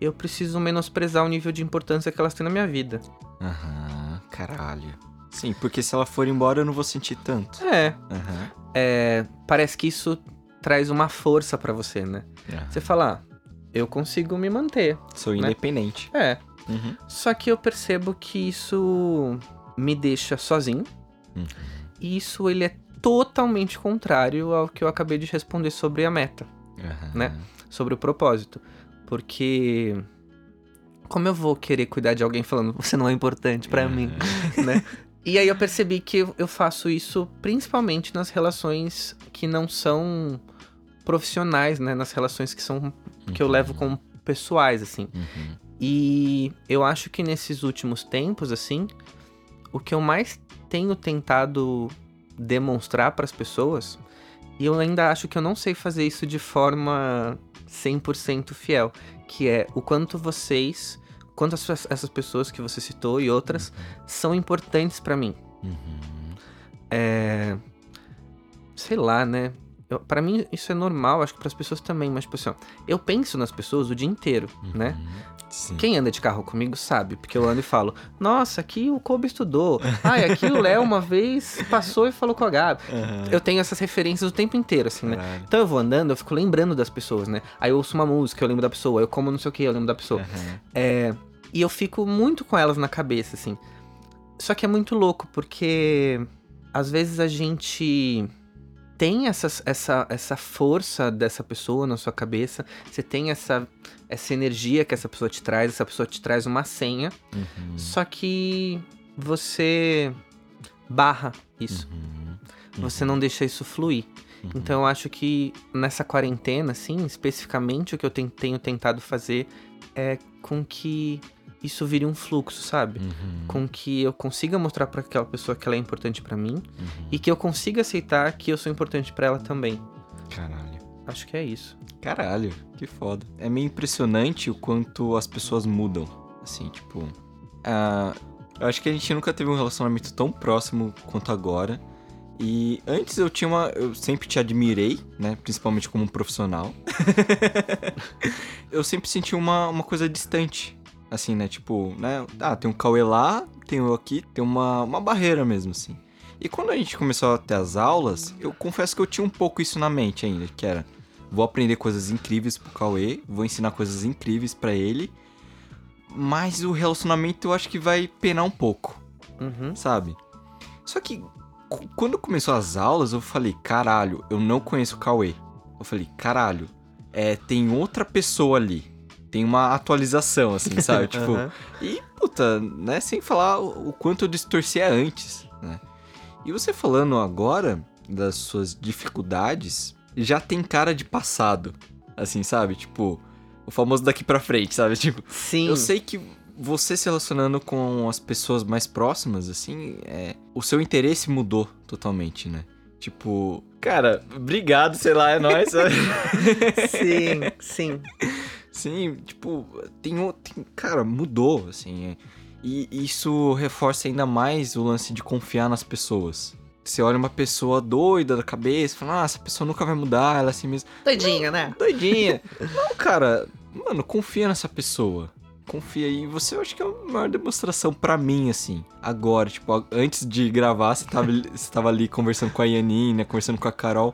[0.00, 3.00] eu preciso menosprezar o nível de importância que elas têm na minha vida.
[3.40, 4.20] Aham.
[4.30, 4.94] Caralho.
[5.30, 7.64] Sim, porque se ela for embora eu não vou sentir tanto.
[7.66, 8.50] É, Aham.
[8.74, 10.18] é parece que isso
[10.62, 12.24] traz uma força para você, né?
[12.52, 12.70] Aham.
[12.70, 13.36] Você fala, ah,
[13.72, 14.96] eu consigo me manter.
[15.14, 16.10] Sou independente.
[16.14, 16.38] É,
[16.68, 16.96] Uhum.
[17.08, 19.38] Só que eu percebo que isso
[19.76, 20.84] me deixa sozinho.
[21.36, 21.46] Uhum.
[22.00, 26.46] E isso ele é totalmente contrário ao que eu acabei de responder sobre a meta,
[26.84, 27.10] Aham.
[27.14, 27.40] Né?
[27.74, 28.60] sobre o propósito.
[29.06, 29.96] Porque
[31.08, 34.10] como eu vou querer cuidar de alguém falando você não é importante pra mim,
[34.64, 34.82] né?
[35.24, 40.40] E aí eu percebi que eu- faço isso principalmente nas relações que não são
[41.04, 41.94] profissionais, né?
[41.94, 42.92] Nas relações que são
[43.34, 45.08] que eu levo como pessoais, assim.
[45.14, 45.56] Uhum.
[45.80, 48.86] E eu acho que nesses últimos tempos, assim,
[49.72, 50.38] o que eu mais
[50.68, 51.90] tenho tentado
[52.38, 53.98] demonstrar para as pessoas,
[54.58, 58.92] e eu ainda acho que eu não sei fazer isso de forma 100% fiel,
[59.26, 61.00] que é o quanto vocês,
[61.34, 63.72] quanto as- essas pessoas que você citou e outras
[64.06, 65.34] são importantes para mim.
[65.62, 66.34] Uhum.
[66.90, 67.56] É,
[68.76, 69.52] sei lá, né?
[70.08, 72.54] Para mim isso é normal, acho que para as pessoas também, mas tipo assim, ó,
[72.88, 74.96] eu penso nas pessoas o dia inteiro, né?
[75.54, 75.68] Uhum.
[75.68, 75.76] Sim.
[75.76, 79.26] Quem anda de carro comigo sabe, porque eu ando e falo: Nossa, aqui o Kobe
[79.26, 79.80] estudou.
[80.02, 82.82] Ai, aqui o Léo uma vez passou e falou com a Gabi.
[82.92, 83.28] Aham.
[83.30, 85.16] Eu tenho essas referências o tempo inteiro, assim, né?
[85.16, 85.42] Caralho.
[85.46, 87.40] Então eu vou andando, eu fico lembrando das pessoas, né?
[87.60, 89.00] Aí eu ouço uma música, eu lembro da pessoa.
[89.00, 90.20] Eu como não sei o que, eu lembro da pessoa.
[90.20, 90.60] Aham.
[90.74, 91.14] É,
[91.52, 93.56] e eu fico muito com elas na cabeça, assim.
[94.38, 96.20] Só que é muito louco, porque
[96.72, 98.28] às vezes a gente
[99.04, 103.68] tem essas- essa, essa força dessa pessoa na sua cabeça, você tem essa,
[104.08, 107.76] essa energia que essa pessoa te traz, essa pessoa te traz uma senha, Uhum.
[107.78, 108.80] só que
[109.14, 110.10] você
[110.88, 112.36] barra isso, Uhum.
[112.78, 114.04] você não deixa isso fluir.
[114.42, 114.50] Uhum.
[114.56, 119.46] Então eu acho que nessa quarentena, assim, especificamente o que eu ten- tenho tentado fazer
[119.94, 121.20] é com que
[121.64, 123.00] isso vire um fluxo, sabe?
[123.00, 123.46] Uhum.
[123.48, 127.08] Com que eu consiga mostrar pra aquela pessoa que ela é importante pra mim Uhum.
[127.10, 129.80] e que eu consiga aceitar que eu sou importante pra ela também.
[130.30, 130.78] Caralho.
[131.06, 131.76] Acho que é isso.
[132.00, 133.26] Caralho, que foda.
[133.38, 136.04] É meio impressionante o quanto as pessoas mudam.
[136.42, 137.08] Assim, tipo.
[137.64, 138.14] ah,
[138.60, 141.80] eu acho que a gente nunca teve um relacionamento tão próximo quanto agora.
[142.38, 143.66] E antes eu tinha uma.
[143.74, 145.36] Eu sempre te admirei, né?
[145.42, 146.74] Principalmente como um profissional.
[148.70, 150.76] eu sempre senti uma, uma coisa distante.
[151.10, 151.46] Assim, né?
[151.48, 152.26] Tipo, né?
[152.40, 155.96] Ah, tem um Cauê lá, tem eu aqui, tem uma, uma barreira mesmo, assim.
[156.40, 159.30] E quando a gente começou a ter as aulas, eu confesso que eu tinha um
[159.30, 160.84] pouco isso na mente ainda, que era
[161.30, 165.10] vou aprender coisas incríveis pro Cauê, vou ensinar coisas incríveis pra ele,
[166.14, 169.00] mas o relacionamento eu acho que vai penar um pouco,
[169.40, 169.74] Uhum.
[169.74, 170.14] sabe?
[170.84, 171.22] Só que
[171.96, 175.34] quando começou as aulas, eu falei, caralho, eu não conheço o Cauê.
[175.78, 176.68] Eu falei, caralho,
[177.12, 178.93] é, tem outra pessoa ali.
[179.34, 181.08] Tem uma atualização, assim, sabe?
[181.18, 181.36] tipo,
[181.82, 185.80] e, puta, né, sem falar o, o quanto eu distorcia antes, né?
[186.46, 191.74] E você falando agora das suas dificuldades, já tem cara de passado,
[192.16, 192.76] assim, sabe?
[192.76, 193.20] Tipo,
[193.66, 194.94] o famoso daqui pra frente, sabe?
[194.96, 195.66] Tipo, Sim.
[195.66, 196.20] eu sei que
[196.56, 202.48] você se relacionando com as pessoas mais próximas, assim, é, o seu interesse mudou totalmente,
[202.48, 202.64] né?
[203.00, 205.70] Tipo, cara, obrigado, sei lá, é nóis.
[206.88, 208.00] Sim, sim.
[208.74, 209.64] Sim, tipo,
[210.02, 212.06] tem, o- tem cara, mudou, assim.
[212.06, 212.16] é.
[212.60, 216.56] E isso reforça ainda mais o lance de confiar nas pessoas.
[216.82, 220.48] Você olha uma pessoa doida da cabeça, fala, ah, essa pessoa nunca vai mudar, ela
[220.48, 220.88] é assim mesmo.
[221.04, 221.72] Doidinha, né?
[221.78, 222.42] Doidinha.
[222.60, 225.30] Não, cara, mano, confia nessa pessoa.
[225.68, 226.26] Confia aí.
[226.26, 228.84] Você eu acho que é a maior demonstração pra mim, assim.
[229.00, 233.24] Agora, tipo, antes de gravar, você tava, ali- você tava ali conversando com a Yanina,
[233.24, 234.12] conversando com a Carol.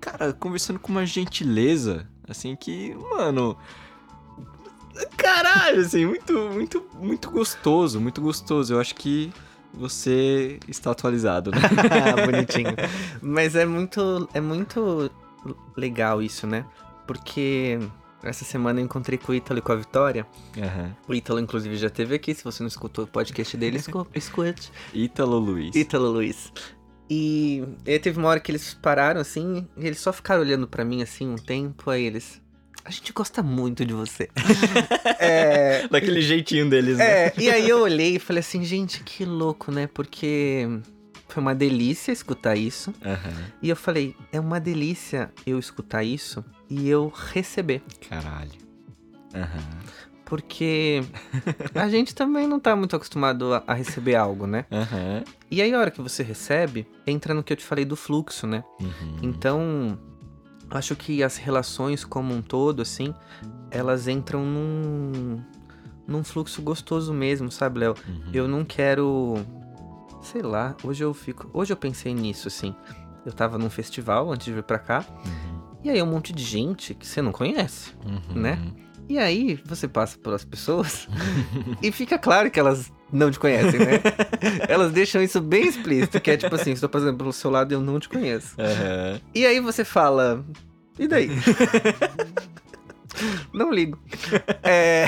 [0.00, 3.56] Cara, conversando com uma gentileza, assim, que, mano.
[5.16, 8.74] Caralho, assim, muito, muito, muito gostoso, muito gostoso.
[8.74, 9.32] Eu acho que
[9.72, 11.58] você está atualizado, né?
[12.24, 12.74] Bonitinho.
[13.20, 15.10] Mas é muito, é muito
[15.76, 16.64] legal isso, né?
[17.06, 17.78] Porque
[18.22, 20.26] essa semana eu encontrei com o Ítalo e com a Vitória.
[20.56, 20.94] Aham.
[21.08, 22.34] O Ítalo, inclusive, já esteve aqui.
[22.34, 24.70] Se você não escutou o podcast dele, escu- escute.
[24.94, 25.74] Ítalo Luiz.
[25.74, 26.52] Ítalo Luiz.
[27.10, 30.84] E aí teve uma hora que eles pararam assim, e eles só ficaram olhando pra
[30.86, 32.40] mim assim um tempo, aí eles.
[32.84, 34.28] A gente gosta muito de você.
[35.18, 35.88] é.
[35.88, 37.28] Daquele jeitinho deles, né?
[37.28, 39.86] É, e aí eu olhei e falei assim, gente, que louco, né?
[39.86, 40.68] Porque
[41.28, 42.92] foi uma delícia escutar isso.
[43.02, 43.44] Aham.
[43.62, 47.82] E eu falei, é uma delícia eu escutar isso e eu receber.
[48.08, 48.52] Caralho.
[49.34, 49.64] Aham.
[50.26, 51.02] Porque
[51.74, 54.66] a gente também não tá muito acostumado a, receber algo, né?
[54.70, 55.24] Aham.
[55.50, 58.46] E aí a hora que você recebe, entra no que eu te falei do fluxo,
[58.46, 58.62] né?
[58.80, 59.18] Uhum.
[59.22, 59.98] Então,
[60.70, 63.14] acho que as relações como um todo, assim,
[63.70, 65.40] elas entram num,
[66.06, 67.94] num fluxo gostoso mesmo, sabe, Léo?
[68.06, 68.30] Uhum.
[68.32, 69.34] Eu não quero.
[70.22, 71.48] Sei lá, hoje eu fico.
[71.52, 72.74] Hoje eu pensei nisso, assim.
[73.26, 75.60] Eu tava num festival antes de vir pra cá, Uhum.
[75.82, 77.92] e aí um monte de gente que você não conhece.
[78.04, 78.40] Uhum.
[78.40, 78.58] né?
[79.08, 81.08] E aí você passa pelas pessoas
[81.82, 84.00] e fica claro que elas não te conhecem, né?
[84.68, 87.74] elas deixam isso bem explícito, que é tipo assim, estou passando pelo seu lado e
[87.74, 88.56] eu não te conheço.
[88.58, 89.20] Aham.
[89.34, 90.44] E aí você fala,
[90.98, 91.28] e daí?
[93.52, 93.98] não ligo.
[94.62, 95.06] É...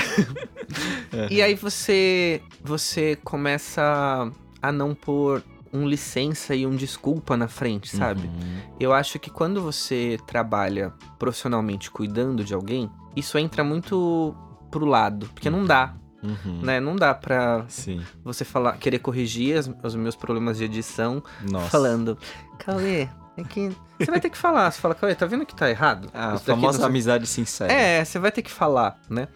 [1.30, 5.42] E aí você você começa a não pôr
[5.76, 8.26] um licença e um desculpa na frente, sabe?
[8.28, 8.58] Uhum.
[8.80, 14.34] Eu acho que quando você trabalha profissionalmente cuidando de alguém, isso entra muito
[14.70, 16.60] pro lado, porque não dá, Uhum.
[16.62, 16.80] né?
[16.80, 18.02] Não dá pra Sim.
[18.24, 21.68] você falar, querer corrigir as- os meus problemas de edição Nossa.
[21.70, 22.18] falando,
[22.58, 25.70] Cauê, é que você vai ter que falar, você fala, Cauê, tá vendo que tá
[25.70, 26.08] errado?
[26.12, 27.72] Ah, a famosa amizade sincera.
[27.72, 29.28] É, você vai ter que falar, né?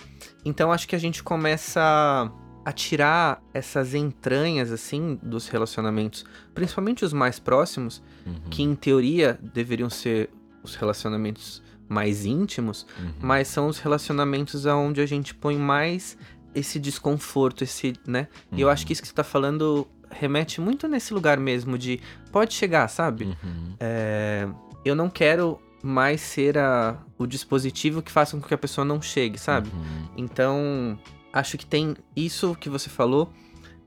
[0.45, 2.31] Então acho que a gente começa
[2.65, 6.25] a tirar essas entranhas, assim, dos relacionamentos,
[6.55, 8.35] principalmente os mais próximos, Uhum.
[8.51, 10.29] que em teoria deveriam ser
[10.63, 13.13] os relacionamentos mais íntimos, Uhum.
[13.21, 16.17] mas são os relacionamentos aonde a gente põe mais
[16.55, 18.29] esse desconforto, esse, né?
[18.53, 22.01] E eu acho que isso que você tá falando remete muito nesse lugar mesmo de
[22.33, 23.25] pode chegar, sabe?
[23.25, 23.75] Uhum.
[23.81, 24.49] É,
[24.85, 29.01] eu não quero mais ser a, o dispositivo que faça com que a pessoa não
[29.01, 29.71] chegue, sabe?
[29.73, 30.09] Uhum.
[30.17, 30.99] Então,
[31.33, 33.33] acho que tem isso que você falou.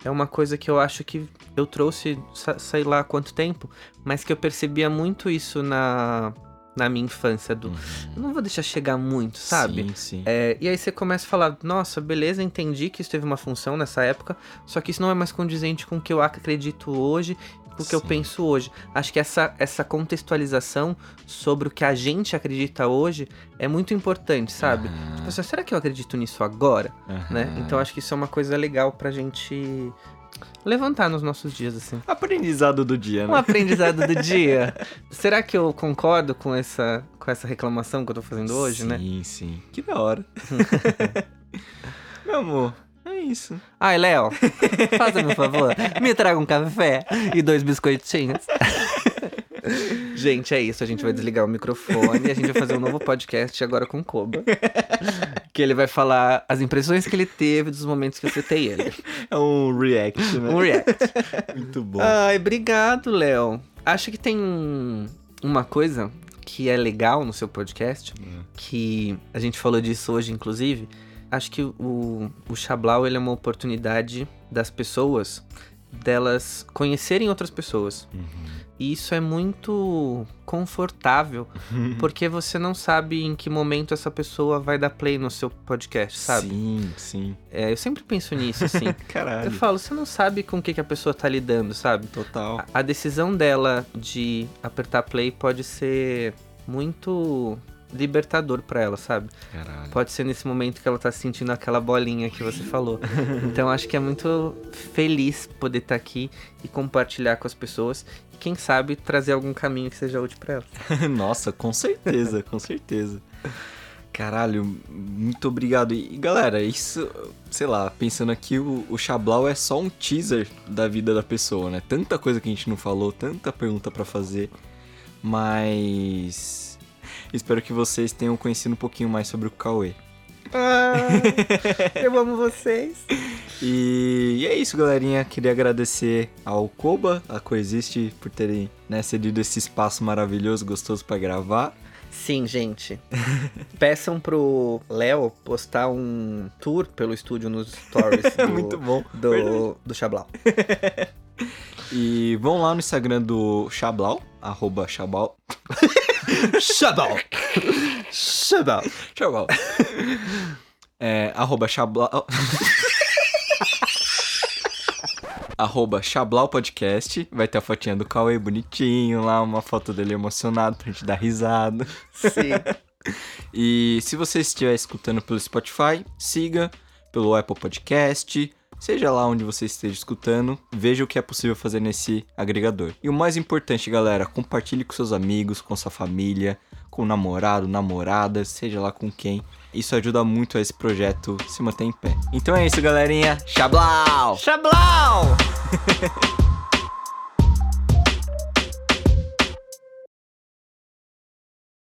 [0.03, 2.19] É uma coisa que eu acho que eu trouxe,
[2.57, 3.69] sei lá há quanto tempo,
[4.03, 6.33] mas que eu percebia muito isso na,
[6.75, 7.55] na minha infância.
[7.55, 7.71] Do,
[8.15, 9.83] eu não vou deixar chegar muito, sabe?
[9.83, 9.87] Uhum.
[9.89, 10.23] Sim, sim.
[10.25, 13.77] É, e aí você começa a falar, nossa, beleza, entendi que isso teve uma função
[13.77, 17.37] nessa época, só que isso não é mais condizente com o que eu acredito hoje,
[17.79, 18.07] o que eu Sim.
[18.07, 18.71] penso hoje.
[18.93, 20.95] Acho que essa, essa contextualização
[21.25, 23.27] sobre o que a gente acredita hoje
[23.57, 24.87] é muito importante, sabe?
[24.89, 26.91] Aham, Tipo assim, será que eu acredito nisso agora?
[27.29, 27.43] Né?
[27.43, 27.59] aham.
[27.59, 29.91] Então acho que isso é uma coisa legal pra gente
[30.65, 32.01] levantar nos nossos dias, assim.
[32.07, 33.37] Aprendizado do dia, Um né?
[33.39, 34.73] aprendizado do dia.
[35.11, 38.87] Será que eu concordo com essa, com essa reclamação que eu tô fazendo hoje, sim,
[38.87, 38.97] né?
[38.97, 39.63] Sim, sim.
[39.71, 40.25] Que da hora.
[42.25, 42.73] Meu amor,
[43.05, 43.59] é isso.
[43.79, 44.29] Ai, Léo,
[44.97, 48.39] faça-me um favor, me traga um café e dois biscoitinhos.
[50.15, 50.83] gente, é isso.
[50.83, 53.85] A gente vai desligar o microfone e a gente vai fazer um novo podcast agora
[53.85, 54.43] com o Koba.
[55.53, 58.93] Que ele vai falar as impressões que ele teve dos momentos que eu citei ele.
[59.29, 60.49] É um react, né?
[60.49, 60.95] Um react.
[61.55, 61.99] Muito bom.
[62.01, 63.61] Ai, obrigado, Léo.
[63.85, 65.05] Acho que tem um-
[65.43, 66.11] uma coisa
[66.45, 68.13] que é legal no seu podcast,
[68.55, 70.87] que a gente falou disso hoje, inclusive.
[71.35, 75.43] Acho que o, o Chablau ele é uma oportunidade das pessoas
[75.91, 78.07] delas conhecerem outras pessoas.
[78.13, 78.23] Uhum.
[78.79, 81.47] E isso é muito confortável,
[81.99, 86.17] porque você não sabe em que momento essa pessoa vai dar play no seu podcast,
[86.17, 86.49] sabe?
[86.49, 87.37] Sim, sim.
[87.51, 88.87] É, eu sempre penso nisso, assim.
[88.89, 89.51] Eu Caralho.
[89.51, 92.07] falo, você não sabe com o que, que a pessoa tá lidando, sabe?
[92.07, 92.59] Total.
[92.59, 96.33] A- A decisão dela de apertar play pode ser
[96.67, 97.57] muito
[97.93, 99.29] libertador pra ela, sabe?
[99.51, 99.89] Caralho.
[99.91, 102.99] Pode ser nesse momento que ela tá sentindo aquela bolinha que você falou.
[103.45, 106.29] Então acho que é muito feliz poder estar aqui
[106.63, 110.55] e compartilhar com as pessoas e quem sabe trazer algum caminho que seja útil pra
[110.55, 110.65] elas.
[111.09, 113.21] Nossa, com certeza, com certeza.
[114.11, 115.93] Caralho, muito obrigado.
[115.93, 117.09] E galera, isso,
[117.49, 121.71] sei lá, pensando aqui, o, o Chablau é só um teaser da vida da pessoa,
[121.71, 121.81] né?
[121.89, 124.51] Tanta coisa que a gente não falou, tanta pergunta pra fazer,
[125.21, 126.62] mas
[127.33, 129.93] espero que vocês tenham conhecido um pouquinho mais sobre o Cauê.
[131.95, 132.97] eu amo vocês.
[133.65, 135.23] E, e é isso, galerinha.
[135.23, 141.17] Queria agradecer ao Koba, a Coexiste, por terem né, cedido esse espaço maravilhoso, gostoso pra
[141.17, 141.73] gravar.
[142.11, 142.99] Sim, gente.
[143.79, 149.01] Peçam pro Léo postar um tour pelo estúdio nos stories do, Muito bom.
[149.13, 149.49] Verdade.
[149.49, 150.27] do, do Chablau.
[151.91, 155.37] E vão lá no Instagram do Chablau, arroba Chablau.
[156.59, 157.17] Chablau!
[158.11, 158.83] Chablau!
[159.17, 159.47] Chablau.
[160.99, 162.27] É, arroba Chablau.
[165.57, 167.27] arroba Chablau Podcast.
[167.31, 171.15] Vai ter a fotinha do Cauê bonitinho lá, uma foto dele emocionado pra gente dar
[171.15, 171.87] risada.
[172.11, 172.51] Sim.
[173.53, 176.71] E se você estiver escutando pelo Spotify, siga
[177.11, 178.53] pelo Apple Podcast,
[178.83, 182.91] seja lá onde você esteja escutando, veja o que é possível fazer nesse agregador.
[183.01, 186.59] E o mais importante, galera, compartilhe com seus amigos, com sua família,
[186.91, 189.41] com o namorado, namorada, seja lá com quem.
[189.73, 192.13] Isso ajuda muito a esse projeto se manter em pé.
[192.33, 193.37] Então é isso, galerinha.
[193.47, 194.37] Xablau!
[194.37, 195.37] Chablau!